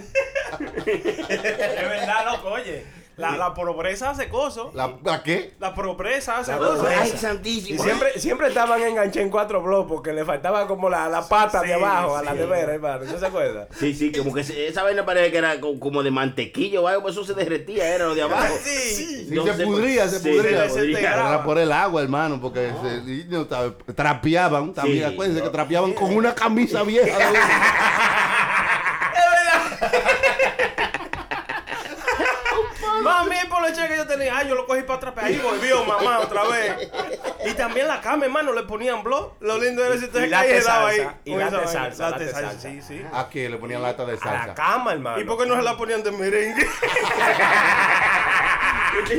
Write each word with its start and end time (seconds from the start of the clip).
Es 0.86 1.88
verdad, 1.88 2.24
loco, 2.32 2.48
oye. 2.50 2.84
La, 3.18 3.36
la 3.36 3.52
pobreza 3.52 4.10
hace 4.10 4.28
cosas. 4.28 4.66
¿La, 4.74 4.94
¿La 5.04 5.22
qué? 5.22 5.54
La 5.58 5.74
pobreza 5.74 6.38
hace 6.38 6.52
La 6.52 6.58
cosas. 6.58 6.78
pobreza. 6.78 7.02
Ay, 7.02 7.10
Y 7.14 7.18
santísimo. 7.18 7.82
siempre, 7.82 8.18
siempre 8.20 8.48
estaban 8.48 8.80
enganchados 8.80 9.16
en 9.24 9.30
cuatro 9.30 9.60
bloques 9.60 9.88
porque 9.88 10.12
le 10.12 10.24
faltaba 10.24 10.66
como 10.68 10.88
la, 10.88 11.08
la 11.08 11.28
pata 11.28 11.60
Sí, 11.62 11.66
de 11.68 11.74
abajo 11.74 12.16
a 12.16 12.22
la 12.22 12.32
sí. 12.32 12.38
nevera, 12.38 12.74
hermano. 12.74 13.04
¿No 13.04 13.18
se 13.18 13.26
acuerda? 13.26 13.66
Sí, 13.78 13.92
sí, 13.94 14.12
como 14.12 14.32
que 14.32 14.40
esa 14.42 14.82
vaina 14.84 15.04
parece 15.04 15.30
que 15.32 15.38
era 15.38 15.60
co- 15.60 15.78
como 15.80 16.02
de 16.02 16.10
mantequilla 16.12 16.80
o 16.80 16.86
algo, 16.88 17.02
pues 17.02 17.14
eso 17.16 17.24
se 17.24 17.34
derretía, 17.34 17.92
era 17.94 18.04
lo 18.06 18.14
de 18.14 18.22
abajo. 18.22 18.54
Sí. 18.64 19.26
Sí, 19.28 19.28
No 19.30 19.44
se 19.46 19.64
pudría, 19.64 20.08
se 20.08 20.20
sí, 20.20 20.30
pudría. 20.30 20.68
se. 20.70 20.90
Era 20.90 21.42
por 21.44 21.58
el 21.58 21.72
agua, 21.72 22.02
hermano, 22.02 22.40
porque 22.40 22.70
se- 22.82 23.10
y 23.12 23.26
no, 23.28 23.46
trapeaban 23.94 24.72
también. 24.72 25.08
Sí. 25.08 25.12
Acuérdense 25.14 25.42
que 25.42 25.50
trapeaban 25.50 25.92
con 25.92 26.14
una 26.16 26.34
camisa 26.34 26.82
vieja. 26.84 27.18
uno. 33.22 33.30
Mami, 33.30 33.48
por 33.48 33.64
el 33.66 33.74
cheque 33.74 33.88
que 33.88 33.96
yo 33.96 34.06
tenía, 34.06 34.36
ay, 34.38 34.48
yo 34.48 34.54
lo 34.54 34.66
cogí 34.66 34.82
para 34.82 34.96
atrás, 35.10 35.14
ahí 35.18 35.38
volvió 35.42 35.84
mamá 35.84 36.20
otra 36.20 36.44
vez. 36.44 36.90
Y 37.46 37.52
también 37.54 37.86
la 37.88 38.00
cama, 38.00 38.24
hermano, 38.26 38.52
le 38.52 38.62
ponían 38.64 39.02
blog. 39.02 39.34
Lo 39.40 39.58
lindo 39.58 39.84
era 39.84 39.96
si 39.98 40.04
usted 40.04 40.30
caía 40.30 40.58
y 40.58 40.62
daba 40.62 40.88
ahí. 40.88 40.96
salsa, 40.98 41.14
y 41.24 41.34
lata 41.36 41.60
de 41.60 41.66
salsa, 41.68 42.10
Lata 42.10 42.18
de 42.24 42.30
salsa, 42.30 42.50
salsa. 42.52 42.68
sí, 42.70 42.82
sí. 42.82 43.02
Aquí 43.12 43.48
le 43.48 43.56
ponían 43.56 43.82
lata 43.82 44.04
de 44.04 44.12
A 44.12 44.14
la 44.16 44.20
salsa. 44.20 44.54
cama, 44.54 44.92
hermano. 44.92 45.20
¿Y 45.20 45.24
por 45.24 45.38
qué 45.38 45.46
no 45.46 45.56
se 45.56 45.62
la 45.62 45.76
ponían 45.76 46.02
de 46.02 46.10
merengue? 46.12 46.66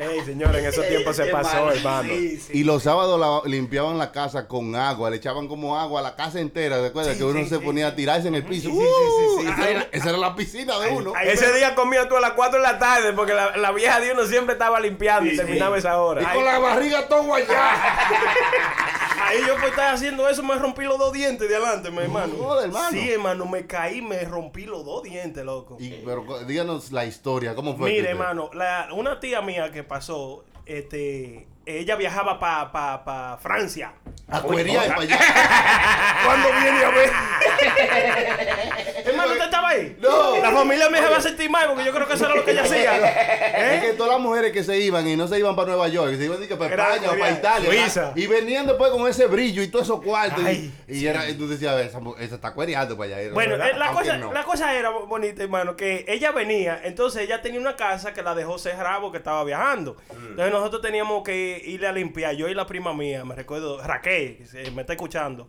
Ey, 0.00 0.20
señor, 0.24 0.54
en 0.56 0.64
esos 0.66 0.86
tiempos 0.86 1.16
se 1.16 1.24
pasó, 1.32 1.70
hermano. 1.72 2.12
Y 2.52 2.64
los 2.64 2.82
sábados 2.82 3.18
la- 3.18 3.48
limpiaban 3.50 3.98
la 3.98 4.12
casa 4.12 4.46
con 4.46 4.74
agua, 4.76 5.10
le 5.10 5.16
echaban 5.16 5.48
como 5.48 5.78
agua 5.78 6.00
a 6.00 6.02
la 6.02 6.16
casa 6.16 6.40
entera. 6.40 6.80
¿Recuerdas 6.80 7.16
que 7.16 7.24
uno 7.24 7.46
se 7.46 7.58
ponía 7.58 7.88
a 7.88 7.94
tirarse 7.96 8.28
en 8.28 8.34
el 8.36 8.44
piso? 8.44 8.70
¡Uh! 8.70 9.42
esa, 9.42 9.68
era, 9.70 9.88
esa 9.92 10.08
era 10.10 10.18
la 10.18 10.34
piscina 10.36 10.78
de 10.78 10.88
uno. 10.90 11.12
Ese 11.22 11.52
día 11.54 11.74
comía 11.74 12.08
tú 12.08 12.16
a 12.16 12.20
las 12.20 12.32
4 12.32 12.58
de 12.58 12.62
la 12.62 12.78
tarde 12.78 13.12
porque 13.12 13.34
la, 13.34 13.56
la 13.56 13.72
vieja 13.72 14.00
de 14.00 14.12
uno 14.12 14.24
siempre 14.26 14.52
estaba 14.54 14.78
limpiando 14.80 15.30
y 15.30 15.36
terminaba 15.36 15.76
esa 15.78 15.92
Y 15.92 15.96
hora. 15.96 16.32
con 16.32 16.44
la 16.44 16.58
barriga 16.58 17.08
todo 17.08 17.34
allá. 17.34 17.72
Ahí 19.28 19.38
yo 19.46 19.54
por 19.56 19.68
estar 19.68 19.94
haciendo 19.94 20.26
eso 20.28 20.42
me 20.42 20.54
rompí 20.54 20.84
los 20.84 20.98
dos 20.98 21.12
dientes 21.12 21.48
de 21.48 21.56
adelante, 21.56 21.90
mi 21.90 21.98
hermano. 21.98 22.34
Joder, 22.38 22.66
hermano. 22.68 22.90
Sí, 22.90 23.10
hermano, 23.10 23.44
me 23.46 23.66
caí, 23.66 24.00
me 24.00 24.20
rompí 24.24 24.64
los 24.64 24.84
dos 24.84 25.02
dientes, 25.02 25.44
loco. 25.44 25.76
Y, 25.78 25.90
pero 26.04 26.24
díganos 26.46 26.90
la 26.92 27.04
historia, 27.04 27.54
¿cómo 27.54 27.76
fue? 27.76 27.90
Mire, 27.90 28.10
hermano, 28.10 28.48
la- 28.54 28.88
una 28.94 29.20
tía 29.20 29.42
mía 29.42 29.70
que 29.70 29.84
pasó, 29.84 30.44
este, 30.66 31.46
ella 31.68 31.96
viajaba 31.96 32.38
para 32.40 32.72
pa, 32.72 33.04
pa 33.04 33.38
Francia. 33.42 33.92
A 34.30 34.40
cuería 34.42 34.84
y 34.84 34.88
para 34.88 35.02
allá. 35.02 35.18
¿Cuándo 36.24 36.48
viene 36.60 36.84
a 36.84 36.90
ver? 36.90 37.10
hermano, 39.06 39.32
¿usted 39.32 39.44
estaba 39.44 39.68
ahí? 39.68 39.96
No. 40.00 40.36
La 40.38 40.50
familia 40.50 40.90
mía 40.90 41.02
se 41.02 41.08
va 41.08 41.16
a 41.16 41.20
sentir 41.20 41.50
mal 41.50 41.68
porque 41.68 41.84
yo 41.84 41.92
creo 41.92 42.06
que 42.06 42.14
eso 42.14 42.26
era 42.26 42.34
lo 42.34 42.44
que 42.44 42.50
ella 42.52 42.62
hacía. 42.62 42.98
Es 43.58 43.82
¿Eh? 43.82 43.86
que 43.86 43.92
todas 43.94 44.12
las 44.12 44.20
mujeres 44.20 44.52
que 44.52 44.62
se 44.62 44.78
iban 44.78 45.06
y 45.08 45.16
no 45.16 45.26
se 45.26 45.38
iban 45.38 45.56
para 45.56 45.68
Nueva 45.68 45.88
York, 45.88 46.14
se 46.16 46.24
iban 46.24 46.38
que 46.46 46.56
para 46.56 46.74
Era 46.74 46.94
España 46.94 47.12
o 47.12 47.18
para 47.18 47.30
Italia. 47.32 48.12
Y 48.14 48.26
venían 48.26 48.66
después 48.66 48.90
con 48.92 49.08
ese 49.08 49.26
brillo 49.26 49.62
y 49.62 49.68
todos 49.68 49.86
esos 49.86 50.02
cuartos. 50.02 50.44
Ay, 50.44 50.72
y 50.86 50.98
y 50.98 51.06
era, 51.06 51.28
y 51.28 51.34
tú 51.34 51.48
decías, 51.48 51.80
esa, 51.80 51.98
mu- 52.00 52.14
esa 52.18 52.36
está 52.36 52.52
cuereando 52.52 52.96
para 52.96 53.16
allá. 53.16 53.32
Bueno, 53.32 53.52
¿verdad? 53.52 53.70
eh, 53.70 53.78
la, 53.78 53.92
cosa, 53.92 54.16
no. 54.18 54.32
la 54.32 54.44
cosa 54.44 54.74
era 54.74 54.90
bonita, 54.90 55.42
hermano, 55.42 55.76
que 55.76 56.04
ella 56.08 56.30
venía, 56.32 56.80
entonces 56.84 57.22
ella 57.22 57.40
tenía 57.42 57.60
una 57.60 57.76
casa 57.76 58.12
que 58.12 58.22
la 58.22 58.34
dejó 58.34 58.58
cerrada 58.58 59.00
porque 59.00 59.18
estaba 59.18 59.42
viajando. 59.44 59.96
Entonces 60.10 60.52
nosotros 60.52 60.82
teníamos 60.82 61.22
que 61.24 61.57
irle 61.64 61.86
a 61.86 61.92
limpiar, 61.92 62.34
yo 62.34 62.48
y 62.48 62.54
la 62.54 62.66
prima 62.66 62.94
mía, 62.94 63.24
me 63.24 63.34
recuerdo, 63.34 63.82
Raquel, 63.82 64.38
me 64.74 64.82
está 64.82 64.92
escuchando. 64.92 65.48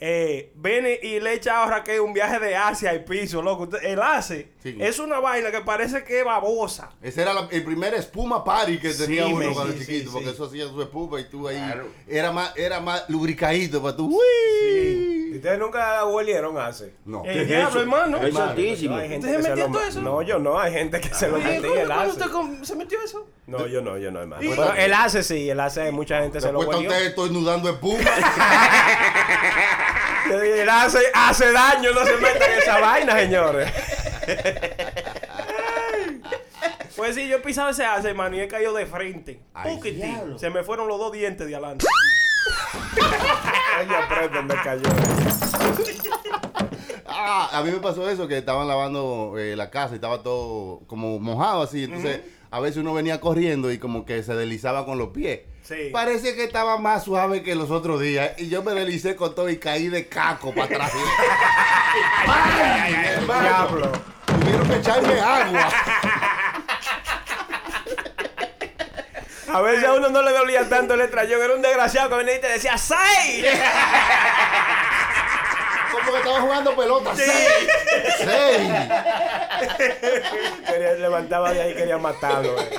Eh, 0.00 0.52
viene 0.56 0.98
y 1.02 1.20
le 1.20 1.34
echa 1.34 1.62
a 1.62 1.66
Raquel 1.66 2.00
un 2.00 2.12
viaje 2.12 2.38
de 2.38 2.54
Asia 2.56 2.90
al 2.90 3.04
piso, 3.04 3.40
loco. 3.42 3.64
Usted- 3.64 3.82
El 3.84 4.00
ACE 4.02 4.48
Sí. 4.62 4.76
es 4.80 4.98
una 4.98 5.18
vaina 5.20 5.50
que 5.50 5.60
parece 5.60 6.04
que 6.04 6.20
es 6.20 6.24
babosa. 6.24 6.90
Ese 7.02 7.22
era 7.22 7.32
la- 7.34 7.48
el 7.50 7.64
primer 7.64 7.94
espuma 7.94 8.42
party 8.44 8.78
que 8.78 8.92
tenía 8.94 9.26
Sí, 9.26 9.32
uno 9.32 9.46
me- 9.48 9.54
cuando 9.54 9.72
sí, 9.74 9.80
chiquito, 9.80 10.04
sí, 10.04 10.08
porque 10.12 10.28
sí. 10.28 10.34
eso 10.34 10.44
hacía 10.44 10.66
su 10.68 10.82
espuma 10.82 11.20
y 11.20 11.24
tú 11.28 11.48
ahí. 11.48 11.56
Claro. 11.56 11.86
Era 12.08 12.32
más, 12.32 12.52
era 12.56 12.80
más 12.80 13.04
lubricadito 13.08 13.82
para 13.82 13.96
tú. 13.96 14.06
¡Uy! 14.16 15.20
¿Y 15.34 15.36
¿Ustedes 15.38 15.58
nunca 15.58 16.04
huelieron 16.06 16.56
hace? 16.58 16.94
No. 17.04 17.22
Eh, 17.24 17.32
¿Qué 17.32 17.42
es 17.42 17.48
diablo, 17.48 17.68
eso? 17.70 17.80
hermano. 17.80 18.16
Es 18.22 18.34
santísimo. 18.34 18.94
Hay 18.96 19.08
gente 19.08 19.26
¿Usted 19.26 19.36
que 19.38 19.42
se 19.42 19.48
metió 19.50 19.66
todo 19.72 19.82
eso? 19.82 20.00
No, 20.02 20.22
yo 20.22 20.38
no. 20.38 20.58
Hay 20.60 20.72
gente 20.72 21.00
que 21.00 21.12
se 21.12 21.26
lo 21.28 21.38
¿cómo- 21.38 21.48
el 21.48 22.08
usted 22.10 22.30
com- 22.30 22.64
se 22.64 22.76
metió 22.76 23.02
eso? 23.02 23.26
No, 23.46 23.66
yo 23.66 23.82
no, 23.82 23.98
yo 23.98 24.10
no, 24.12 24.20
hermano. 24.20 24.42
El 24.76 24.94
hace 24.94 25.22
sí, 25.24 25.50
el 25.50 25.58
hace 25.60 25.90
mucha 25.90 26.20
gente 26.22 26.40
se 26.40 26.52
lo 26.52 26.58
Después 26.60 26.78
huelió. 26.78 26.90
usted 26.92 27.06
estornudando 27.06 27.68
espuma. 27.70 27.98
Hace, 30.70 30.98
hace 31.14 31.52
daño, 31.52 31.92
no 31.92 32.04
se 32.04 32.16
metan 32.16 32.50
en 32.50 32.58
esa 32.58 32.80
vaina, 32.80 33.18
señores. 33.18 33.72
Pues 36.96 37.14
sí, 37.14 37.26
yo 37.28 37.36
he 37.36 37.40
pisado 37.40 37.70
ese 37.70 37.84
ACE, 37.84 38.08
hermano, 38.10 38.36
y 38.36 38.40
he 38.40 38.48
caído 38.48 38.72
de 38.72 38.86
frente. 38.86 39.42
Ay, 39.52 39.80
diablo. 39.80 40.38
Se 40.38 40.50
me 40.50 40.62
fueron 40.62 40.88
los 40.88 40.98
dos 40.98 41.12
dientes 41.12 41.46
de 41.46 41.54
adelante. 41.54 41.86
Ella 43.80 44.04
aprende 44.04 44.36
donde 44.36 44.54
cayó. 44.62 44.82
Ah, 47.06 47.48
a 47.52 47.62
mí 47.62 47.70
me 47.70 47.78
pasó 47.78 48.08
eso, 48.08 48.28
que 48.28 48.38
estaban 48.38 48.68
lavando 48.68 49.34
eh, 49.38 49.56
la 49.56 49.70
casa 49.70 49.94
y 49.94 49.96
estaba 49.96 50.22
todo 50.22 50.80
como 50.86 51.18
mojado 51.18 51.62
así. 51.62 51.84
Entonces, 51.84 52.20
a 52.54 52.60
veces 52.60 52.76
uno 52.76 52.94
venía 52.94 53.20
corriendo 53.20 53.72
y 53.72 53.78
como 53.78 54.06
que 54.06 54.22
se 54.22 54.32
deslizaba 54.36 54.86
con 54.86 54.96
los 54.96 55.08
pies. 55.08 55.40
Sí. 55.64 55.90
Parece 55.92 56.36
que 56.36 56.44
estaba 56.44 56.78
más 56.78 57.02
suave 57.02 57.42
que 57.42 57.56
los 57.56 57.72
otros 57.72 58.00
días. 58.00 58.30
Y 58.38 58.48
yo 58.48 58.62
me 58.62 58.74
deslicé 58.74 59.16
con 59.16 59.34
todo 59.34 59.50
y 59.50 59.58
caí 59.58 59.88
de 59.88 60.06
caco 60.06 60.54
para 60.54 60.66
atrás. 60.66 60.92
¡Ay! 62.28 62.94
Diablo. 63.26 63.90
Tuvieron 64.26 64.68
que 64.68 64.76
echarme 64.76 65.18
agua. 65.18 65.68
A 69.52 69.60
veces 69.60 69.84
a 69.84 69.94
uno 69.94 70.10
no 70.10 70.22
le 70.22 70.30
dolía 70.30 70.68
tanto 70.68 70.94
el 70.94 71.00
estrellón. 71.00 71.42
Era 71.42 71.56
un 71.56 71.62
desgraciado 71.62 72.10
que 72.10 72.16
venía 72.18 72.36
y 72.36 72.40
te 72.40 72.50
decía 72.50 72.78
¡Sai! 72.78 73.42
Como 75.90 76.12
que 76.12 76.18
estaba 76.18 76.40
jugando 76.40 76.76
pelota. 76.76 77.16
¡Seis! 77.16 77.68
¡Seis! 78.18 78.70
Quería, 80.66 80.92
levantaba 80.94 81.52
de 81.52 81.62
ahí 81.62 81.72
y 81.72 81.74
quería 81.74 81.98
matarlo. 81.98 82.58
eh. 82.60 82.70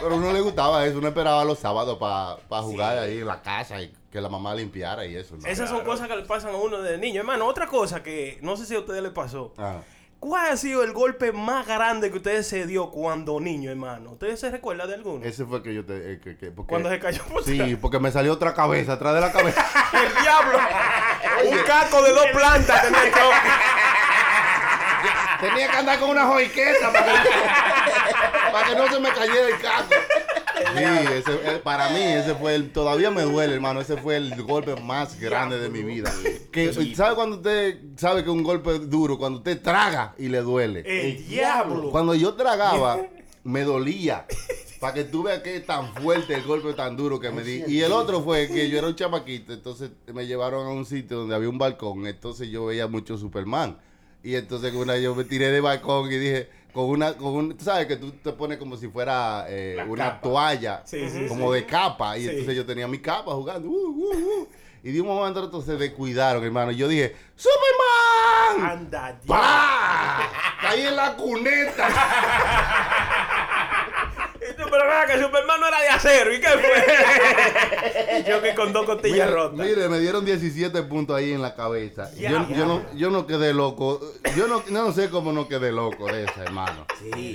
Pero 0.00 0.10
a 0.12 0.14
uno 0.16 0.32
le 0.32 0.40
gustaba 0.40 0.84
eso. 0.86 0.98
Uno 0.98 1.08
esperaba 1.08 1.44
los 1.44 1.58
sábados 1.58 1.98
para 1.98 2.62
jugar 2.62 2.98
ahí 2.98 3.18
en 3.18 3.26
la 3.26 3.40
casa 3.42 3.80
y 3.80 3.92
que 4.10 4.20
la 4.20 4.28
mamá 4.28 4.54
limpiara 4.54 5.04
y 5.06 5.16
eso. 5.16 5.36
¿no? 5.36 5.46
Esas 5.46 5.68
son 5.70 5.84
cosas 5.84 6.08
que 6.08 6.16
le 6.16 6.22
pasan 6.24 6.54
a 6.54 6.58
uno 6.58 6.82
de 6.82 6.98
niño. 6.98 7.20
Hermano, 7.20 7.46
otra 7.46 7.66
cosa 7.66 8.02
que 8.02 8.38
no 8.42 8.56
sé 8.56 8.66
si 8.66 8.74
a 8.74 8.80
ustedes 8.80 9.02
les 9.02 9.12
pasó. 9.12 9.52
Ah. 9.58 9.80
¿Cuál 10.22 10.52
ha 10.52 10.56
sido 10.56 10.84
el 10.84 10.92
golpe 10.92 11.32
más 11.32 11.66
grande 11.66 12.08
que 12.12 12.18
ustedes 12.18 12.46
se 12.46 12.64
dio 12.64 12.92
cuando 12.92 13.40
niño, 13.40 13.72
hermano? 13.72 14.12
¿Ustedes 14.12 14.38
se 14.38 14.52
recuerdan 14.52 14.86
de 14.86 14.94
alguno? 14.94 15.24
Ese 15.24 15.44
fue 15.44 15.64
que 15.64 15.74
yo 15.74 15.84
te. 15.84 16.12
eh, 16.12 16.20
que- 16.22 16.36
que- 16.38 16.52
porque- 16.52 16.70
Cuando 16.70 16.90
se 16.90 17.00
cayó 17.00 17.24
por 17.24 17.42
Sí, 17.42 17.60
atrás. 17.60 17.78
porque 17.80 17.98
me 17.98 18.12
salió 18.12 18.32
otra 18.32 18.54
cabeza 18.54 18.92
atrás 18.92 19.14
de 19.14 19.20
la 19.20 19.32
cabeza. 19.32 19.66
¡El 19.92 20.22
diablo! 20.22 20.58
Un 21.50 21.58
caco 21.64 22.02
de 22.04 22.12
dos 22.12 22.26
plantas 22.32 22.82
tenía 22.82 23.02
el 23.02 23.10
choque. 23.12 23.50
Tenía 25.40 25.68
que 25.72 25.76
andar 25.76 25.98
con 25.98 26.10
una 26.10 26.24
joiqueta 26.26 26.92
para 26.92 27.22
que, 27.24 27.28
para 28.52 28.68
que 28.68 28.74
no 28.76 28.88
se 28.88 29.00
me 29.00 29.08
cayera 29.12 29.48
el 29.48 29.58
caco. 29.58 29.88
Sí, 30.76 30.84
ese, 31.14 31.32
eh, 31.32 31.60
para 31.62 31.90
mí 31.90 32.00
ese 32.00 32.34
fue 32.34 32.54
el, 32.54 32.72
todavía 32.72 33.10
me 33.10 33.22
duele, 33.22 33.54
hermano, 33.54 33.80
ese 33.80 33.96
fue 33.96 34.16
el 34.16 34.42
golpe 34.42 34.74
más 34.80 35.18
grande 35.18 35.58
de 35.58 35.68
mi 35.68 35.82
vida. 35.82 36.12
Que, 36.50 36.72
¿Sabe 36.94 37.14
cuando 37.14 37.36
usted 37.36 37.78
sabe 37.96 38.24
que 38.24 38.30
un 38.30 38.42
golpe 38.42 38.76
es 38.76 38.90
duro? 38.90 39.18
Cuando 39.18 39.38
usted 39.38 39.60
traga 39.60 40.14
y 40.18 40.28
le 40.28 40.40
duele. 40.40 40.82
¡El 40.86 41.26
diablo! 41.26 41.90
Cuando 41.90 42.14
yo 42.14 42.34
tragaba, 42.34 43.00
me 43.44 43.62
dolía. 43.62 44.26
Para 44.80 44.94
que 44.94 45.04
tú 45.04 45.22
veas 45.22 45.42
que 45.42 45.54
es 45.54 45.64
tan 45.64 45.94
fuerte 45.94 46.34
el 46.34 46.42
golpe 46.42 46.72
tan 46.72 46.96
duro 46.96 47.20
que 47.20 47.30
me 47.30 47.44
di. 47.44 47.62
Y 47.68 47.82
el 47.82 47.92
otro 47.92 48.20
fue 48.20 48.48
que 48.48 48.68
yo 48.68 48.78
era 48.78 48.88
un 48.88 48.96
chamaquito, 48.96 49.52
entonces 49.52 49.90
me 50.12 50.26
llevaron 50.26 50.66
a 50.66 50.70
un 50.70 50.84
sitio 50.84 51.18
donde 51.18 51.36
había 51.36 51.48
un 51.48 51.58
balcón, 51.58 52.04
entonces 52.08 52.48
yo 52.48 52.66
veía 52.66 52.88
mucho 52.88 53.16
Superman. 53.16 53.78
Y 54.24 54.34
entonces 54.34 54.74
una 54.74 54.96
yo 54.98 55.14
me 55.14 55.22
tiré 55.22 55.52
de 55.52 55.60
balcón 55.60 56.10
y 56.10 56.16
dije, 56.16 56.48
con 56.72 56.84
una, 56.86 57.12
con 57.14 57.34
un, 57.34 57.56
tú 57.56 57.64
sabes 57.64 57.86
que 57.86 57.96
tú 57.96 58.10
te 58.12 58.32
pones 58.32 58.58
como 58.58 58.76
si 58.76 58.88
fuera 58.88 59.44
eh, 59.48 59.76
una 59.88 60.20
toalla, 60.20 60.82
Sí, 60.84 61.08
sí, 61.08 61.26
como 61.28 61.52
de 61.52 61.64
capa. 61.66 62.16
Y 62.18 62.26
entonces 62.28 62.56
yo 62.56 62.64
tenía 62.66 62.88
mi 62.88 62.98
capa 62.98 63.32
jugando. 63.32 63.68
uh, 63.68 63.72
uh, 63.72 64.40
uh. 64.40 64.48
Y 64.84 64.90
de 64.90 65.00
un 65.00 65.06
momento 65.06 65.38
a 65.38 65.44
otro 65.44 65.62
se 65.62 65.76
descuidaron, 65.76 66.42
hermano. 66.42 66.72
Y 66.72 66.76
yo 66.76 66.88
dije, 66.88 67.14
¡Superman! 67.36 68.70
Anda, 68.72 69.12
diablo. 69.22 69.26
¡Pah! 69.28 70.28
Caí 70.60 70.80
en 70.86 70.96
la 70.96 71.14
cuneta. 71.16 71.88
Pero 74.72 74.86
nada, 74.88 75.06
que 75.06 75.20
Superman 75.22 75.60
no 75.60 75.68
era 75.68 75.80
de 75.80 75.88
acero. 75.88 76.34
¿Y 76.34 76.40
qué 76.40 76.48
fue? 76.48 78.20
Y 78.20 78.28
yo 78.28 78.42
que 78.42 78.54
con 78.54 78.72
dos 78.72 78.84
costillas 78.86 79.28
Mire, 79.28 79.30
rotas. 79.30 79.58
mire, 79.66 79.88
me 79.88 79.98
dieron 80.00 80.24
17 80.24 80.82
puntos 80.84 81.16
ahí 81.16 81.32
en 81.32 81.40
la 81.42 81.54
cabeza. 81.54 82.10
Yo, 82.14 82.20
Ya. 82.20 82.48
yo 82.50 82.66
no, 82.66 82.82
yo 82.94 83.10
no 83.10 83.26
quedé 83.26 83.52
loco. 83.54 84.00
Yo 84.36 84.46
no, 84.48 84.62
no 84.70 84.92
sé 84.92 85.10
cómo 85.10 85.32
no 85.32 85.48
quedé 85.48 85.72
loco 85.72 86.06
de 86.06 86.24
esa, 86.24 86.42
hermano. 86.42 86.86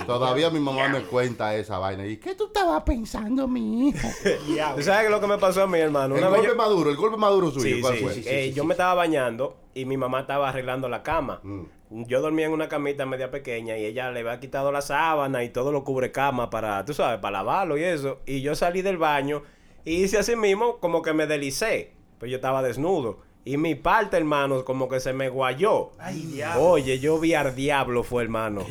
Todavía 0.05 0.49
mi 0.49 0.59
mamá 0.59 0.87
me 0.89 1.01
cuenta 1.03 1.55
esa 1.55 1.77
vaina. 1.77 2.05
¿Y 2.05 2.17
qué 2.17 2.35
tú 2.35 2.47
estabas 2.47 2.83
pensando, 2.83 3.47
mi 3.47 3.89
hijo? 3.89 4.07
¿Tú 4.75 4.81
sabes 4.83 5.09
lo 5.09 5.19
que 5.21 5.27
me 5.27 5.37
pasó 5.37 5.63
a 5.63 5.67
mi 5.67 5.79
hermano? 5.79 6.15
El 6.15 6.21
Una 6.21 6.29
vez 6.29 6.37
golpe 6.41 6.51
yo- 6.53 6.57
maduro, 6.57 6.89
el 6.89 6.95
golpe 6.97 7.17
maduro 7.17 7.51
suyo, 7.51 7.75
Sí, 7.75 7.81
¿cuál 7.81 7.97
sí, 7.97 8.03
fue? 8.03 8.13
sí, 8.13 8.23
Eh, 8.25 8.53
yo 8.53 8.63
me 8.63 8.73
estaba 8.73 8.93
bañando 8.93 9.57
y 9.73 9.85
mi 9.85 9.97
mamá 9.97 10.21
estaba 10.21 10.49
arreglando 10.49 10.89
la 10.89 11.03
cama. 11.03 11.39
Mm. 11.43 11.63
Yo 11.89 12.21
dormía 12.21 12.47
en 12.47 12.51
una 12.51 12.67
camita 12.67 13.05
media 13.05 13.31
pequeña 13.31 13.77
y 13.77 13.85
ella 13.85 14.11
le 14.11 14.19
había 14.19 14.39
quitado 14.39 14.71
la 14.71 14.81
sábana 14.81 15.43
y 15.43 15.49
todo 15.49 15.71
lo 15.71 15.83
cubre 15.83 16.11
cama 16.11 16.49
para, 16.49 16.83
tú 16.83 16.93
sabes, 16.93 17.19
para 17.19 17.37
lavarlo 17.37 17.77
y 17.77 17.83
eso. 17.83 18.19
Y 18.25 18.41
yo 18.41 18.55
salí 18.55 18.81
del 18.81 18.97
baño 18.97 19.43
y 19.85 20.03
hice 20.03 20.17
así 20.17 20.35
mismo 20.35 20.79
como 20.79 21.01
que 21.01 21.13
me 21.13 21.27
deslicé. 21.27 21.93
Pues 22.19 22.29
yo 22.29 22.37
estaba 22.37 22.61
desnudo. 22.61 23.19
Y 23.45 23.55
mi 23.55 23.75
parte, 23.75 24.17
hermano, 24.17 24.65
como 24.65 24.89
que 24.89 24.99
se 24.99 25.13
me 25.13 25.29
guayó. 25.29 25.91
Ay, 25.99 26.23
diablo. 26.23 26.63
Oye, 26.63 26.99
yo 26.99 27.17
vi 27.17 27.33
al 27.33 27.55
diablo, 27.55 28.03
fue 28.03 28.23
hermano. 28.23 28.65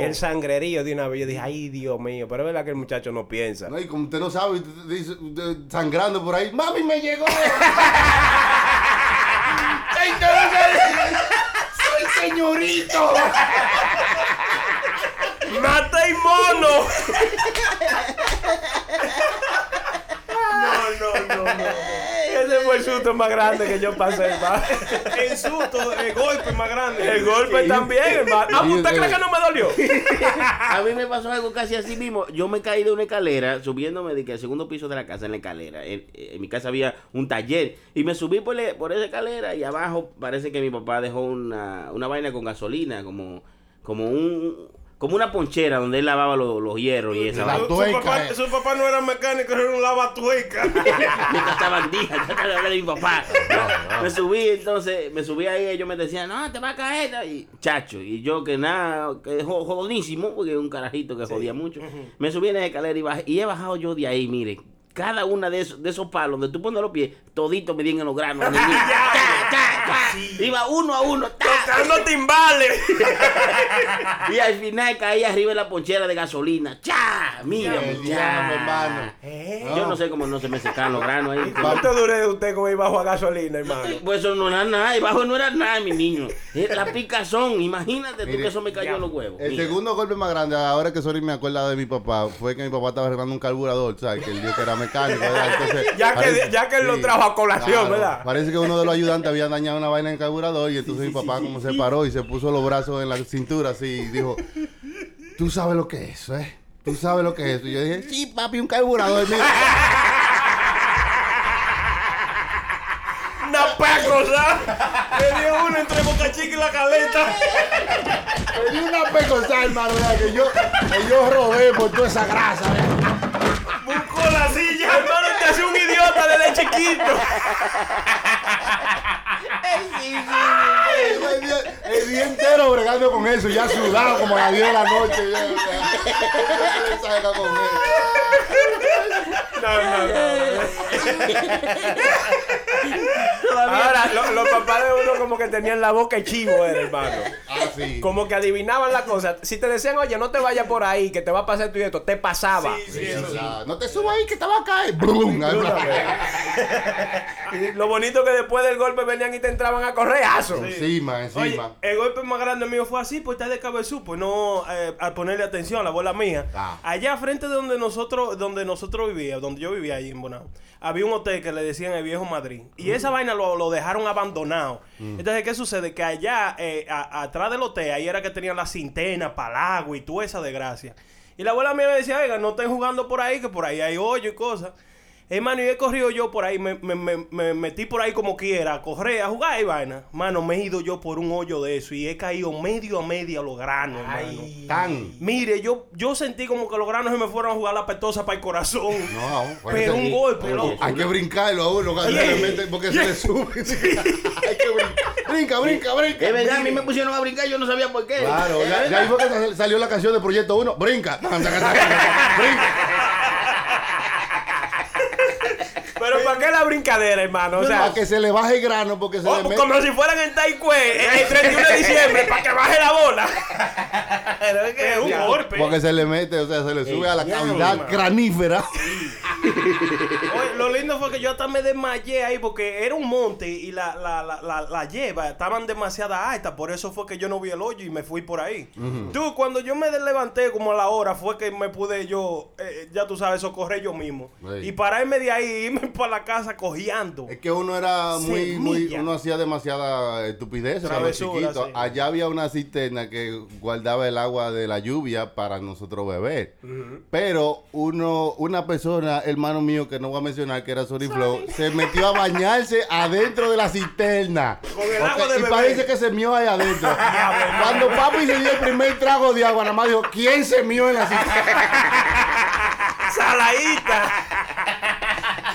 El 0.00 0.14
sangrerío 0.14 0.84
de 0.84 0.92
una 0.92 1.08
vez. 1.08 1.22
Yo 1.22 1.26
dije, 1.26 1.40
ay, 1.40 1.68
Dios 1.68 1.98
mío. 1.98 2.28
Pero 2.28 2.44
es 2.44 2.46
verdad 2.46 2.62
que 2.62 2.70
el 2.70 2.76
muchacho 2.76 3.10
no 3.10 3.26
piensa. 3.26 3.68
No, 3.68 3.80
y 3.80 3.88
como 3.88 4.04
usted 4.04 4.20
no 4.20 4.30
sabe, 4.30 4.62
dice, 4.86 5.14
sangrando 5.68 6.24
por 6.24 6.36
ahí, 6.36 6.52
¡Mami, 6.52 6.84
me 6.84 7.00
llegó! 7.00 7.24
¡Soy 9.96 10.10
señorito! 12.20 13.14
¡Mata 15.60 16.08
y 16.08 16.12
mono! 16.14 16.86
No, 20.28 20.90
no, 21.00 21.10
no, 21.28 21.44
no. 21.54 21.99
Ese 22.32 22.60
fue 22.64 22.76
el 22.76 22.82
susto 22.84 23.14
más 23.14 23.28
grande 23.30 23.66
que 23.66 23.80
yo 23.80 23.96
pasé, 23.96 24.24
hermano. 24.32 24.62
El 25.18 25.36
susto, 25.36 25.92
el 25.92 26.14
golpe 26.14 26.52
más 26.52 26.68
grande. 26.70 27.08
El 27.08 27.24
golpe 27.24 27.62
también, 27.68 28.02
hermano. 28.04 28.48
Ah, 28.52 28.66
¿usted 28.66 28.90
cree 28.96 29.10
que 29.10 29.18
no 29.18 29.30
me 29.30 29.38
dolió? 29.40 29.68
A 30.60 30.82
mí 30.82 30.94
me 30.94 31.06
pasó 31.06 31.30
algo 31.32 31.52
casi 31.52 31.74
así 31.76 31.96
mismo. 31.96 32.26
Yo 32.28 32.48
me 32.48 32.60
caí 32.60 32.84
de 32.84 32.92
una 32.92 33.02
escalera, 33.02 33.62
subiéndome 33.62 34.14
de 34.14 34.24
que 34.24 34.32
al 34.32 34.38
segundo 34.38 34.68
piso 34.68 34.88
de 34.88 34.96
la 34.96 35.06
casa, 35.06 35.24
en 35.26 35.32
la 35.32 35.36
escalera. 35.38 35.84
En, 35.84 36.06
en 36.14 36.40
mi 36.40 36.48
casa 36.48 36.68
había 36.68 36.94
un 37.12 37.28
taller. 37.28 37.76
Y 37.94 38.04
me 38.04 38.14
subí 38.14 38.40
por, 38.40 38.56
le- 38.56 38.74
por 38.74 38.92
esa 38.92 39.04
escalera 39.04 39.54
y 39.54 39.64
abajo 39.64 40.10
parece 40.20 40.52
que 40.52 40.60
mi 40.60 40.70
papá 40.70 41.00
dejó 41.00 41.20
una, 41.22 41.90
una 41.92 42.06
vaina 42.08 42.32
con 42.32 42.44
gasolina, 42.44 43.02
como, 43.04 43.42
como 43.82 44.08
un 44.08 44.68
como 45.00 45.16
una 45.16 45.32
ponchera 45.32 45.78
donde 45.78 46.00
él 46.00 46.04
lavaba 46.04 46.36
los, 46.36 46.60
los 46.60 46.76
hierros 46.76 47.16
y 47.16 47.26
esa 47.28 47.46
La. 47.46 47.56
Su, 47.56 47.68
papá, 47.68 48.26
eh. 48.26 48.34
su 48.34 48.44
papá 48.50 48.74
no 48.74 48.86
era 48.86 49.00
mecánico, 49.00 49.54
era 49.54 49.70
un 49.74 49.80
lavatueca. 49.80 50.64
Mientras 51.32 51.52
estaban 51.52 51.90
días, 51.90 52.06
trata 52.26 52.46
de 52.46 52.54
hablar 52.54 52.70
de 52.70 52.76
mi 52.76 52.82
papá. 52.82 53.24
Me 54.02 54.10
subí, 54.10 54.50
entonces, 54.50 55.10
me 55.10 55.24
subí 55.24 55.46
ahí, 55.46 55.68
ellos 55.68 55.88
me 55.88 55.96
decían, 55.96 56.28
no, 56.28 56.52
te 56.52 56.58
va 56.58 56.68
a 56.68 56.76
caer. 56.76 57.26
Y, 57.26 57.48
chacho, 57.60 57.98
y 57.98 58.20
yo 58.20 58.44
que 58.44 58.58
nada, 58.58 59.16
que 59.24 59.42
jo- 59.42 59.64
jodísimo, 59.64 60.34
porque 60.34 60.54
un 60.58 60.68
carajito 60.68 61.16
que 61.16 61.24
jodía 61.24 61.54
mucho. 61.54 61.80
Me 62.18 62.30
subí 62.30 62.48
en 62.48 62.54
la 62.56 62.66
escalera 62.66 62.98
y 62.98 63.02
bajé, 63.02 63.22
y 63.24 63.40
he 63.40 63.46
bajado 63.46 63.76
yo 63.76 63.94
de 63.94 64.06
ahí, 64.06 64.28
mire. 64.28 64.60
Cada 64.92 65.24
una 65.24 65.48
de 65.50 65.60
esos, 65.60 65.82
de 65.82 65.90
esos 65.90 66.08
palos 66.08 66.40
donde 66.40 66.52
tú 66.52 66.60
pones 66.60 66.82
los 66.82 66.90
pies, 66.90 67.12
todito 67.32 67.74
me 67.74 67.82
dieron 67.84 68.00
en 68.00 68.06
los 68.06 68.16
granos. 68.16 68.44
Cha, 68.52 69.50
cha, 69.50 69.84
cha. 69.86 70.44
Iba 70.44 70.66
uno 70.68 70.94
a 70.94 71.00
uno. 71.00 71.28
ta. 71.28 71.46
Tocando 71.66 72.04
timbales. 72.04 72.80
Y 74.32 74.38
al 74.38 74.54
final 74.54 74.96
caí 74.98 75.24
arriba 75.24 75.48
de 75.50 75.54
la 75.56 75.68
ponchera 75.68 76.06
de 76.06 76.14
gasolina. 76.14 76.80
¡Cha! 76.80 77.40
Mira, 77.44 77.74
El 77.82 78.06
hermano. 78.10 79.12
Yo 79.76 79.86
no 79.86 79.96
sé 79.96 80.08
cómo 80.08 80.26
no 80.26 80.38
se 80.38 80.48
me 80.48 80.58
secaron 80.58 80.92
los 80.94 81.02
granos 81.02 81.36
ahí. 81.36 81.52
¿Cuánto 81.60 81.92
duré 81.94 82.26
usted 82.26 82.54
con 82.54 82.70
ir 82.70 82.76
bajo 82.76 82.98
a 83.00 83.04
gasolina, 83.04 83.58
hermano? 83.58 83.82
Pues 84.04 84.20
eso 84.20 84.34
no 84.34 84.48
era 84.48 84.64
nada, 84.64 84.96
y 84.96 85.00
bajo 85.00 85.24
no 85.24 85.36
era 85.36 85.50
nada, 85.50 85.80
mi 85.80 85.92
niño. 85.92 86.28
La 86.70 86.86
picazón, 86.92 87.60
imagínate 87.60 88.26
tú 88.26 88.36
que 88.36 88.46
eso 88.46 88.60
me 88.60 88.72
cayó 88.72 88.94
en 88.96 89.00
los 89.00 89.10
huevos. 89.10 89.40
El 89.40 89.52
Mira. 89.52 89.64
segundo 89.64 89.94
golpe 89.94 90.14
más 90.14 90.30
grande, 90.30 90.56
ahora 90.56 90.92
que 90.92 91.02
Sori 91.02 91.20
me 91.20 91.32
acuerda 91.32 91.68
de 91.68 91.76
mi 91.76 91.86
papá, 91.86 92.28
fue 92.28 92.56
que 92.56 92.62
mi 92.62 92.70
papá 92.70 92.88
estaba 92.90 93.06
arreglando 93.08 93.32
un 93.32 93.40
carburador, 93.40 93.98
¿sabes? 93.98 94.24
Que 94.24 94.30
él 94.30 94.40
dijo 94.42 94.54
que 94.54 94.62
era 94.62 94.76
mecánico, 94.80 95.20
¿verdad? 95.20 95.48
Entonces, 95.52 95.86
Ya 95.96 96.14
que- 96.14 96.48
ya 96.50 96.68
que 96.68 96.76
él 96.76 96.86
lo 96.86 97.00
trajo 97.00 97.22
a 97.22 97.34
colación, 97.34 97.90
¿verdad? 97.90 98.22
Parece 98.24 98.50
que 98.50 98.58
uno 98.58 98.78
de 98.78 98.84
los 98.84 98.94
ayudantes 98.94 99.28
había 99.28 99.48
dañado 99.48 99.78
una 99.78 99.88
vaina 99.88 100.08
en 100.08 100.14
el 100.14 100.18
carburador 100.18 100.70
y 100.72 100.78
entonces 100.78 101.06
mi 101.06 101.12
papá 101.12 101.40
como 101.40 101.60
se 101.60 101.72
paró 101.74 102.04
y 102.06 102.10
se 102.10 102.22
puso 102.22 102.50
los 102.50 102.64
brazos 102.64 103.02
en 103.02 103.08
la 103.08 103.16
cintura 103.18 103.70
así 103.70 103.86
y 103.86 104.06
dijo, 104.06 104.36
tú 105.38 105.50
sabes 105.50 105.76
lo 105.76 105.86
que 105.86 106.04
es 106.04 106.20
eso, 106.22 106.36
¿eh? 106.36 106.56
Tú 106.84 106.94
sabes 106.94 107.22
lo 107.22 107.34
que 107.34 107.42
es 107.54 107.58
eso. 107.58 107.68
Y 107.68 107.72
yo 107.74 107.82
dije, 107.82 108.02
sí, 108.08 108.26
papi, 108.26 108.58
un 108.58 108.66
carburador. 108.66 109.28
mira". 109.28 109.44
Una 113.48 113.76
pecosa. 113.76 114.58
Le 115.18 115.40
dio 115.40 115.64
uno 115.66 115.76
entre 115.76 116.02
Boca 116.02 116.30
Chica 116.32 116.54
y 116.54 116.56
la 116.56 116.70
caleta. 116.70 117.26
Me 118.64 118.70
dio 118.78 118.86
una 118.86 119.04
pecosa, 119.10 119.64
hermano, 119.64 119.92
¿verdad? 119.94 120.18
Que 120.18 120.32
yo, 120.32 120.44
que 120.52 121.08
yo 121.08 121.30
robé 121.30 121.72
por 121.74 121.90
toda 121.90 122.06
esa 122.08 122.24
grasa, 122.26 122.64
¿verdad? 122.72 122.99
Chiquito. 126.52 127.20
El 129.70 131.40
día, 131.40 131.56
el 131.84 132.08
día 132.08 132.24
entero 132.24 132.70
bregando 132.72 133.10
con 133.12 133.26
eso, 133.26 133.48
ya 133.48 133.68
sudado 133.68 134.18
como 134.20 134.36
a 134.36 134.40
las 134.40 134.52
10 134.52 134.66
de 134.66 134.72
la 134.72 134.84
noche. 134.84 135.30
Ya, 135.30 135.46
con 137.22 137.48
eso. 137.48 138.49
Ahora, 143.52 144.10
lo- 144.14 144.32
los 144.32 144.48
papás 144.48 144.84
de 144.84 144.92
uno 145.02 145.18
como 145.18 145.36
que 145.38 145.48
tenían 145.48 145.80
la 145.80 145.92
boca 145.92 146.22
chivo, 146.22 146.64
era, 146.64 146.80
hermano. 146.82 147.16
Ah, 147.48 147.66
sí. 147.74 148.00
Como 148.00 148.26
que 148.28 148.34
adivinaban 148.34 148.92
la 148.92 149.04
cosa. 149.04 149.36
Si 149.42 149.58
te 149.58 149.68
decían, 149.68 149.98
oye, 149.98 150.16
no 150.18 150.30
te 150.30 150.38
vayas 150.38 150.66
por 150.66 150.84
ahí, 150.84 151.10
que 151.10 151.20
te 151.22 151.30
va 151.30 151.40
a 151.40 151.46
pasar 151.46 151.66
esto 151.66 151.78
y 151.78 151.82
esto, 151.82 152.02
te 152.02 152.16
pasaba. 152.16 152.76
No 153.66 153.78
te 153.78 153.88
subas 153.88 154.16
ahí 154.16 154.26
que 154.26 154.36
te 154.36 154.46
va 154.46 154.58
a 154.60 154.64
caer. 154.64 154.92
Brum. 154.94 155.42
Y 157.52 157.72
lo 157.72 157.88
bonito 157.88 158.24
que 158.24 158.30
después 158.30 158.64
del 158.64 158.76
golpe 158.78 159.04
venían 159.04 159.34
y 159.34 159.40
te 159.40 159.48
entraban 159.48 159.82
a 159.84 159.92
correazo. 159.94 160.64
Encima, 160.64 161.16
Oye, 161.16 161.24
encima. 161.48 161.72
el 161.82 161.96
golpe 161.98 162.22
más 162.22 162.38
grande 162.38 162.66
mío 162.66 162.84
fue 162.86 163.00
así, 163.00 163.20
pues 163.20 163.36
está 163.36 163.48
de 163.48 163.58
cabezú, 163.58 164.04
pues 164.04 164.20
no 164.20 164.64
eh, 164.70 164.94
a 165.00 165.14
ponerle 165.14 165.42
atención 165.44 165.80
a 165.80 165.82
la 165.82 165.90
bola 165.90 166.12
mía. 166.12 166.46
Ah. 166.54 166.78
Allá 166.84 167.16
frente 167.16 167.48
de 167.48 167.54
donde 167.54 167.76
nosotros, 167.78 168.38
donde 168.38 168.64
nosotros 168.64 169.08
vivíamos, 169.08 169.42
donde 169.50 169.60
yo 169.60 169.72
vivía 169.72 169.96
allí 169.96 170.10
en 170.10 170.20
Bonao, 170.20 170.48
había 170.80 171.04
un 171.04 171.12
hotel 171.12 171.42
que 171.42 171.52
le 171.52 171.62
decían 171.62 171.92
el 171.92 172.02
viejo 172.04 172.24
Madrid. 172.24 172.62
Y 172.76 172.90
esa 172.92 173.10
vaina 173.10 173.34
lo, 173.34 173.56
lo 173.56 173.70
dejaron 173.70 174.06
abandonado. 174.06 174.80
Entonces, 174.98 175.42
¿qué 175.42 175.54
sucede? 175.54 175.94
Que 175.94 176.02
allá, 176.02 176.56
eh, 176.58 176.86
a- 176.88 177.22
atrás 177.22 177.50
del 177.50 177.62
hotel, 177.62 177.92
ahí 177.92 178.08
era 178.08 178.22
que 178.22 178.30
tenían 178.30 178.56
la 178.56 178.66
cinterna, 178.66 179.34
palagua 179.34 179.96
y 179.96 180.00
toda 180.00 180.24
esa 180.24 180.40
desgracia. 180.40 180.94
Y 181.36 181.42
la 181.42 181.50
abuela 181.52 181.74
mía 181.74 181.86
me 181.88 181.94
decía, 181.94 182.18
oiga, 182.18 182.38
no 182.38 182.50
estén 182.50 182.68
jugando 182.68 183.08
por 183.08 183.20
ahí, 183.20 183.40
que 183.40 183.48
por 183.48 183.64
ahí 183.64 183.80
hay 183.80 183.96
hoyo 183.96 184.30
y 184.30 184.34
cosas. 184.34 184.72
Hermano, 185.32 185.62
y 185.62 185.68
he 185.68 185.76
corrido 185.76 186.10
yo 186.10 186.32
por 186.32 186.44
ahí, 186.44 186.58
me, 186.58 186.74
me- 186.74 186.96
me- 186.96 187.26
me 187.30 187.54
metí 187.54 187.86
por 187.86 188.02
ahí 188.02 188.12
como 188.12 188.36
quiera, 188.36 188.74
a 188.74 188.82
correr, 188.82 189.22
a 189.22 189.28
jugar 189.28 189.60
y 189.60 189.64
vaina. 189.64 190.02
Mano, 190.10 190.42
me 190.42 190.56
he 190.56 190.64
ido 190.64 190.80
yo 190.80 191.00
por 191.00 191.20
un 191.20 191.30
hoyo 191.30 191.62
de 191.62 191.76
eso 191.76 191.94
y 191.94 192.08
he 192.08 192.16
caído 192.16 192.50
medio 192.60 192.98
a 192.98 193.06
medio 193.06 193.40
a 193.40 193.44
los 193.44 193.56
granos, 193.56 194.00
hermano. 194.00 194.42
Tan. 194.66 195.12
Mire, 195.20 195.60
yo, 195.60 195.86
yo 195.92 196.16
sentí 196.16 196.46
como 196.48 196.68
que 196.68 196.76
los 196.76 196.88
granos 196.88 197.12
se 197.12 197.18
me 197.18 197.28
fueron 197.28 197.52
a 197.52 197.54
jugar 197.54 197.74
la 197.74 197.86
petosa 197.86 198.26
para 198.26 198.36
el 198.36 198.42
corazón. 198.42 198.92
No, 199.14 199.44
pues, 199.62 199.74
Pero 199.76 199.94
un 199.94 200.02
sí. 200.06 200.10
golpe, 200.10 200.50
loco. 200.50 200.76
Hay 200.80 200.94
que 200.94 201.04
brincarlo 201.04 201.62
a 201.62 201.72
uno 201.74 201.92
cuando 201.94 202.10
le 202.12 202.34
mete 202.36 202.66
porque 202.66 202.88
se 202.90 203.04
le 203.04 203.14
sube. 203.14 203.46
Hay 203.54 204.56
que 204.56 204.68
brincar. 204.68 205.14
Brinca, 205.28 205.60
brinca, 205.60 205.94
brinca. 205.94 206.26
Es 206.26 206.32
verdad, 206.32 206.56
a 206.56 206.60
mí 206.60 206.72
me 206.72 206.82
pusieron 206.82 207.14
a 207.14 207.20
brincar, 207.20 207.46
yo 207.46 207.56
no 207.56 207.66
sabía 207.66 207.92
por 207.92 208.04
qué. 208.04 208.16
Claro, 208.18 208.64
ya, 208.64 208.88
ya 208.90 208.98
ahí 209.02 209.08
fue 209.08 209.16
que 209.18 209.28
sal- 209.28 209.56
salió 209.56 209.78
la 209.78 209.88
canción 209.88 210.12
de 210.12 210.18
Proyecto 210.18 210.56
1. 210.56 210.74
Brinca. 210.74 211.18
Brinca. 211.22 212.99
Pero 216.50 216.58
¿para 216.58 216.58
qué 216.58 216.58
la 216.58 216.64
brincadera, 216.64 217.22
hermano? 217.22 217.58
O 217.58 217.64
sea, 217.64 217.80
Para 217.80 217.94
que 217.94 218.06
se 218.06 218.20
le 218.20 218.30
baje 218.30 218.56
el 218.56 218.62
grano 218.62 218.98
porque 218.98 219.20
se 219.20 219.28
oh, 219.28 219.36
le 219.36 219.42
mete. 219.44 219.56
como 219.56 219.80
si 219.80 219.90
fueran 219.90 220.18
en 220.20 220.34
Taekwondo 220.34 220.80
el 220.80 221.28
31 221.28 221.68
de 221.68 221.76
diciembre, 221.76 222.24
para 222.28 222.42
que 222.42 222.52
baje 222.52 222.80
la 222.80 222.92
bola. 222.92 223.28
Pero 224.40 224.64
es 224.64 224.74
que 224.74 224.92
es 224.92 224.98
un 224.98 225.26
golpe. 225.26 225.58
Porque 225.58 225.80
se 225.80 225.92
le 225.92 226.06
mete, 226.06 226.38
o 226.38 226.48
sea, 226.48 226.64
se 226.64 226.74
le 226.74 226.84
sube 226.84 227.08
a 227.08 227.14
la 227.14 227.24
cavidad 227.24 227.76
man. 227.76 227.86
lo 230.70 230.78
lindo 230.78 230.98
fue 230.98 231.10
que 231.10 231.20
yo 231.20 231.30
hasta 231.30 231.48
me 231.48 231.62
desmayé 231.62 232.24
ahí 232.24 232.38
porque 232.38 232.84
era 232.84 232.94
un 232.94 233.08
monte 233.08 233.48
y 233.48 233.72
la, 233.72 233.96
la, 233.96 234.22
la, 234.22 234.40
la, 234.42 234.62
la 234.62 234.84
hierba 234.88 235.28
estaban 235.28 235.66
demasiado 235.66 236.14
altas. 236.14 236.52
Por 236.52 236.70
eso 236.70 236.92
fue 236.92 237.06
que 237.06 237.18
yo 237.18 237.28
no 237.28 237.40
vi 237.40 237.50
el 237.50 237.60
hoyo 237.62 237.84
y 237.84 237.90
me 237.90 238.02
fui 238.02 238.22
por 238.22 238.40
ahí. 238.40 238.68
Tú, 239.12 239.34
cuando 239.34 239.60
yo 239.60 239.74
me 239.74 239.90
levanté 239.90 240.50
como 240.50 240.72
a 240.72 240.74
la 240.74 240.88
hora, 240.88 241.14
fue 241.14 241.36
que 241.38 241.50
me 241.50 241.68
pude 241.68 242.06
yo, 242.06 242.52
eh, 242.58 242.88
ya 242.92 243.06
tú 243.06 243.16
sabes, 243.16 243.40
socorrer 243.40 243.82
yo 243.82 243.92
mismo. 243.92 244.30
Sí. 244.40 244.68
Y 244.68 244.72
pararme 244.72 245.18
de 245.18 245.30
ahí 245.30 245.44
y 245.44 245.66
irme 245.66 245.88
para 245.96 246.10
la 246.10 246.24
casa 246.24 246.56
cojeando. 246.56 247.26
Es 247.28 247.38
que 247.38 247.50
uno 247.50 247.76
era 247.76 248.18
muy, 248.18 248.58
muy, 248.58 248.94
uno 248.94 249.12
hacía 249.12 249.36
demasiada 249.36 250.26
estupidez 250.26 250.82
Travesura, 250.82 251.40
chiquito. 251.40 251.66
sí. 251.66 251.72
Allá 251.74 252.06
había 252.06 252.28
una 252.28 252.48
cisterna 252.48 253.10
que 253.10 253.40
guardaba 253.60 254.06
el 254.08 254.18
agua 254.18 254.50
de 254.52 254.66
la 254.68 254.78
lluvia 254.78 255.34
para 255.34 255.58
nosotros 255.60 256.06
beber. 256.06 256.56
Pero 257.10 257.62
uno, 257.72 258.32
una 258.38 258.66
persona, 258.66 259.20
hermano 259.24 259.60
mío, 259.60 259.88
que 259.88 259.98
no 259.98 260.08
voy 260.10 260.18
a 260.18 260.22
mencionar, 260.22 260.59
que 260.64 260.72
era 260.72 260.84
Sony 260.84 261.08
Flow, 261.12 261.44
se 261.54 261.70
metió 261.70 262.08
a 262.08 262.12
bañarse 262.12 262.82
adentro 262.88 263.50
de 263.50 263.56
la 263.56 263.68
cisterna. 263.68 264.60
Con 264.74 264.84
el 264.84 265.02
agua 265.02 265.28
de 265.28 265.40
y 265.40 265.42
parece 265.44 265.86
que 265.86 265.96
se 265.96 266.10
mió 266.10 266.34
ahí 266.34 266.46
adentro. 266.46 266.88
Cuando 267.62 267.88
papi 267.88 268.26
se 268.26 268.38
dio 268.38 268.50
el 268.50 268.58
primer 268.58 268.98
trago 268.98 269.32
de 269.32 269.44
agua, 269.44 269.64
nada 269.64 269.74
más 269.74 269.88
dijo, 269.88 270.02
¿quién 270.12 270.44
se 270.44 270.62
mió 270.62 270.88
en 270.88 270.94
la 270.94 271.06
cisterna? 271.06 272.56
Saladita. 273.14 274.26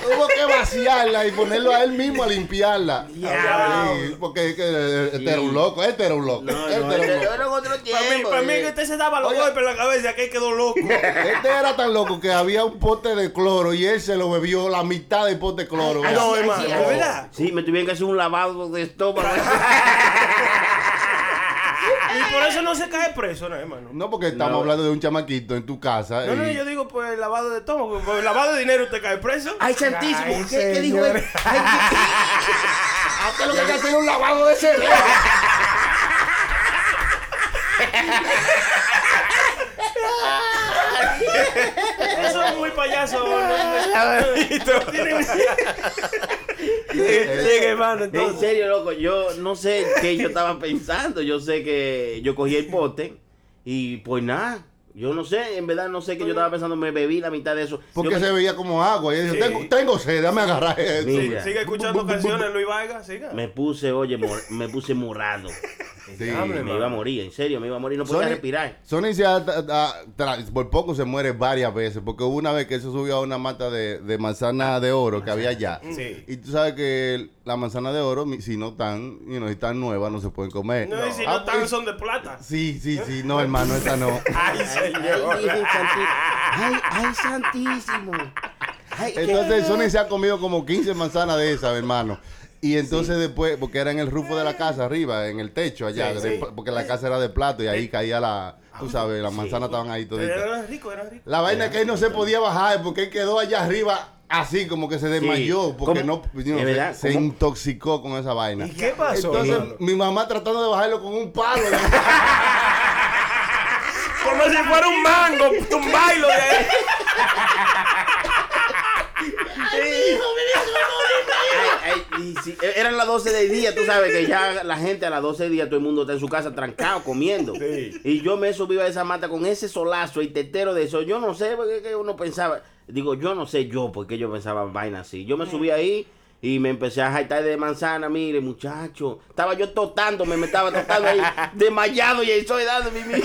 Hubo 0.06 0.28
que 0.28 0.44
vaciarla 0.44 1.26
y 1.26 1.32
ponerlo 1.32 1.72
a 1.74 1.82
él 1.82 1.92
mismo 1.92 2.22
a 2.22 2.26
limpiarla. 2.26 3.06
Sí, 3.08 4.16
porque 4.20 4.50
es 4.50 4.56
que 4.56 5.06
este 5.12 5.30
era 5.30 5.40
un 5.40 5.52
loco, 5.54 5.82
este 5.82 6.06
era 6.06 6.14
un 6.14 6.26
loco. 6.26 6.42
No, 6.44 6.68
este 6.68 6.80
no, 6.80 6.92
era 6.92 7.04
un 7.04 7.10
este 7.10 7.34
era 7.34 7.48
Para 7.48 8.16
mí, 8.16 8.22
para 8.22 8.42
mí 8.42 8.52
eh. 8.52 8.62
que 8.62 8.68
usted 8.68 8.84
se 8.84 8.96
daba 8.96 9.20
los 9.20 9.32
Oye. 9.32 9.40
golpes 9.40 9.58
en 9.58 9.64
la 9.64 9.76
cabeza, 9.76 10.14
que 10.14 10.24
él 10.24 10.30
quedó 10.30 10.52
loco. 10.52 10.78
Este 11.36 11.48
era 11.48 11.74
tan 11.76 11.92
loco 11.92 12.20
que 12.20 12.32
había 12.32 12.64
un 12.64 12.78
pote 12.78 13.14
de 13.14 13.32
cloro 13.32 13.74
y 13.74 13.84
él 13.86 14.00
se 14.00 14.16
lo 14.16 14.30
bebió 14.30 14.68
la 14.68 14.82
mitad 14.82 15.26
del 15.26 15.38
pote 15.38 15.62
de 15.62 15.68
cloro. 15.68 16.02
Ay, 16.04 16.14
No, 16.14 16.34
sí, 16.34 16.40
hermano. 16.40 17.28
Sí, 17.32 17.52
me 17.52 17.62
tuvieron 17.62 17.86
que 17.86 17.92
hacer 17.92 18.04
un 18.04 18.16
lavado 18.16 18.68
de 18.70 18.82
estómago. 18.82 19.28
Y 22.14 22.32
por 22.32 22.42
eso 22.44 22.62
no 22.62 22.74
se 22.74 22.88
cae 22.88 23.12
preso, 23.14 23.48
¿no, 23.48 23.56
hermano? 23.56 23.90
No, 23.92 24.08
porque 24.10 24.28
estamos 24.28 24.52
No. 24.52 24.58
hablando 24.60 24.84
de 24.84 24.90
un 24.90 25.00
chamaquito 25.00 25.54
en 25.56 25.66
tu 25.66 25.78
casa. 25.80 26.24
No, 26.26 26.34
no, 26.36 26.48
yo 26.50 26.64
digo, 26.64 26.86
pues, 26.88 27.12
el 27.12 27.20
lavado 27.20 27.50
de 27.50 27.58
estómago. 27.58 28.00
Por 28.00 28.18
el 28.18 28.24
lavado 28.24 28.52
de 28.54 28.60
dinero 28.60 28.84
usted 28.84 29.02
cae 29.02 29.18
preso. 29.18 29.54
Ay, 29.60 29.74
santísimo. 29.74 30.20
Ay, 30.26 30.46
¿Qué, 30.48 30.58
qué 30.58 30.80
dijo 30.80 31.04
él? 31.04 31.12
señor. 31.12 31.24
Ay, 31.44 31.58
¿A 33.24 33.28
usted 33.30 33.46
lo 33.46 33.54
que 33.54 33.60
hay 33.60 33.66
que 33.66 33.72
hacer 33.72 33.96
un 33.96 34.06
lavado 34.06 34.46
de 34.46 34.54
cerebro? 34.56 34.86
Eso 42.28 42.42
es 42.44 42.56
muy 42.56 42.70
payaso. 42.70 43.24
Sigue, 46.92 47.64
hermano, 47.68 48.04
En 48.04 48.38
serio, 48.38 48.68
loco, 48.68 48.92
yo 48.92 49.34
no 49.38 49.54
sé 49.56 49.84
qué 50.00 50.16
yo 50.16 50.28
estaba 50.28 50.58
pensando. 50.58 51.22
Yo 51.22 51.40
sé 51.40 51.62
que 51.62 52.20
yo 52.22 52.34
cogí 52.34 52.56
el 52.56 52.66
bote 52.68 53.16
y 53.64 53.98
pues 53.98 54.22
nada. 54.22 54.64
Yo 54.94 55.12
no 55.12 55.24
sé, 55.26 55.58
en 55.58 55.66
verdad 55.66 55.90
no 55.90 56.00
sé 56.00 56.16
qué 56.16 56.22
yo 56.24 56.30
estaba 56.30 56.50
pensando. 56.50 56.74
Me 56.74 56.90
bebí 56.90 57.20
la 57.20 57.30
mitad 57.30 57.54
de 57.54 57.64
eso. 57.64 57.80
Porque 57.92 58.14
Yo- 58.14 58.20
se 58.20 58.32
veía 58.32 58.56
como 58.56 58.82
agua. 58.82 59.14
Y 59.14 59.18
él 59.18 59.30
dijo, 59.32 59.44
tengo, 59.46 59.60
tengo 59.68 59.98
sed, 59.98 60.22
dame 60.22 60.40
agarrar 60.40 60.80
eso. 60.80 61.06
Mira. 61.06 61.44
Sigue 61.44 61.60
escuchando 61.60 62.06
canciones, 62.06 62.50
Luis 62.54 62.66
Vargas, 62.66 63.06
siga. 63.06 63.30
Me 63.34 63.48
puse, 63.48 63.92
oye, 63.92 64.16
mor- 64.16 64.40
me 64.50 64.68
puse 64.68 64.94
morado. 64.94 65.50
Sí. 66.16 66.24
me 66.24 66.74
iba 66.74 66.86
a 66.86 66.88
morir, 66.88 67.22
en 67.24 67.32
serio, 67.32 67.60
me 67.60 67.66
iba 67.66 67.76
a 67.76 67.78
morir. 67.80 67.98
No 67.98 68.04
podía 68.04 68.22
Sony- 68.22 68.28
respirar. 68.30 68.78
Sony 68.84 69.12
se 69.12 69.24
ha- 69.26 69.44
por 70.52 70.70
poco 70.70 70.94
se 70.94 71.04
muere 71.04 71.32
varias 71.32 71.72
veces, 71.74 72.02
porque 72.04 72.24
hubo 72.24 72.36
una 72.36 72.52
vez 72.52 72.66
que 72.66 72.74
él 72.76 72.80
se 72.80 72.86
subió 72.88 73.16
a 73.16 73.20
una 73.20 73.38
mata 73.38 73.70
de, 73.70 73.98
de 73.98 74.18
manzana 74.18 74.78
de 74.80 74.92
oro 74.92 75.24
que 75.24 75.30
había 75.30 75.50
allá. 75.50 75.80
Sí. 75.94 76.24
Y 76.26 76.36
tú 76.38 76.50
sabes 76.52 76.74
que 76.74 77.30
la 77.44 77.56
manzana 77.56 77.92
de 77.92 78.00
oro, 78.00 78.24
si 78.40 78.56
no 78.56 78.68
están, 78.68 79.18
you 79.26 79.36
know, 79.36 79.48
si 79.48 79.54
están 79.54 79.78
nuevas, 79.80 80.10
no 80.12 80.20
se 80.20 80.30
pueden 80.30 80.50
comer. 80.50 80.88
No, 80.88 81.06
y 81.06 81.12
si 81.12 81.22
Ah, 81.24 81.30
no 81.32 81.36
están, 81.38 81.58
pues, 81.58 81.70
son 81.70 81.84
de 81.84 81.92
plata. 81.94 82.38
Sí, 82.42 82.78
sí, 82.82 82.98
sí, 83.06 83.22
no, 83.24 83.40
hermano, 83.40 83.74
esa 83.74 83.96
no. 83.96 84.08
Ay, 84.34 84.58
Ay, 84.60 84.66
señor. 84.66 85.38
Ay, 86.52 86.72
ay, 86.90 87.14
santísimo. 87.14 88.12
Ay, 88.98 89.12
Entonces 89.16 89.66
Sony 89.66 89.90
se 89.90 89.98
ha 89.98 90.08
comido 90.08 90.40
como 90.40 90.64
15 90.64 90.94
manzanas 90.94 91.36
de 91.36 91.52
esas, 91.52 91.76
hermano. 91.76 92.18
Y 92.60 92.76
entonces 92.78 93.18
después, 93.18 93.56
porque 93.58 93.78
era 93.78 93.90
en 93.90 93.98
el 93.98 94.10
rufo 94.10 94.36
de 94.36 94.44
la 94.44 94.56
casa 94.56 94.84
arriba, 94.86 95.28
en 95.28 95.40
el 95.40 95.52
techo 95.52 95.86
allá, 95.86 96.12
Sí, 96.14 96.20
de- 96.28 96.38
sí. 96.38 96.44
porque 96.54 96.70
la 96.70 96.86
casa 96.86 97.06
era 97.06 97.18
de 97.20 97.28
plato 97.28 97.62
y 97.62 97.68
ahí 97.68 97.88
caía 97.88 98.18
la, 98.20 98.56
tú 98.78 98.90
sabes, 98.90 99.22
las 99.22 99.32
manzanas 99.32 99.68
estaban 99.68 99.90
ahí 99.90 100.06
toditas. 100.06 100.36
Eran 100.42 100.66
ricos, 100.66 100.92
eran 100.92 101.10
ricos. 101.10 101.26
La 101.26 101.40
vaina 101.40 101.70
que 101.70 101.82
él 101.82 101.86
no 101.86 101.96
se 101.96 102.10
podía 102.10 102.40
bajar 102.40 102.82
porque 102.82 103.04
él 103.04 103.10
quedó 103.10 103.38
allá 103.38 103.62
arriba 103.64 104.08
así 104.28 104.66
como 104.66 104.88
que 104.88 104.98
se 104.98 105.06
desmayó 105.08 105.76
porque 105.76 106.00
¿Cómo? 106.00 106.22
no, 106.34 106.94
se 106.94 107.12
intoxicó 107.12 108.02
con 108.02 108.12
esa 108.12 108.32
vaina. 108.32 108.66
¿Y 108.66 108.70
qué 108.70 108.88
pasó? 108.96 109.28
Entonces 109.36 109.78
mi 109.78 109.94
mamá 109.94 110.26
tratando 110.26 110.62
de 110.64 110.68
bajarlo 110.70 111.00
con 111.02 111.14
un 111.14 111.32
palo. 111.32 111.62
Como 114.24 114.42
si 114.50 114.56
fuera 114.56 114.88
un 114.88 115.02
mango, 115.04 115.44
tumbailo 115.70 116.26
de 116.26 116.32
ahí. 116.32 116.66
Ay, 119.72 120.18
ay, 121.84 122.05
y 122.20 122.34
si- 122.42 122.52
e, 122.62 122.80
eran 122.80 122.96
las 122.96 123.06
12 123.06 123.30
del 123.32 123.50
día, 123.50 123.74
tú 123.74 123.82
sabes 123.84 124.12
que 124.12 124.26
ya 124.26 124.62
la 124.64 124.76
gente 124.76 125.06
a 125.06 125.10
las 125.10 125.22
12 125.22 125.44
del 125.44 125.52
día 125.52 125.66
todo 125.66 125.76
el 125.76 125.82
mundo 125.82 126.02
está 126.02 126.14
en 126.14 126.20
su 126.20 126.28
casa 126.28 126.54
trancado 126.54 127.02
comiendo. 127.04 127.54
Sí. 127.54 127.92
Y 128.04 128.22
yo 128.22 128.36
me 128.36 128.52
subí 128.52 128.78
a 128.78 128.86
esa 128.86 129.04
mata 129.04 129.28
con 129.28 129.46
ese 129.46 129.68
solazo 129.68 130.22
y 130.22 130.28
tetero 130.28 130.74
de 130.74 130.84
eso. 130.84 131.02
Yo 131.02 131.18
no 131.20 131.34
sé 131.34 131.54
porque 131.56 131.94
uno 131.96 132.16
pensaba, 132.16 132.62
digo, 132.88 133.14
yo 133.14 133.34
no 133.34 133.46
sé 133.46 133.66
yo 133.68 133.92
por 133.92 134.06
qué 134.06 134.18
yo 134.18 134.30
pensaba 134.32 134.64
vaina 134.64 135.00
así. 135.00 135.24
Yo 135.24 135.36
me 135.36 135.50
subí 135.50 135.70
ahí 135.70 136.06
y 136.42 136.58
me 136.58 136.68
empecé 136.70 137.02
a 137.02 137.10
jaitar 137.10 137.42
de 137.42 137.56
manzana, 137.56 138.08
mire, 138.08 138.40
muchacho. 138.40 139.18
Estaba 139.28 139.54
yo 139.54 139.70
totándome, 139.70 140.36
me 140.36 140.46
estaba 140.46 140.70
totando 140.70 141.08
ahí, 141.08 141.20
desmayado 141.54 142.22
y 142.22 142.30
estoy 142.30 142.64
dando 142.64 142.90
mi 142.92 143.00
mi- 143.00 143.22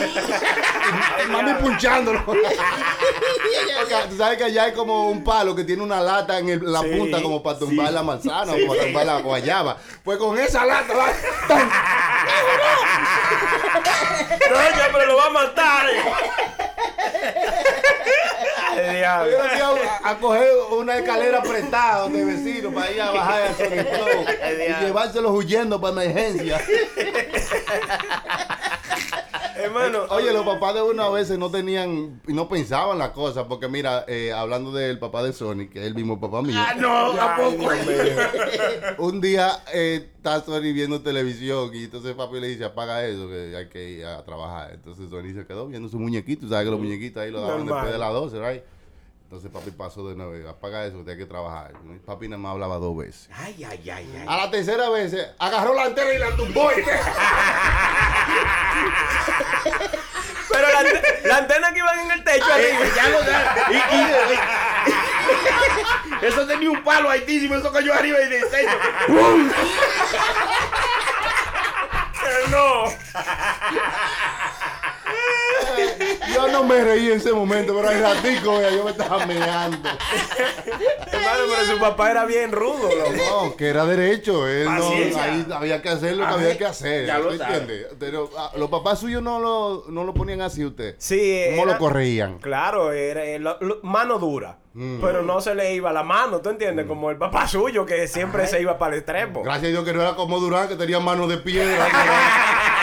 Mami 1.29 1.53
punchándolo. 1.61 2.23
Porque 2.25 2.41
tú 4.09 4.17
sabes 4.17 4.37
que 4.37 4.45
allá 4.45 4.63
hay 4.63 4.73
como 4.73 5.09
un 5.09 5.23
palo 5.23 5.53
que 5.55 5.63
tiene 5.65 5.83
una 5.83 6.01
lata 6.01 6.39
en 6.39 6.49
el- 6.49 6.71
la 6.71 6.81
Sí, 6.81 6.87
punta 6.97 7.21
como 7.21 7.43
para 7.43 7.59
tumbar 7.59 7.91
la 7.93 8.01
manzana 8.01 8.53
o 8.53 8.67
para 8.67 8.81
tumbar 8.83 9.05
la 9.05 9.19
guayaba. 9.21 9.77
Pues 10.03 10.17
con 10.17 10.39
esa 10.39 10.65
lata, 10.65 10.93
va. 10.93 11.07
Doña, 14.49 14.89
pero 14.91 15.05
lo 15.05 15.17
va 15.17 15.25
a 15.25 15.29
matar. 15.29 15.85
Ay, 18.71 18.95
diablo. 18.97 19.37
A 20.03 20.17
coger 20.19 20.49
una 20.71 20.97
escalera 20.97 21.41
prestada 21.43 22.09
de 22.09 22.25
vecino 22.25 22.71
para 22.71 22.91
ir 22.91 23.01
a 23.01 23.11
bajar 23.11 23.41
al 23.43 23.55
Sonic 23.55 23.87
Flow 23.87 24.25
y 24.81 24.85
llevárselos 24.85 25.31
huyendo 25.31 25.79
para 25.79 26.03
emergencia. 26.03 26.59
Hermano, 29.55 30.05
Oye, 30.09 30.33
los 30.33 30.45
papás 30.45 30.75
de 30.75 30.81
uno 30.81 31.03
a 31.03 31.09
veces 31.11 31.37
no 31.37 31.51
tenían 31.51 32.21
y 32.27 32.33
no 32.33 32.49
pensaban 32.49 32.97
las 32.97 33.09
cosas, 33.09 33.45
porque 33.47 33.67
mira, 33.67 34.05
eh, 34.07 34.31
hablando 34.33 34.71
del 34.71 34.99
papá 34.99 35.23
de 35.23 35.33
Sonic, 35.33 35.71
que 35.71 35.79
es 35.79 35.85
el 35.85 35.95
mismo 35.95 36.19
papá 36.19 36.41
mío. 36.41 36.55
Ah, 36.57 36.73
no, 36.77 37.11
¿a 37.11 37.35
poco? 37.35 37.69
Un 38.97 39.21
día 39.21 39.51
eh, 39.73 40.09
está 40.17 40.41
Sony 40.41 40.73
viendo 40.73 41.01
televisión 41.01 41.69
y 41.73 41.85
entonces 41.85 42.13
papi 42.15 42.39
le 42.39 42.47
dice, 42.47 42.65
apaga 42.65 43.05
eso, 43.05 43.27
que 43.27 43.55
hay 43.55 43.67
que 43.69 43.89
ir 43.89 44.05
a 44.05 44.23
trabajar. 44.23 44.71
Entonces 44.73 45.09
Sony 45.09 45.33
se 45.33 45.45
quedó 45.45 45.67
viendo 45.67 45.89
su 45.89 45.99
muñequito, 45.99 46.47
¿sabes 46.47 46.65
que 46.65 46.71
los 46.71 46.79
muñequitos 46.79 47.21
ahí 47.21 47.31
lo 47.31 47.41
daban 47.41 47.65
Normal. 47.65 47.75
después 47.75 47.93
de 47.93 47.99
las 47.99 48.13
12, 48.13 48.51
right? 48.51 48.63
Entonces 49.31 49.49
papi 49.49 49.71
pasó 49.71 50.05
de 50.09 50.13
nuevo, 50.15 50.49
apaga 50.49 50.83
eso, 50.85 51.05
hay 51.07 51.15
que 51.17 51.25
trabajar. 51.25 51.71
Papi 52.05 52.27
nada 52.27 52.37
más 52.41 52.51
hablaba 52.51 52.75
dos 52.79 52.97
veces. 52.97 53.29
Ay, 53.33 53.63
ay, 53.63 53.89
ay, 53.89 54.13
ay. 54.19 54.25
A 54.27 54.35
la 54.35 54.51
tercera 54.51 54.89
vez 54.89 55.15
agarró 55.39 55.73
la 55.73 55.83
antena 55.85 56.13
y 56.13 56.17
la 56.17 56.35
tumbó. 56.35 56.69
y- 56.73 56.83
Pero 60.51 60.67
la, 60.67 60.79
ante- 60.79 61.21
la 61.23 61.37
antena 61.37 61.71
que 61.71 61.77
iban 61.79 61.99
en 62.01 62.11
el 62.11 62.23
techo 62.25 62.53
arriba. 62.53 62.79
ya 62.93 63.07
lo 63.07 63.21
da- 63.23 63.67
y- 63.71 63.75
y- 66.21 66.25
Eso 66.25 66.45
tenía 66.45 66.69
un 66.69 66.83
palo 66.83 67.09
altísimo, 67.09 67.55
eso 67.55 67.71
cayó 67.71 67.93
arriba 67.93 68.19
y 68.19 68.27
de 68.27 68.41
techo. 68.41 68.77
No. 72.49 72.83
Yo 76.47 76.51
no 76.51 76.63
me 76.63 76.83
reí 76.83 77.07
en 77.11 77.17
ese 77.17 77.31
momento, 77.33 77.75
pero 77.75 77.89
al 77.89 77.99
ratico, 78.01 78.57
vea, 78.57 78.71
yo 78.71 78.83
me 78.83 78.91
estaba 78.91 79.25
meando. 79.25 79.89
Hermano, 81.11 81.39
pero 81.49 81.73
su 81.73 81.79
papá 81.79 82.11
era 82.11 82.25
bien 82.25 82.51
rudo, 82.51 82.89
loco. 82.95 83.11
No, 83.45 83.55
que 83.55 83.67
era 83.69 83.85
derecho. 83.85 84.47
Él 84.47 84.65
no, 84.65 84.89
ahí 84.89 85.45
había 85.53 85.81
que 85.81 85.89
hacer 85.89 86.15
lo 86.17 86.25
que 86.27 86.33
había 86.33 86.57
que 86.57 86.65
hacer. 86.65 87.05
ya 87.05 87.19
lo 87.19 87.29
¿tú 87.31 87.37
sabe. 87.37 87.57
entiendes? 87.57 87.87
Pero 87.99 88.29
ah, 88.37 88.51
los 88.57 88.69
papás 88.69 88.99
suyos 88.99 89.21
no 89.21 89.39
lo, 89.39 89.85
no 89.89 90.03
lo 90.03 90.13
ponían 90.13 90.41
así 90.41 90.65
usted. 90.65 90.95
Sí, 90.97 91.43
¿Cómo 91.51 91.63
era- 91.63 91.73
lo 91.73 91.77
corregían? 91.79 92.39
Claro, 92.39 92.91
era, 92.91 93.23
eh, 93.25 93.39
lo- 93.39 93.57
lo- 93.61 93.79
mano 93.83 94.17
dura. 94.19 94.57
Pero 94.73 95.21
no 95.21 95.41
se 95.41 95.53
le 95.53 95.73
iba 95.73 95.91
la 95.91 96.01
mano, 96.01 96.39
¿tú 96.39 96.49
entiendes? 96.49 96.85
Como 96.85 97.11
el 97.11 97.17
papá 97.17 97.45
suyo 97.45 97.85
que 97.85 98.07
siempre 98.07 98.47
se 98.47 98.61
iba 98.61 98.77
para 98.77 98.93
el 98.93 98.99
extremo. 99.01 99.43
Gracias 99.43 99.65
a 99.65 99.67
Dios 99.67 99.83
que 99.83 99.91
no 99.91 100.01
era 100.01 100.15
como 100.15 100.39
Durán, 100.39 100.69
que 100.69 100.77
tenía 100.77 100.97
manos 101.01 101.27
de 101.27 101.37
piedra. 101.39 101.89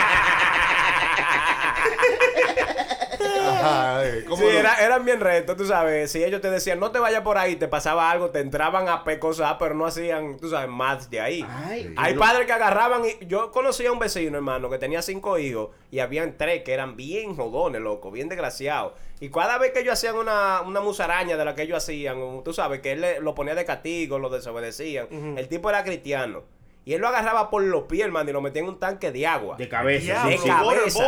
Ajá, 3.61 4.05
eh, 4.07 4.23
¿cómo 4.25 4.37
Sí, 4.37 4.43
no? 4.43 4.49
era- 4.59 4.75
eran 4.83 5.05
bien 5.05 5.19
retos, 5.19 5.55
tú 5.57 5.65
sabes. 5.65 6.11
Si 6.11 6.23
ellos 6.23 6.41
te 6.41 6.49
decían, 6.49 6.79
no 6.79 6.91
te 6.91 6.99
vayas 6.99 7.21
por 7.21 7.37
ahí, 7.37 7.55
te 7.55 7.67
pasaba 7.67 8.09
algo, 8.09 8.29
te 8.29 8.39
entraban 8.39 8.87
a 8.89 9.03
pecosar, 9.03 9.57
pero 9.59 9.75
no 9.75 9.85
hacían, 9.85 10.37
tú 10.37 10.49
sabes, 10.49 10.69
más 10.69 11.09
de 11.09 11.21
ahí. 11.21 11.45
Ay, 11.65 11.93
Hay 11.97 12.13
padres 12.15 12.45
que 12.45 12.53
agarraban 12.53 13.01
y 13.05 13.25
yo 13.27 13.51
conocí 13.51 13.85
a 13.85 13.91
un 13.91 13.99
vecino, 13.99 14.37
hermano, 14.37 14.69
que 14.69 14.77
tenía 14.77 15.01
cinco 15.01 15.37
hijos 15.37 15.69
y 15.91 15.99
habían 15.99 16.37
tres 16.37 16.63
que 16.63 16.73
eran 16.73 16.95
bien 16.95 17.35
jodones, 17.35 17.81
loco, 17.81 18.11
bien 18.11 18.29
desgraciados. 18.29 18.93
Y 19.19 19.29
cada 19.29 19.57
vez 19.57 19.71
que 19.71 19.79
ellos 19.81 19.93
hacían 19.93 20.15
una, 20.15 20.61
una 20.61 20.79
musaraña 20.79 21.35
de 21.35 21.43
la 21.45 21.53
que 21.55 21.63
ellos 21.63 21.77
hacían, 21.77 22.41
tú 22.43 22.53
sabes, 22.53 22.79
que 22.79 22.93
él 22.93 23.01
le- 23.01 23.19
lo 23.19 23.35
ponía 23.35 23.55
de 23.55 23.65
castigo, 23.65 24.17
lo 24.19 24.29
desobedecían. 24.29 25.07
El 25.37 25.47
tipo 25.49 25.69
era 25.69 25.83
cristiano. 25.83 26.43
Y 26.89 26.95
él 26.95 27.01
lo 27.01 27.07
agarraba 27.07 27.51
por 27.51 27.61
los 27.61 27.83
pies, 27.83 28.03
hermano, 28.03 28.31
y 28.31 28.33
lo 28.33 28.41
metía 28.41 28.63
en 28.63 28.69
un 28.69 28.79
tanque 28.79 29.11
de 29.11 29.27
agua. 29.27 29.57
De 29.57 29.69
cabeza. 29.69 30.25
De 30.25 30.39
sí, 30.39 30.47
cabeza. 30.47 31.03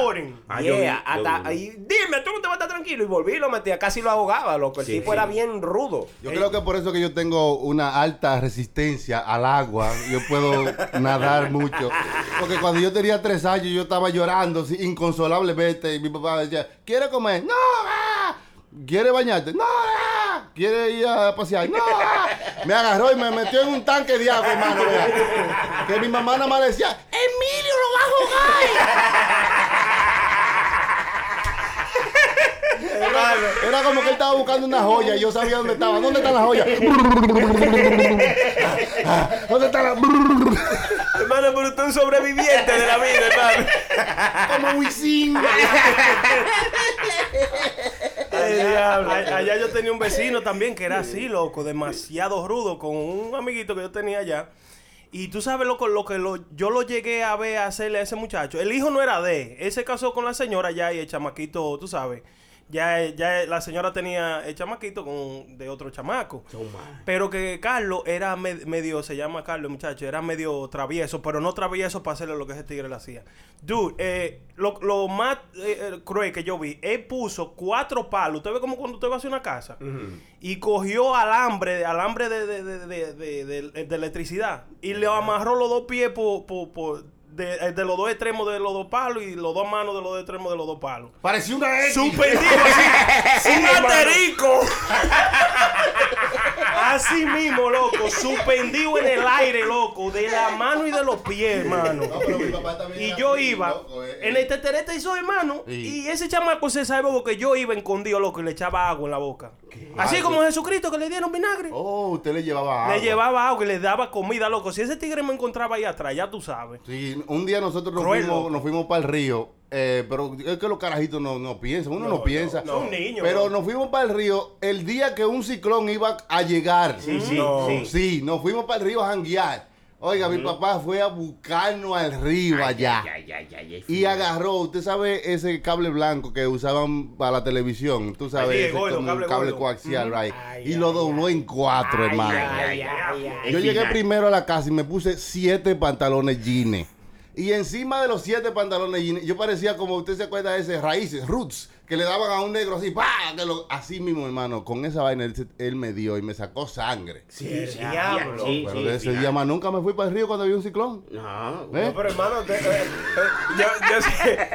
Ah, 0.48 0.62
yo 0.62 0.76
vi, 0.76 0.82
Yeah, 0.82 1.04
yo 1.04 1.12
hasta 1.12 1.40
vi. 1.40 1.48
ahí, 1.50 1.70
dime, 1.76 2.22
tú 2.24 2.30
no 2.36 2.40
te 2.40 2.48
vas 2.48 2.52
a 2.52 2.54
estar 2.54 2.68
tranquilo. 2.68 3.04
Y 3.04 3.08
volví 3.08 3.32
y 3.34 3.40
lo 3.40 3.50
metía, 3.50 3.80
casi 3.80 4.00
lo 4.04 4.12
ahogaba, 4.12 4.60
loco. 4.60 4.82
El 4.82 4.86
Sí, 4.86 4.92
tipo 5.00 5.06
sí. 5.12 5.14
era 5.18 5.26
bien 5.26 5.60
rudo. 5.60 6.06
Yo 6.22 6.30
creo 6.30 6.52
que 6.52 6.62
por 6.62 6.76
eso 6.76 6.94
que 6.94 7.02
yo 7.02 7.16
tengo 7.16 7.56
una 7.58 8.00
alta 8.00 8.40
resistencia 8.40 9.18
al 9.22 9.44
agua. 9.44 9.90
Yo 10.12 10.20
puedo 10.30 10.66
nadar 11.00 11.50
mucho. 11.50 11.90
Porque 12.40 12.58
cuando 12.60 12.80
yo 12.80 12.94
tenía 12.94 13.20
tres 13.20 13.44
años, 13.46 13.74
yo 13.74 13.82
estaba 13.82 14.10
llorando 14.10 14.62
así, 14.62 14.78
inconsolablemente. 14.82 15.96
Y 15.96 16.00
mi 16.00 16.10
papá 16.12 16.42
decía, 16.42 16.70
¿quiere 16.86 17.10
comer? 17.10 17.44
¡No! 17.44 17.56
ah". 17.88 18.36
¿Quiere 18.86 19.10
bañarte? 19.10 19.52
¡No! 19.52 19.64
ah". 19.64 20.50
¿Quiere 20.54 20.92
ir 20.92 21.08
a 21.08 21.36
pasear? 21.36 21.68
¡No! 21.70 21.78
ah". 21.80 22.21
Me 22.66 22.74
agarró 22.74 23.12
y 23.12 23.16
me 23.16 23.32
metió 23.32 23.62
en 23.62 23.68
un 23.70 23.84
tanque 23.86 24.18
de 24.18 24.30
agua, 24.30 24.51
hermano. 24.51 24.84
vea. 24.86 25.07
Que 25.88 25.99
mi 25.99 26.07
mamá 26.07 26.34
nada 26.34 26.47
más 26.47 26.62
decía, 26.62 26.97
¡Emilio 27.12 27.74
lo 27.82 27.88
va 27.93 28.01
a 28.01 28.05
jugar! 28.18 29.62
Era, 33.01 33.36
era 33.68 33.84
como 33.84 34.01
que 34.01 34.07
él 34.07 34.14
estaba 34.14 34.34
buscando 34.34 34.68
una 34.68 34.82
joya 34.82 35.16
y 35.16 35.20
yo 35.20 35.32
sabía 35.32 35.57
dónde 35.57 35.74
estaba. 35.74 35.99
¿Dónde 35.99 36.20
está 36.20 36.32
la 36.32 36.41
joya? 36.41 36.66
¿Dónde 39.49 39.66
está 39.66 39.82
la.? 39.84 39.89
Hermano, 39.91 41.53
pero 41.55 41.68
usted 41.70 41.84
es 41.84 41.88
un 41.88 41.93
sobreviviente 41.93 42.72
de 42.72 42.88
la 42.88 42.97
vida, 42.97 43.28
hermano. 43.32 43.66
Como 44.55 44.80
Wisin. 44.80 45.38
Allá, 49.36 49.58
yo 49.58 49.70
tenía 49.70 49.92
un 49.92 50.00
vecino 50.00 50.42
también 50.42 50.76
que 50.76 50.86
era 50.86 51.00
así, 51.00 51.28
loco, 51.28 51.64
demasiado 51.64 52.48
rudo, 52.48 52.78
con 52.80 52.96
un 52.96 53.36
amiguito 53.36 53.76
que 53.76 53.82
yo 53.82 53.92
tenía 53.92 54.20
allá. 54.20 54.50
Y 55.12 55.28
tú 55.28 55.42
sabes, 55.42 55.68
loco, 55.68 55.88
lo 55.88 56.06
que 56.06 56.18
lo- 56.18 56.38
yo 56.56 56.70
lo 56.70 56.84
llegué 56.84 57.24
a 57.24 57.36
ver 57.36 57.58
hacerle 57.58 58.00
a 58.00 58.02
ese 58.02 58.16
muchacho. 58.16 58.60
El 58.62 58.72
hijo 58.72 58.89
no 58.92 59.02
era 59.02 59.22
de 59.22 59.42
él. 59.42 59.56
Él 59.60 59.72
se 59.72 59.84
casó 59.84 60.14
con 60.14 60.24
la 60.24 60.34
señora 60.34 60.72
ya 60.72 60.94
y 60.94 61.00
el 61.00 61.08
chamaquito, 61.08 61.78
tú 61.80 61.88
sabes. 61.88 62.24
Ya, 62.72 63.06
ya 63.10 63.46
la 63.46 63.60
señora 63.62 63.92
tenía 63.94 64.46
el 64.48 64.56
chamaquito 64.56 65.04
con, 65.04 65.58
de 65.58 65.70
otro 65.70 65.90
chamaco. 65.90 66.44
Pero 67.06 67.30
que 67.30 67.60
Carlos 67.62 68.02
era 68.06 68.36
me- 68.36 68.66
medio, 68.66 69.04
se 69.04 69.16
llama 69.16 69.44
Carlos, 69.44 69.70
muchacho, 69.72 70.06
era 70.08 70.22
medio 70.22 70.68
travieso, 70.70 71.22
pero 71.22 71.42
no 71.42 71.54
travieso 71.54 72.02
para 72.02 72.14
hacerle 72.14 72.38
lo 72.38 72.48
que 72.48 72.54
ese 72.54 72.64
tigre 72.64 72.88
le 72.90 72.96
hacía. 72.96 73.24
Dude, 73.62 73.96
eh, 74.00 74.42
lo, 74.56 74.80
lo 74.82 75.08
más 75.08 75.38
eh, 75.56 75.78
eh, 75.96 76.00
cruel 76.04 76.32
que 76.32 76.44
yo 76.44 76.58
vi, 76.58 76.80
él 76.82 77.06
puso 77.06 77.54
cuatro 77.54 78.10
palos. 78.10 78.38
Usted 78.38 78.54
ve 78.54 78.60
como 78.60 78.78
cuando 78.78 78.96
usted 78.98 79.10
va 79.10 79.16
a 79.16 79.18
hacer 79.18 79.30
una 79.30 79.42
casa. 79.42 79.78
Y 80.40 80.56
cogió 80.58 81.14
alambre, 81.16 81.86
alambre 81.86 82.30
de, 82.30 82.48
de, 82.48 82.64
de, 82.64 82.88
de, 82.88 83.46
de- 83.46 83.62
de- 83.72 83.86
de 83.86 83.96
electricidad. 83.96 84.64
Y 84.82 84.94
le 84.94 85.06
amarró 85.08 85.56
los 85.56 85.70
dos 85.70 85.84
pies 85.88 86.10
por, 86.10 86.46
por- 86.46 86.72
por- 86.72 87.04
de, 87.32 87.54
eh, 87.56 87.72
de 87.72 87.86
los 87.86 87.98
dos 87.98 88.10
extremos 88.10 88.52
de 88.52 88.60
los 88.60 88.74
dos 88.74 88.88
palos 88.88 89.24
y 89.24 89.36
los 89.36 89.54
dos 89.54 89.70
manos 89.70 89.96
de 89.96 90.02
los 90.02 90.12
dos 90.12 90.20
extremos 90.20 90.52
de 90.52 90.58
los 90.58 90.68
dos 90.68 90.80
palos. 90.80 91.12
Parecía 91.22 91.56
una 91.56 91.82
X. 91.86 91.94
Suspendido 91.94 92.42
así. 93.36 93.50
un 93.58 93.66
aterico. 93.66 94.62
Así 96.96 97.26
mismo, 97.26 97.70
loco. 97.70 98.10
Suspendido 98.10 98.98
en 98.98 99.08
el 99.08 99.28
aire, 99.28 99.66
loco. 99.66 100.12
De 100.12 100.30
la 100.30 100.52
mano 100.52 100.86
y 100.88 100.92
de 100.92 101.04
los 101.04 101.22
pies, 101.22 101.60
hermano. 101.60 102.04
No, 102.08 102.20
pero 102.20 102.39
mi 102.39 102.52
papá 102.52 102.78
también 102.78 103.02
Y 103.02 103.20
yo 103.20 103.38
iba 103.38 103.70
loco, 103.70 104.04
eh, 104.04 104.20
en 104.22 104.36
eh. 104.36 104.42
el 104.42 104.48
teterete 104.48 104.96
hizo 104.96 105.16
hermano. 105.16 105.64
Sí. 105.68 106.04
Y 106.04 106.08
ese 106.08 106.28
chamaco 106.28 106.70
se 106.70 106.86
sabe 106.86 107.10
porque 107.12 107.38
yo 107.38 107.56
iba 107.56 107.74
escondido, 107.74 108.20
loco, 108.20 108.42
y 108.42 108.44
le 108.44 108.52
echaba 108.52 108.89
agua 108.89 109.06
en 109.06 109.12
la 109.12 109.18
boca. 109.18 109.52
Así 109.98 110.22
como 110.22 110.42
Jesucristo 110.42 110.92
que 110.92 110.98
le 110.98 111.10
dieron 111.10 111.32
vinagre. 111.32 111.70
Oh, 111.72 112.10
usted 112.10 112.34
le 112.34 112.44
llevaba 112.44 112.84
agua. 112.84 112.96
Le 112.96 113.02
llevaba 113.02 113.48
agua 113.48 113.64
y 113.64 113.68
le 113.68 113.80
daba 113.80 114.12
comida, 114.12 114.50
loco. 114.50 114.72
Si 114.72 114.82
ese 114.82 114.98
tigre 114.98 115.24
me 115.24 115.34
encontraba 115.34 115.76
ahí 115.76 115.84
atrás, 115.84 116.16
ya 116.16 116.30
tú 116.30 116.42
sabes. 116.42 116.82
Sí, 116.86 117.22
un 117.28 117.46
día 117.46 117.62
nosotros 117.62 117.94
nos 117.94 118.04
Cruel, 118.04 118.26
fuimos, 118.26 118.52
nos 118.52 118.62
fuimos 118.62 118.86
para 118.86 119.04
el 119.04 119.08
río, 119.08 119.50
eh, 119.72 120.06
pero 120.10 120.36
es 120.46 120.58
que 120.58 120.68
los 120.68 120.78
carajitos 120.78 121.22
no, 121.22 121.40
no 121.40 121.60
piensan, 121.60 121.94
uno 121.94 122.08
no, 122.10 122.24
piensa. 122.24 122.62
no. 122.66 122.80
Son 122.82 122.92
niños, 122.92 123.22
Pero 123.24 123.46
no. 123.46 123.58
nos 123.58 123.64
fuimos 123.64 123.88
para 123.90 124.04
el 124.10 124.14
río 124.16 124.58
el 124.62 124.86
día 124.86 125.16
que 125.16 125.26
un 125.26 125.44
ciclón 125.44 125.88
iba 125.90 126.18
a 126.28 126.42
llegar. 126.42 126.98
Sí, 127.00 127.20
sí, 127.22 127.36
No. 127.36 127.68
sí. 127.68 127.86
Sí, 127.86 128.22
nos 128.24 128.42
fuimos 128.42 128.66
para 128.66 128.80
el 128.82 128.86
río 128.86 129.02
a 129.04 129.08
janguear. 129.08 129.72
Oiga, 130.04 130.28
mi 130.30 130.40
papá 130.40 130.80
fue 130.80 131.00
a 131.00 131.06
buscarnos 131.08 131.96
al 131.96 132.20
río 132.22 132.66
allá. 132.66 133.04
Ay, 133.04 133.32
ay, 133.32 133.32
ay, 133.32 133.48
ay, 133.56 133.76
ay, 133.76 133.84
Y 133.88 134.06
agarró, 134.06 134.56
usted 134.56 134.82
sabe 134.82 135.32
ese 135.32 135.62
cable 135.62 135.90
blanco 135.90 136.34
que 136.34 136.48
usaban 136.48 137.10
para 137.18 137.34
la 137.34 137.44
televisión, 137.44 138.16
tú 138.16 138.28
sabes, 138.28 138.50
Ay, 138.50 138.58
sí, 138.58 138.64
ese 138.70 138.78
gordo, 138.80 138.96
como 138.96 139.08
cable 139.10 139.26
un 139.26 139.30
cable 139.30 139.52
gordo. 139.52 139.60
coaxial, 139.64 140.08
right? 140.12 140.34
Ay, 140.36 140.64
y 140.66 140.74
ay, 140.74 140.80
lo 140.80 140.92
dobló 140.92 141.30
en 141.30 141.44
cuatro, 141.44 142.04
hermano. 142.04 142.32
ay, 142.36 142.82
ay, 142.82 143.28
ay. 143.46 143.52
Yo 143.54 143.60
llegué 143.60 143.74
final. 143.82 143.90
primero 143.92 144.26
a 144.28 144.32
la 144.32 144.44
casa 144.44 144.70
y 144.70 144.72
me 144.72 144.84
puse 144.84 145.18
siete 145.20 145.76
pantalones 145.76 146.44
jeans. 146.44 146.88
Y 147.36 147.52
encima 147.54 148.02
de 148.02 148.08
los 148.08 148.24
siete 148.24 148.52
pantalones 148.52 149.04
yo 149.24 149.38
parecía 149.38 149.78
como 149.78 149.96
usted 149.96 150.18
se 150.18 150.24
acuerda 150.24 150.52
de 150.52 150.62
ese 150.62 150.82
raíces, 150.82 151.28
roots, 151.28 151.70
que 151.92 151.98
le 151.98 152.06
daban 152.06 152.32
a 152.32 152.39
un 152.39 152.54
negro 152.54 152.78
así, 152.78 152.89
¡pa! 152.92 153.06
Que 153.36 153.44
lo- 153.46 153.66
así 153.70 154.00
mismo, 154.00 154.26
hermano, 154.26 154.64
con 154.64 154.86
esa 154.86 155.04
vaina 155.04 155.26
él, 155.26 155.36
se- 155.36 155.48
él 155.58 155.76
me 155.76 155.92
dio 155.92 156.18
y 156.18 156.22
me 156.22 156.34
sacó 156.34 156.66
sangre. 156.66 157.26
Sí, 157.28 157.68
sí, 157.68 157.80
diablo. 157.80 158.46
sí, 158.46 158.64
Pero 158.66 158.80
sí, 158.80 158.86
de 158.86 158.96
ese 158.96 159.12
día 159.18 159.34
más 159.34 159.46
nunca 159.46 159.72
me 159.72 159.82
fui 159.82 159.92
para 159.92 160.08
el 160.08 160.16
río 160.16 160.26
cuando 160.26 160.46
había 160.46 160.56
un 160.56 160.64
ciclón. 160.64 161.04
No, 161.12 161.64
¿Eh? 161.78 161.84
No, 161.88 161.94
pero 161.94 162.08
hermano, 162.08 162.44
te- 162.44 162.54
eh, 162.56 162.60
eh, 162.64 162.86
yo, 163.60 163.66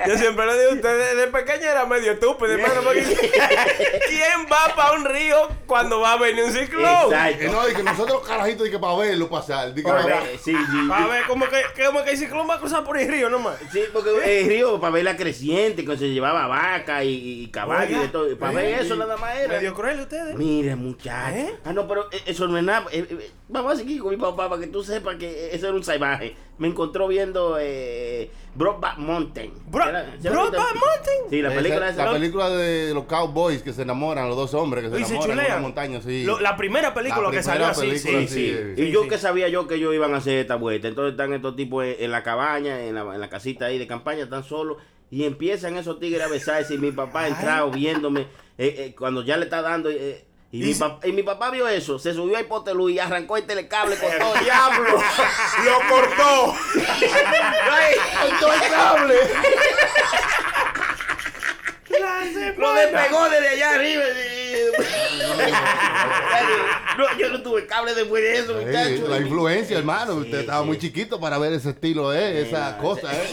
yo, 0.08 0.16
siempre 0.16 0.46
le 0.46 0.58
digo 0.60 0.70
a 0.70 0.74
usted, 0.76 0.98
de, 0.98 1.14
de 1.14 1.26
pequeño 1.26 1.62
era 1.70 1.84
medio 1.84 2.12
estúpido, 2.12 2.52
hermano. 2.54 2.80
Porque, 2.82 3.02
¿Quién 4.08 4.46
va 4.50 4.74
para 4.74 4.92
un 4.92 5.04
río 5.04 5.36
cuando 5.66 6.00
va 6.00 6.12
a 6.14 6.16
venir 6.16 6.44
un 6.44 6.52
ciclón? 6.52 7.10
Y 7.10 7.14
Exacto. 7.14 7.52
no, 7.52 7.68
y 7.68 7.74
que 7.74 7.82
nosotros 7.82 8.26
carajitos, 8.26 8.66
y 8.66 8.70
que 8.70 8.78
para 8.78 8.96
verlo 8.96 9.28
pasar. 9.28 9.74
di 9.74 9.82
que 9.82 9.88
Para 9.88 10.02
para- 10.04 10.20
ver, 10.22 10.38
sí, 10.38 10.52
sí. 10.54 10.88
Para 10.88 11.06
ver 11.06 11.24
cómo 11.26 11.46
que, 11.48 11.84
cómo 11.84 12.02
que 12.02 12.12
el 12.12 12.16
ciclón 12.18 12.48
va 12.48 12.54
a 12.54 12.58
cruzar 12.60 12.82
por 12.84 12.96
el 12.96 13.08
río 13.08 13.28
nomás. 13.28 13.56
Sí, 13.72 13.82
porque 13.92 14.40
el 14.40 14.48
río 14.48 14.80
para 14.80 14.92
ver 14.92 15.04
la 15.04 15.16
creciente, 15.16 15.84
que 15.84 15.98
se 15.98 16.08
llevaba 16.08 16.46
vaca 16.46 17.04
y, 17.04 17.25
y, 17.42 17.46
caballo 17.48 18.04
y 18.04 18.08
todo. 18.08 18.36
Para 18.38 18.52
ver 18.52 18.80
eso 18.80 18.96
nada 18.96 19.16
más 19.16 19.36
era. 19.38 19.54
Medio 19.54 19.74
cruel 19.74 20.00
ustedes. 20.00 20.36
Mire, 20.36 20.76
muchacho. 20.76 21.36
¿Eh? 21.36 21.54
Ah, 21.64 21.72
no, 21.72 21.86
pero 21.88 22.10
eh, 22.12 22.20
eso 22.26 22.46
no 22.48 22.56
es 22.58 22.64
nada. 22.64 22.86
Eh, 22.92 23.06
eh, 23.10 23.30
vamos 23.48 23.72
a 23.72 23.76
seguir 23.76 24.00
con 24.00 24.10
mi 24.10 24.16
papá 24.16 24.48
para 24.48 24.60
que 24.60 24.68
tú 24.68 24.82
sepas 24.84 25.16
que 25.16 25.54
eso 25.54 25.66
era 25.68 25.76
un 25.76 25.84
salvaje. 25.84 26.34
Me 26.58 26.68
encontró 26.68 27.06
viendo 27.06 27.58
eh, 27.60 28.30
Brokeback 28.54 28.96
Mountain. 28.98 29.52
Bro- 29.70 29.88
¿Era- 29.88 30.06
¿se 30.20 30.30
la 30.30 30.36
Brokeback 30.36 30.72
viste? 30.72 30.86
Mountain. 30.86 31.30
Sí, 31.30 31.42
la 31.42 31.48
película 31.50 31.88
Esa- 31.88 31.94
esa. 31.94 32.04
la 32.06 32.12
película 32.12 32.48
de 32.50 32.94
los 32.94 33.04
cowboys 33.04 33.62
que 33.62 33.72
se 33.74 33.82
enamoran, 33.82 34.28
los 34.28 34.36
dos 34.36 34.54
hombres 34.54 34.84
que 34.84 34.90
se 34.90 35.00
Y 35.00 35.04
se 35.04 35.14
enamoran 35.16 35.38
en 35.40 35.46
una 35.52 35.60
montaña, 35.60 36.00
sí. 36.00 36.24
Lo- 36.24 36.40
la 36.40 36.56
primera 36.56 36.94
película 36.94 37.22
La 37.24 37.30
que 37.30 37.38
primera 37.42 37.74
salió 37.74 37.90
así, 37.92 37.98
sí, 37.98 38.08
Sí, 38.08 38.28
sí. 38.28 38.28
sí. 38.28 38.56
Y 38.82 38.86
Sí, 38.86 38.90
yo 38.90 39.02
sí. 39.02 39.08
que 39.10 39.18
sabía 39.18 39.48
yo 39.48 39.66
que 39.68 39.74
ellos 39.74 39.94
iban 39.94 40.14
a 40.14 40.18
hacer 40.18 40.38
esta 40.38 40.54
vuelta. 40.54 40.88
Entonces 40.88 41.12
están 41.12 41.32
estos 41.34 41.56
tipos 41.56 41.84
en, 41.84 41.96
en 41.98 42.10
la 42.10 42.22
cabaña, 42.22 42.80
en 42.84 42.94
la, 42.94 43.02
en 43.14 43.20
la 43.20 43.28
casita 43.28 43.66
ahí 43.66 43.78
de 43.78 43.86
campaña, 43.86 44.24
están 44.24 44.42
solos. 44.44 44.78
Y 45.10 45.24
empiezan 45.24 45.76
esos 45.76 45.98
tigres 46.00 46.22
a 46.24 46.28
besarse. 46.28 46.74
Y 46.74 46.78
mi 46.78 46.92
papá 46.92 47.28
entrado 47.28 47.70
viéndome 47.70 48.22
eh, 48.58 48.74
eh, 48.78 48.94
cuando 48.98 49.22
ya 49.24 49.36
le 49.36 49.44
está 49.44 49.62
dando. 49.62 49.90
eh, 49.90 50.24
y, 50.52 50.58
mi 50.62 50.72
pap- 50.74 51.04
y 51.06 51.12
mi 51.12 51.22
papá 51.22 51.50
vio 51.50 51.66
eso, 51.68 51.98
se 51.98 52.14
subió 52.14 52.36
a 52.36 52.40
hipoteluz 52.40 52.92
y 52.92 52.98
arrancó 52.98 53.36
el 53.36 53.44
telecable 53.44 53.96
con 53.96 54.08
todo. 54.18 54.34
¡Diablo! 54.42 54.84
¡Lo 55.64 55.88
cortó! 55.88 56.54
¡Ay, 57.70 57.94
con 58.30 58.40
todo 58.40 58.52
el 58.54 58.60
cable! 58.70 59.14
Lo 62.58 62.72
despegó 62.74 63.28
desde 63.28 63.48
allá 63.48 63.74
arriba. 63.74 64.02
No, 66.96 67.04
yo 67.18 67.28
no 67.28 67.42
tuve 67.42 67.66
cable 67.66 67.94
después 67.94 68.22
de 68.22 68.38
eso, 68.38 68.58
Sí, 68.58 68.64
muchacho. 68.64 69.08
la 69.08 69.18
influencia, 69.18 69.76
hermano. 69.78 70.14
Usted 70.14 70.30
Sí, 70.32 70.40
estaba 70.40 70.60
sí. 70.62 70.66
muy 70.66 70.78
chiquito 70.78 71.20
para 71.20 71.36
ver 71.36 71.52
ese 71.52 71.70
estilo, 71.70 72.14
eh, 72.14 72.40
esa 72.40 72.78
cosa, 72.78 73.12
eh. 73.12 73.28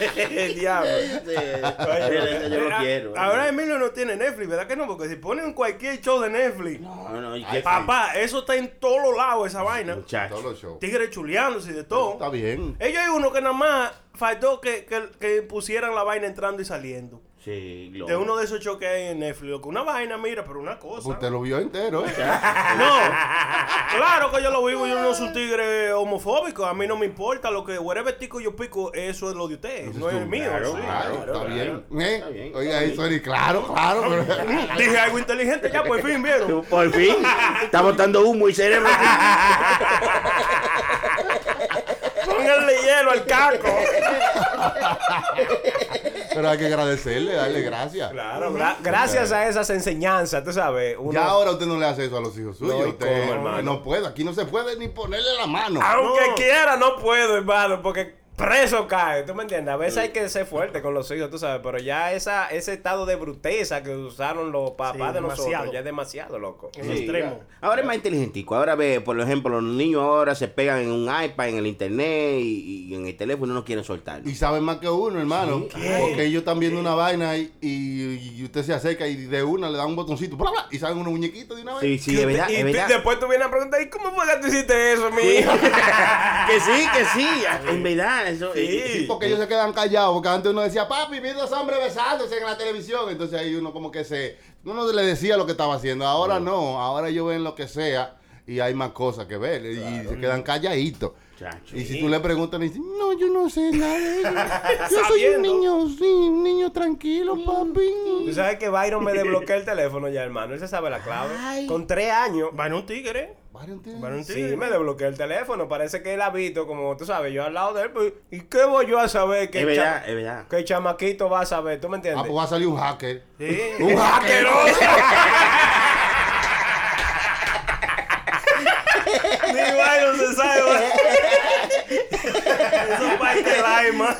El 0.16 0.54
diablo. 0.54 0.90
Sí, 1.24 2.50
yo 2.50 2.60
lo 2.68 2.76
quiero. 2.78 3.12
Ahora 3.16 3.48
Emilio 3.48 3.78
no 3.78 3.90
tiene 3.90 4.16
Netflix, 4.16 4.48
¿verdad 4.48 4.66
que 4.66 4.76
no? 4.76 4.86
Porque 4.86 5.08
si 5.08 5.16
ponen 5.16 5.52
cualquier 5.52 6.00
show 6.00 6.20
de 6.20 6.30
Netflix, 6.30 6.80
No, 6.80 7.20
no, 7.20 7.36
¿y 7.36 7.44
qué? 7.44 7.60
papá, 7.60 8.12
eso 8.16 8.40
está 8.40 8.56
en 8.56 8.78
todos 8.78 9.00
los 9.02 9.16
lados, 9.16 9.46
esa 9.48 9.62
vaina. 9.62 9.96
Muchacho. 9.96 10.34
Todos 10.34 10.44
los 10.52 10.60
shows. 10.62 10.78
Tigres 10.78 11.10
chuleándose 11.10 11.70
y 11.70 11.74
de 11.74 11.84
todo. 11.84 12.12
Está 12.14 12.28
bien. 12.28 12.76
Ellos 12.80 13.02
hay 13.02 13.08
uno 13.08 13.32
que 13.32 13.40
nada 13.40 13.54
más 13.54 13.92
faltó 14.14 14.60
que, 14.60 14.84
que, 14.84 15.08
que 15.18 15.42
pusieran 15.42 15.94
la 15.94 16.02
vaina 16.02 16.26
entrando 16.26 16.62
y 16.62 16.64
saliendo. 16.64 17.20
Sí, 17.44 17.88
De 18.06 18.14
uno 18.16 18.36
de 18.36 18.44
esos 18.44 18.60
shows 18.60 18.78
que 18.78 18.86
hay 18.86 19.06
en 19.08 19.18
Netflix. 19.18 19.50
loco. 19.50 19.68
Una 19.68 19.82
vaina, 19.82 20.16
mira, 20.16 20.44
pero 20.44 20.60
una 20.60 20.78
cosa. 20.78 21.08
Usted 21.08 21.28
lo 21.28 21.40
vio 21.40 21.58
entero, 21.58 22.06
eh. 22.06 22.12
No, 22.78 23.96
claro 23.96 24.30
que 24.30 24.40
yo 24.40 24.50
lo 24.52 24.64
vivo, 24.64 24.86
yo 24.86 24.94
no 25.02 25.12
soy 25.12 25.26
un 25.26 25.32
tigre 25.32 25.92
homofóbico, 25.92 26.64
a 26.64 26.72
mí 26.72 26.86
no 26.86 26.96
me 26.96 27.06
importa 27.06 27.50
lo 27.50 27.64
que 27.64 27.80
whatever 27.80 28.16
tico 28.16 28.38
yo 28.38 28.54
pico, 28.54 28.92
eso 28.94 29.28
es 29.28 29.34
lo 29.34 29.48
de 29.48 29.54
ustedes, 29.56 29.92
no 29.96 30.08
es 30.08 30.14
el 30.16 30.26
mío. 30.26 30.50
Claro, 30.50 30.72
sí. 30.76 30.80
Claro, 30.82 31.14
claro, 31.16 31.32
está 31.32 31.44
bien. 31.46 31.84
¿eh? 32.00 32.14
Está 32.14 32.28
bien. 32.28 32.52
Oiga, 32.54 32.82
eso 32.84 33.06
es 33.06 33.22
claro, 33.22 33.66
claro. 33.66 34.02
pero- 34.08 34.24
Dije 34.78 34.98
algo 34.98 35.18
inteligente 35.18 35.68
ya, 35.72 35.82
por 35.82 36.00
fin, 36.00 36.22
¿vieron? 36.22 36.62
Por 36.70 36.92
fin, 36.92 37.16
está 37.64 37.80
botando 37.80 38.20
humo 38.24 38.48
y 38.48 38.54
cerebro. 38.54 38.88
Pónganle 42.24 42.72
hielo 42.82 43.10
al 43.10 43.24
caco. 43.26 43.68
Pero 46.34 46.48
hay 46.48 46.58
que 46.58 46.66
agradecerle, 46.66 47.32
darle 47.34 47.60
gracias. 47.62 48.10
Claro, 48.10 48.52
gra- 48.54 48.76
gracias 48.82 49.32
a 49.32 49.48
esas 49.48 49.68
enseñanzas, 49.70 50.42
tú 50.44 50.52
sabes. 50.52 50.96
Uno, 50.98 51.12
Ya 51.12 51.24
ahora 51.26 51.52
usted 51.52 51.66
no 51.66 51.78
le 51.78 51.86
hace 51.86 52.04
eso 52.06 52.16
a 52.16 52.20
los 52.20 52.36
hijos 52.38 52.56
suyos. 52.58 52.74
No, 52.78 52.86
¿y 52.86 52.90
usted 52.90 53.20
cómo, 53.20 53.32
hermano? 53.34 53.62
no 53.62 53.82
puede, 53.82 54.06
aquí 54.06 54.24
no 54.24 54.32
se 54.34 54.44
puede 54.46 54.76
ni 54.76 54.88
ponerle 54.88 55.34
la 55.38 55.46
mano. 55.46 55.80
Aunque 55.82 56.28
No. 56.28 56.34
quiera, 56.34 56.76
no 56.76 56.96
puedo, 56.96 57.36
hermano, 57.36 57.82
porque 57.82 58.21
preso 58.36 58.88
cae. 58.88 59.22
¿Tú 59.24 59.34
me 59.34 59.42
entiendes? 59.42 59.72
A 59.72 59.76
veces 59.76 59.98
hay 59.98 60.08
que 60.10 60.28
ser 60.28 60.46
fuerte 60.46 60.82
con 60.82 60.94
los 60.94 61.10
hijos, 61.10 61.30
tú 61.30 61.38
sabes. 61.38 61.60
Pero 61.62 61.78
ya 61.78 62.12
esa, 62.12 62.48
ese 62.48 62.72
estado 62.72 63.06
de 63.06 63.14
bruteza 63.16 63.82
que 63.82 63.94
usaron 63.94 64.50
los 64.52 64.72
papás 64.72 65.08
Sí, 65.08 65.14
de 65.14 65.20
nosotros 65.20 65.46
demasiado. 65.46 65.72
ya 65.72 65.78
es 65.80 65.84
demasiado, 65.84 66.38
loco. 66.38 66.70
En 66.76 66.90
extremo. 66.90 67.40
Ahora 67.60 67.80
es 67.82 67.86
más 67.86 67.96
inteligentico. 67.96 68.54
Ahora 68.56 68.74
ve, 68.74 69.00
por 69.00 69.20
ejemplo, 69.20 69.60
los 69.60 69.74
niños 69.74 70.02
ahora 70.02 70.34
se 70.34 70.48
pegan 70.48 70.78
en 70.80 70.90
un 70.90 71.02
iPad, 71.24 71.48
en 71.50 71.56
el 71.58 71.66
internet 71.66 72.38
y, 72.40 72.88
y 72.90 72.94
en 72.94 73.06
el 73.06 73.16
teléfono 73.16 73.52
y 73.52 73.56
no 73.56 73.64
quieren 73.64 73.84
soltarlo. 73.84 74.28
Y 74.28 74.34
saben 74.34 74.64
más 74.64 74.78
que 74.78 74.88
uno, 74.88 75.18
hermano. 75.20 75.66
Porque 75.70 76.24
ellos 76.24 76.40
están 76.40 76.58
viendo 76.58 76.80
una 76.80 76.94
vaina 76.94 77.36
y, 77.36 77.52
y- 77.60 78.32
y 78.38 78.44
usted 78.44 78.62
se 78.64 78.72
acerca 78.74 79.06
y 79.06 79.16
de 79.16 79.42
una 79.42 79.68
le 79.70 79.78
dan 79.78 79.86
un 79.88 79.96
botoncito 79.96 80.36
bla, 80.36 80.50
bla, 80.50 80.66
y 80.70 80.78
salen 80.78 80.98
unos 80.98 81.12
muñequitos 81.12 81.56
de 81.56 81.62
una 81.62 81.74
vez. 81.74 81.82
Sí, 81.82 81.98
sí, 82.12 82.20
es 82.20 82.26
verdad, 82.26 82.48
y 82.48 82.54
es 82.56 82.60
tú- 82.60 82.66
verdad. 82.66 82.88
después 82.88 83.20
tú 83.20 83.28
vienes 83.28 83.46
a 83.46 83.50
preguntar, 83.50 83.80
¿y 83.82 83.88
cómo 83.88 84.10
fue 84.10 84.24
que 84.26 84.40
tú 84.40 84.46
hiciste 84.48 84.92
eso, 84.92 85.10
mi 85.10 85.22
hijo? 85.22 85.52
que 86.48 86.60
sí, 86.60 86.86
que 86.92 87.04
sí. 87.14 87.28
En 87.68 87.82
verdad, 87.82 88.21
eso. 88.28 88.52
Sí. 88.54 88.82
Sí, 88.86 89.04
porque 89.08 89.26
ellos 89.26 89.38
se 89.40 89.48
quedan 89.48 89.72
callados, 89.72 90.14
porque 90.14 90.28
antes 90.28 90.50
uno 90.50 90.60
decía, 90.62 90.86
papi, 90.88 91.20
vi 91.20 91.30
dos 91.30 91.50
hombres 91.52 91.78
besándose 91.80 92.38
en 92.38 92.44
la 92.44 92.56
televisión. 92.56 93.08
Entonces 93.10 93.38
ahí 93.38 93.54
uno 93.54 93.72
como 93.72 93.90
que 93.90 94.04
se, 94.04 94.36
uno 94.64 94.90
le 94.92 95.02
decía 95.04 95.36
lo 95.36 95.46
que 95.46 95.52
estaba 95.52 95.74
haciendo. 95.74 96.06
Ahora 96.06 96.40
no, 96.40 96.80
ahora 96.80 97.08
ellos 97.08 97.26
ven 97.28 97.44
lo 97.44 97.54
que 97.54 97.68
sea 97.68 98.16
y 98.46 98.58
hay 98.60 98.74
más 98.74 98.90
cosas 98.90 99.26
que 99.26 99.36
ver 99.36 99.64
y 99.66 99.76
se 100.08 100.18
quedan 100.18 100.42
calladitos. 100.42 101.12
Chacho. 101.38 101.76
Y 101.76 101.84
si 101.84 101.98
tú 101.98 102.08
le 102.08 102.20
preguntas, 102.20 102.60
le 102.60 102.66
dicen, 102.68 102.82
no, 102.98 103.12
yo 103.18 103.26
no 103.28 103.48
sé 103.48 103.72
nada 103.72 103.98
de 103.98 104.20
eso. 104.20 104.30
Yo 104.30 104.88
soy 104.88 105.00
un 105.00 105.32
Sabiendo. 105.32 105.40
niño, 105.48 105.88
sí, 105.88 106.04
un 106.04 106.31
niño 106.31 106.31
tranquilo, 106.96 107.36
papi. 107.44 108.24
Tú 108.26 108.32
sabes 108.32 108.56
que 108.58 108.68
Byron 108.68 109.02
me 109.04 109.12
desbloquea 109.12 109.56
el 109.56 109.64
teléfono 109.64 110.08
ya, 110.08 110.22
hermano. 110.22 110.54
Él 110.54 110.60
se 110.60 110.68
sabe 110.68 110.90
la 110.90 111.00
clave. 111.00 111.34
Ay. 111.38 111.66
Con 111.66 111.86
tres 111.86 112.10
años. 112.10 112.50
Un 112.52 112.86
tigre. 112.86 113.34
Varios 113.52 113.82
tienen- 113.82 114.00
Van 114.00 114.14
un 114.14 114.24
Sí, 114.24 114.32
tigre. 114.34 114.56
me 114.56 114.70
desbloqueó 114.70 115.08
el 115.08 115.16
teléfono. 115.18 115.68
Parece 115.68 116.02
que 116.02 116.14
él 116.14 116.22
ha 116.22 116.30
visto, 116.30 116.66
como 116.66 116.96
tú 116.96 117.04
sabes, 117.04 117.32
yo 117.34 117.44
al 117.44 117.52
lado 117.54 117.74
de 117.74 117.82
él. 117.82 117.90
pues, 117.90 118.12
¿Y 118.30 118.40
qué 118.42 118.64
voy 118.64 118.86
yo 118.86 118.98
a 118.98 119.08
saber? 119.08 119.50
Que 119.50 119.58
Es 119.58 119.62
el 119.62 119.68
verdad, 119.68 119.84
chama- 120.02 120.06
es 120.06 120.14
verdad. 120.14 120.48
Que 120.48 120.56
el 120.56 120.64
chamaquito 120.64 121.28
va 121.28 121.40
a 121.40 121.46
saber, 121.46 121.78
¿tú 121.80 121.88
me 121.90 121.96
Ah, 121.96 121.98
entiendes? 121.98 122.22
pues 122.26 122.36
va 122.38 122.44
a 122.44 122.46
salir 122.46 122.66
un 122.68 122.76
hacker. 122.78 123.22
Sí. 123.38 123.58
Un 123.80 123.96
hacker. 123.98 124.46
Eso 132.72 133.18
parte 133.18 133.42
del 133.42 133.64
alma. 133.64 134.16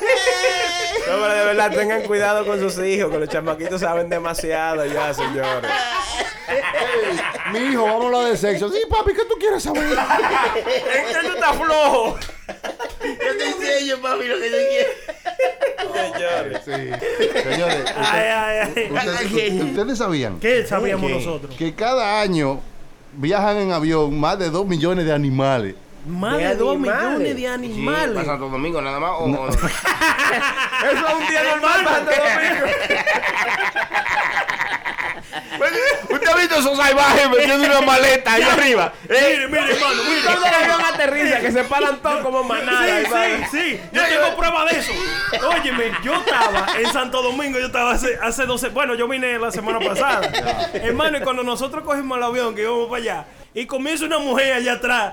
No, 1.09 1.13
pero 1.21 1.35
de 1.35 1.45
verdad, 1.47 1.71
tengan 1.73 2.03
cuidado 2.03 2.47
con 2.47 2.59
sus 2.61 2.79
hijos, 2.85 3.11
que 3.11 3.19
los 3.19 3.29
chamaquitos 3.29 3.81
saben 3.81 4.09
demasiado 4.09 4.85
ya, 4.87 5.13
señores. 5.15 5.71
Mi 7.53 7.59
hijo, 7.73 7.85
vamos 7.85 8.03
a 8.03 8.07
hablar 8.07 8.25
de 8.31 8.37
sexo. 8.37 8.69
Sí, 8.71 8.81
papi, 8.89 9.13
¿qué 9.15 9.25
tú 9.29 9.35
quieres 9.39 9.63
saber? 9.63 9.83
¿En 9.85 9.95
qué 9.95 11.19
tú 11.23 11.35
estás 11.35 11.57
flojo? 11.57 12.19
Yo 13.03 13.37
te 13.39 13.45
enseño, 13.47 13.99
papi, 14.01 14.25
lo 14.27 14.39
que 14.39 14.51
yo 14.51 14.57
quiero. 14.69 14.91
Sí. 16.65 17.43
Señores, 17.43 17.85
Ay, 17.97 18.29
ay, 18.29 18.59
ay. 18.77 18.91
ustedes, 18.93 19.63
ustedes 19.65 19.99
sabían 19.99 20.39
¿Qué 20.41 20.65
sabíamos 20.67 21.11
¿Qué? 21.11 21.17
nosotros? 21.17 21.55
que 21.57 21.75
cada 21.75 22.21
año 22.21 22.61
viajan 23.15 23.57
en 23.59 23.73
avión 23.73 24.19
más 24.19 24.39
de 24.39 24.51
2 24.51 24.67
millones 24.67 25.05
de 25.05 25.13
animales. 25.13 25.75
Más 26.05 26.37
De 26.37 26.57
de 26.57 26.65
millones 26.65 27.19
de 27.21 27.37
Sí, 27.37 27.47
animales. 27.47 28.15
para 28.15 28.27
Santo 28.27 28.49
Domingo 28.49 28.83
nada 28.83 28.99
más. 28.99 29.11
o- 29.13 29.25
o- 29.25 29.49
Eso 29.49 29.59
es 31.09 31.15
un 31.15 31.27
día 31.29 31.43
normal 31.45 31.85
para 31.85 31.97
Santo 31.97 32.11
Domingo. 32.11 32.67
¿Usted 36.11 36.29
ha 36.29 36.37
visto 36.37 36.55
esos 36.57 36.77
salvajes 36.77 37.31
metiendo 37.31 37.67
una 37.67 37.81
maleta 37.83 38.33
ahí 38.35 38.43
arriba? 38.43 38.93
Mire, 39.09 39.49
mire, 39.49 39.73
hermano, 39.73 40.03
mire. 40.09 40.23
Cuando 40.25 40.47
el 40.47 40.55
avión 40.55 40.81
aterriza, 40.93 41.41
que 41.41 41.53
se 41.53 41.65
paran 41.65 42.03
todos 42.03 42.21
como 42.23 42.43
manada. 42.45 42.85
Sí, 42.87 43.07
sí, 43.07 43.59
sí. 43.59 43.81
Yo 43.93 44.03
tengo 44.05 44.37
prueba 44.37 44.65
de 44.67 44.79
eso. 44.79 44.93
Óyeme, 45.49 45.93
yo 46.03 46.15
estaba 46.15 46.67
en 46.79 46.93
Santo 46.93 47.23
Domingo, 47.23 47.59
yo 47.59 47.67
estaba 47.67 47.93
hace, 47.93 48.19
hace 48.21 48.45
12... 48.47 48.69
Bueno, 48.71 48.95
yo 48.95 49.07
vine 49.09 49.39
la 49.39 49.51
semana 49.53 49.79
pasada. 49.79 50.29
Hermano, 50.75 51.19
y 51.19 51.21
cuando 51.23 51.43
nosotros 51.43 51.85
cogimos 51.85 52.19
el 52.19 52.25
avión, 52.25 52.55
que 52.55 52.63
íbamos 52.63 52.89
para 52.89 53.03
allá, 53.03 53.25
y 53.55 53.67
comienza 53.67 54.05
una 54.05 54.19
mujer 54.19 54.55
allá 54.55 54.73
atrás... 54.75 55.13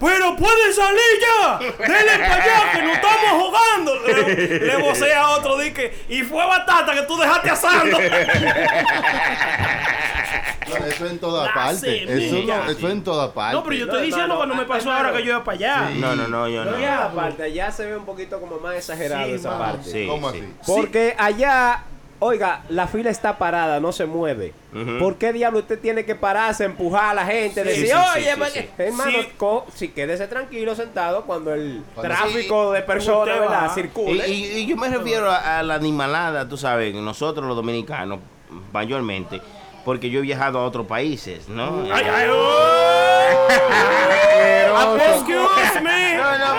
¡Pero 0.00 0.34
pueden 0.34 0.72
salir 0.74 0.98
ya! 1.20 1.58
¡Denle 1.58 2.18
para 2.26 2.34
allá 2.42 2.72
que 2.72 2.82
no 2.82 2.92
estamos 2.94 3.42
jugando! 3.44 3.94
Le, 4.06 4.58
le 4.60 4.76
vocea 4.78 5.20
a 5.20 5.30
otro, 5.36 5.58
dice, 5.58 5.92
y 6.08 6.22
fue 6.22 6.44
batata 6.46 6.94
que 6.94 7.02
tú 7.02 7.18
dejaste 7.18 7.50
asando. 7.50 7.98
No, 10.68 10.76
Eso 10.86 11.06
en 11.06 11.18
todas 11.18 11.46
La 11.48 11.54
partes. 11.54 11.84
Eso, 12.08 12.36
no, 12.46 12.70
eso 12.70 12.88
en 12.88 13.02
todas 13.04 13.30
partes. 13.32 13.54
No, 13.54 13.64
pero 13.64 13.76
yo 13.76 13.84
estoy 13.86 13.98
No, 14.00 14.04
diciendo 14.06 14.28
no, 14.28 14.36
cuando 14.36 14.54
me 14.54 14.64
pasó 14.64 14.92
ahora 14.92 15.12
que 15.12 15.18
yo 15.24 15.30
iba 15.30 15.44
para 15.44 15.56
allá. 15.56 15.90
No, 15.94 16.14
no, 16.14 16.28
no, 16.28 16.48
yo 16.48 16.64
no. 16.64 16.78
Ya 16.78 17.04
aparte, 17.06 17.52
ya 17.52 17.70
se 17.72 17.86
ve 17.86 17.96
un 17.96 18.04
poquito 18.04 18.40
como 18.40 18.58
más 18.58 18.76
exagerado 18.76 19.26
Sí, 19.26 19.32
esa 19.32 19.58
parte. 19.58 19.90
Sí, 19.90 20.06
¿Cómo 20.06 20.30
sí. 20.30 20.38
así? 20.38 20.72
Porque 20.72 21.14
allá, 21.18 21.84
oiga, 22.20 22.62
la 22.68 22.86
fila 22.86 23.10
está 23.10 23.36
parada, 23.38 23.80
no 23.80 23.90
se 23.92 24.06
mueve. 24.06 24.52
¿Por 25.00 25.16
qué 25.16 25.32
diablo 25.32 25.58
usted 25.60 25.80
tiene 25.80 26.04
que 26.04 26.14
pararse, 26.14 26.64
empujar 26.64 27.06
a 27.10 27.14
la 27.14 27.26
gente? 27.26 27.64
decir, 27.64 27.86
sí, 27.88 27.92
sí, 27.92 27.98
oye, 28.16 28.34
sí, 28.34 28.60
sí. 28.60 28.68
hermano, 28.78 29.10
Sí. 29.10 29.28
co- 29.36 29.66
si 29.74 29.88
quédese 29.88 30.28
tranquilo 30.28 30.74
sentado 30.76 31.22
cuando 31.24 31.52
el 31.52 31.82
Cuando- 31.94 32.14
tráfico 32.14 32.70
de 32.72 32.82
personas, 32.82 33.40
¿verdad? 33.40 33.62
va. 33.62 33.66
Y, 33.66 33.70
Circule. 33.74 34.28
y- 34.28 34.44
y 34.60 34.66
yo 34.66 34.76
me 34.76 34.88
refiero 34.88 35.28
a, 35.30 35.58
a 35.58 35.62
la 35.62 35.74
animalada, 35.74 36.48
tú 36.48 36.56
sabes, 36.56 36.94
nosotros 36.94 37.46
los 37.46 37.56
dominicanos, 37.56 38.20
mayormente, 38.72 39.40
porque 39.84 40.08
yo 40.10 40.20
he 40.20 40.22
viajado 40.22 40.58
a 40.60 40.64
otros 40.64 40.86
países, 40.86 41.48
¿no? 41.48 41.82
Ay, 41.92 42.04
ay, 42.14 42.28
oh. 42.30 42.56
Excuse 45.10 45.80
me. 45.82 46.16
No, 46.16 46.38
no, 46.38 46.54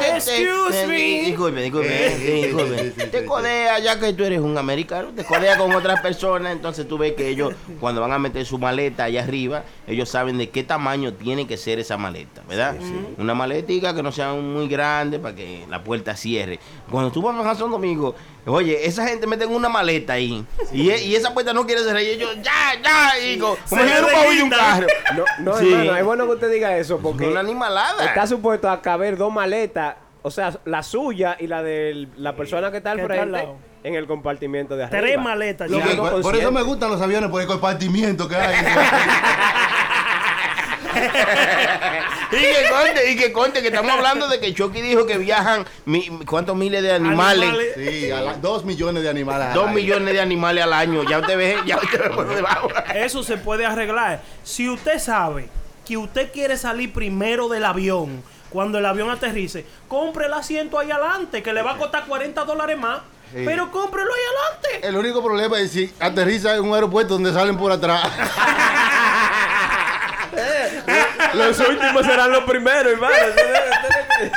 Excuse 0.00 0.80
te- 0.82 0.86
me. 0.86 0.96
Disculpe, 1.26 1.62
disculpe, 1.62 2.92
Te 3.10 3.24
codea, 3.24 3.78
ya 3.78 3.98
que 3.98 4.12
tú 4.12 4.24
eres 4.24 4.40
un 4.40 4.56
americano, 4.58 5.08
te 5.14 5.24
codea 5.24 5.56
con 5.56 5.72
otras 5.74 6.00
personas, 6.00 6.52
entonces 6.52 6.86
tú 6.86 6.98
ves 6.98 7.12
que 7.14 7.28
ellos, 7.28 7.54
cuando 7.80 8.00
van 8.00 8.12
a 8.12 8.18
meter 8.18 8.44
su 8.44 8.58
maleta 8.58 9.04
allá 9.04 9.22
arriba, 9.22 9.64
ellos 9.86 10.08
saben 10.08 10.38
de 10.38 10.50
qué 10.50 10.62
tamaño 10.64 11.14
tiene 11.14 11.46
que 11.46 11.56
ser 11.56 11.78
esa 11.78 11.96
maleta, 11.96 12.42
¿verdad? 12.48 12.76
Una 13.18 13.34
maletica 13.34 13.94
que 13.94 14.02
no 14.02 14.12
sea 14.12 14.32
muy 14.34 14.68
grande 14.68 15.18
para 15.18 15.34
que 15.34 15.64
la 15.68 15.82
puerta 15.82 16.16
cierre. 16.16 16.58
Cuando 16.90 17.10
tú 17.10 17.22
vas 17.22 17.46
a 17.46 17.54
San 17.54 17.70
Domingo, 17.70 18.14
oye, 18.46 18.86
esa 18.86 19.06
gente 19.06 19.26
mete 19.26 19.44
una 19.46 19.68
maleta 19.68 20.14
ahí, 20.14 20.44
y, 20.72 20.90
e- 20.90 21.04
y 21.04 21.14
esa 21.16 21.34
puerta 21.34 21.52
no 21.52 21.66
quiere 21.66 21.82
cerrar, 21.82 22.02
y 22.02 22.06
ellos, 22.08 22.30
ya, 22.42 22.80
ya, 22.82 23.18
y 23.20 23.38
co- 23.38 23.56
como 23.68 23.82
Se 23.82 23.88
si 23.88 24.38
un 24.38 24.42
un 24.44 24.50
carro. 24.50 24.86
No, 25.16 25.24
no 25.40 25.58
Sí. 25.58 25.72
hermano, 25.72 25.96
es 25.96 26.04
bueno 26.04 26.26
que 26.26 26.32
usted 26.32 26.50
diga 26.52 26.76
eso 26.78 26.98
porque 26.98 27.26
Una 27.28 27.40
animalada. 27.40 28.04
está 28.06 28.26
supuesto 28.26 28.68
a 28.70 28.80
caber 28.82 29.16
dos 29.16 29.32
maletas, 29.32 29.96
o 30.22 30.30
sea, 30.30 30.58
la 30.64 30.82
suya 30.82 31.36
y 31.38 31.46
la 31.46 31.62
de 31.62 32.08
la 32.16 32.34
persona 32.36 32.70
que 32.70 32.78
está 32.78 32.92
al 32.92 32.96
Que 32.98 33.02
está 33.02 33.14
al 33.14 33.20
frente 33.20 33.38
lado. 33.44 33.56
en 33.84 33.94
el 33.94 34.06
compartimiento 34.06 34.76
de 34.76 34.84
arriba. 34.84 35.00
Tres 35.00 35.18
maletas. 35.18 35.70
Ya. 35.70 35.82
que- 35.84 35.94
por, 35.96 36.20
por 36.22 36.36
eso 36.36 36.50
me 36.52 36.62
gustan 36.62 36.90
los 36.90 37.00
aviones, 37.00 37.30
por 37.30 37.40
el 37.40 37.46
compartimiento 37.46 38.26
que 38.28 38.34
hay. 38.36 38.56
Y 42.32 42.36
que 42.36 42.68
conte, 42.70 43.10
y 43.12 43.16
que 43.16 43.32
conte 43.32 43.62
que 43.62 43.68
estamos 43.68 43.90
hablando 43.92 44.28
de 44.28 44.40
que 44.40 44.52
Chucky 44.52 44.80
dijo 44.80 45.06
que 45.06 45.16
viajan 45.16 45.64
mi- 45.84 46.08
cuántos 46.26 46.56
miles 46.56 46.82
de 46.82 46.92
animales. 46.92 47.42
Animales. 47.48 47.74
sí, 47.76 48.10
a 48.10 48.20
la- 48.20 48.34
dos 48.34 48.64
millones 48.64 49.02
de 49.04 49.08
animales. 49.10 49.46
al 49.48 49.54
Dos 49.54 49.70
millones 49.70 50.12
de 50.12 50.20
animales 50.20 50.64
al 50.64 50.72
año. 50.72 51.04
Ya 51.08 51.18
usted 51.20 51.36
ve, 51.36 51.56
ya 51.66 51.76
usted 51.76 52.00
ve 52.02 52.10
por 52.10 52.28
debajo. 52.34 52.68
Eso 52.94 53.22
se 53.22 53.36
puede 53.36 53.64
arreglar. 53.64 54.20
Si 54.42 54.68
usted 54.68 54.98
sabe 54.98 55.48
que 55.86 55.96
usted 55.96 56.32
quiere 56.32 56.56
salir 56.56 56.92
primero 56.92 57.48
del 57.48 57.64
avión, 57.64 58.22
cuando 58.50 58.78
el 58.78 58.86
avión 58.86 59.08
aterrice, 59.10 59.64
compre 59.86 60.26
el 60.26 60.32
asiento 60.32 60.78
ahí 60.80 60.90
adelante, 60.90 61.42
que 61.44 61.52
le 61.52 61.62
va 61.62 61.72
a 61.72 61.76
costar 61.76 62.06
40 62.06 62.44
dólares 62.44 62.76
más. 62.76 63.00
Sí. 63.32 63.42
Pero 63.44 63.70
cómprelo 63.72 64.08
ahí 64.12 64.20
adelante. 64.20 64.88
El 64.88 64.96
único 64.96 65.22
problema 65.22 65.58
es 65.60 65.70
si 65.72 65.92
aterriza 66.00 66.54
en 66.56 66.62
un 66.64 66.74
aeropuerto 66.74 67.14
donde 67.14 67.32
salen 67.32 67.56
por 67.56 67.70
atrás. 67.72 68.02
Los 71.34 71.58
últimos 71.60 72.06
serán 72.06 72.30
los 72.30 72.44
primeros, 72.44 72.92
hermano. 72.92 73.14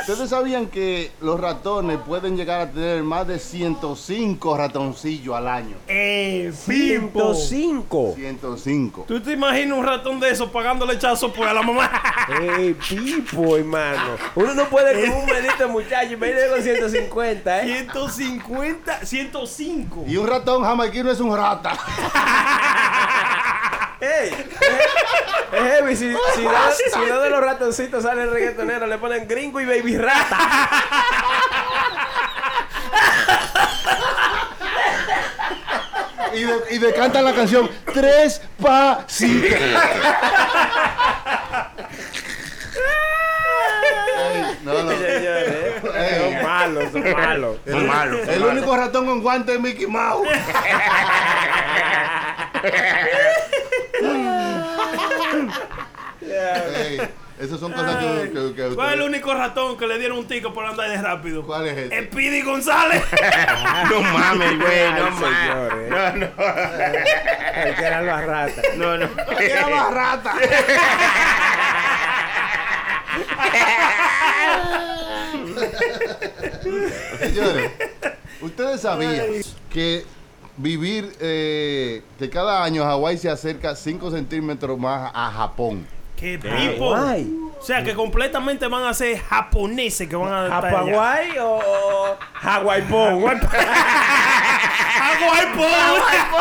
¿Ustedes 0.02 0.30
sabían 0.30 0.68
que 0.68 1.12
los 1.22 1.40
ratones 1.40 1.98
pueden 2.06 2.36
llegar 2.36 2.62
a 2.62 2.70
tener 2.70 3.02
más 3.04 3.28
de 3.28 3.40
105 3.40 4.58
ratoncillos 4.58 5.36
al 5.36 5.48
año? 5.48 5.78
Eh, 5.88 6.52
Pipo. 6.68 7.34
105. 7.34 8.14
105. 8.16 9.06
¿Tú 9.08 9.22
te 9.22 9.34
imaginas 9.34 9.78
un 9.78 9.86
ratón 9.86 10.20
de 10.20 10.30
esos 10.32 10.50
pagándole 10.50 10.98
chazo 10.98 11.32
pues 11.32 11.50
a 11.50 11.54
la 11.54 11.62
mamá? 11.62 11.90
Ey, 12.42 12.74
pipo, 12.74 13.56
hermano. 13.58 14.18
Uno 14.36 14.54
no 14.54 14.66
puede 14.66 15.08
con 15.08 15.20
un 15.20 15.26
medito 15.26 15.68
muchacho 15.70 16.14
y 16.14 16.16
venir 16.16 16.50
con 16.50 16.62
150, 16.62 17.62
¿eh? 17.62 17.66
150, 17.66 19.06
105. 19.06 20.04
Y 20.08 20.18
un 20.18 20.28
ratón 20.28 20.64
jamaiquino 20.64 21.12
es 21.12 21.20
un 21.20 21.36
rata. 21.36 21.72
Ey, 24.02 24.32
es- 25.54 25.64
heavy. 25.64 25.96
Si, 25.96 26.12
si, 26.36 26.44
no 27.10 27.20
de 27.22 27.30
los 27.30 27.42
ratoncitos 27.42 28.04
sale 28.04 28.24
el 28.24 28.32
reggaetonero, 28.32 28.88
le 28.88 28.98
ponen 28.98 29.28
gringo 29.28 29.60
y 29.62 29.66
baby 29.66 29.98
rata. 29.98 30.38
Y, 36.34 36.44
de, 36.44 36.54
y 36.72 36.78
de 36.78 36.94
cantan 36.94 37.26
la 37.26 37.34
canción 37.34 37.70
Tres 37.94 38.42
pasitos. 38.62 39.50
No, 44.64 44.84
no. 44.84 44.92
Ey. 44.92 46.20
son 46.20 46.44
malos, 46.44 46.92
son 46.92 47.12
malos. 47.14 47.58
Son 47.68 47.88
malos. 47.88 48.28
El 48.28 48.44
único 48.44 48.76
ratón 48.78 49.06
con 49.06 49.22
guante 49.22 49.54
es 49.56 49.60
Mickey 49.60 49.88
Mouse. 49.88 50.28
Ey, 56.56 57.02
esas 57.40 57.60
son 57.60 57.72
cosas 57.72 57.96
que, 57.98 58.32
que, 58.32 58.54
que 58.54 58.76
¿Cuál 58.76 58.90
es 58.90 58.96
el 58.96 59.02
único 59.04 59.34
ratón 59.34 59.78
que 59.78 59.88
le 59.88 59.98
dieron 59.98 60.18
un 60.18 60.28
tico 60.28 60.54
por 60.54 60.66
andar 60.66 60.90
de 60.90 61.02
rápido? 61.02 61.46
¿Cuál 61.46 61.68
es 61.68 61.78
ese? 61.78 62.06
Speedy 62.08 62.42
González. 62.42 63.02
No 63.90 64.02
mames, 64.02 64.60
güey, 64.60 64.92
no 64.94 65.10
mames. 65.12 65.40
señores. 65.40 65.90
No, 65.90 66.16
no. 66.18 66.28
Ay, 67.56 67.74
que 67.76 67.84
eran 67.86 68.06
las 68.06 68.26
ratas. 68.26 68.66
No, 68.76 68.98
no. 68.98 69.10
Era 69.40 69.70
más 69.70 69.94
rata. 69.94 70.34
Señores, 77.20 77.72
ustedes 78.42 78.82
sabían 78.82 79.26
que 79.70 80.06
vivir, 80.58 81.12
eh, 81.20 82.04
que 82.18 82.30
cada 82.30 82.64
año 82.64 82.84
Hawái 82.84 83.18
se 83.18 83.30
acerca 83.30 83.76
5 83.76 84.12
centímetros 84.12 84.78
más 84.78 85.12
a 85.14 85.32
Japón. 85.32 85.86
¡Qué! 86.20 86.38
Hawái. 86.78 87.40
O 87.60 87.62
sea, 87.62 87.84
que 87.84 87.94
completamente 87.94 88.68
van 88.68 88.86
a 88.86 88.94
ser 88.94 89.20
japoneses 89.20 90.08
que 90.08 90.16
van 90.16 90.32
a. 90.32 90.58
¿Hawaii 90.58 91.38
o, 91.40 91.56
o 91.56 92.18
Hawaii 92.42 92.84
Hawái, 95.18 95.46
po. 95.56 95.66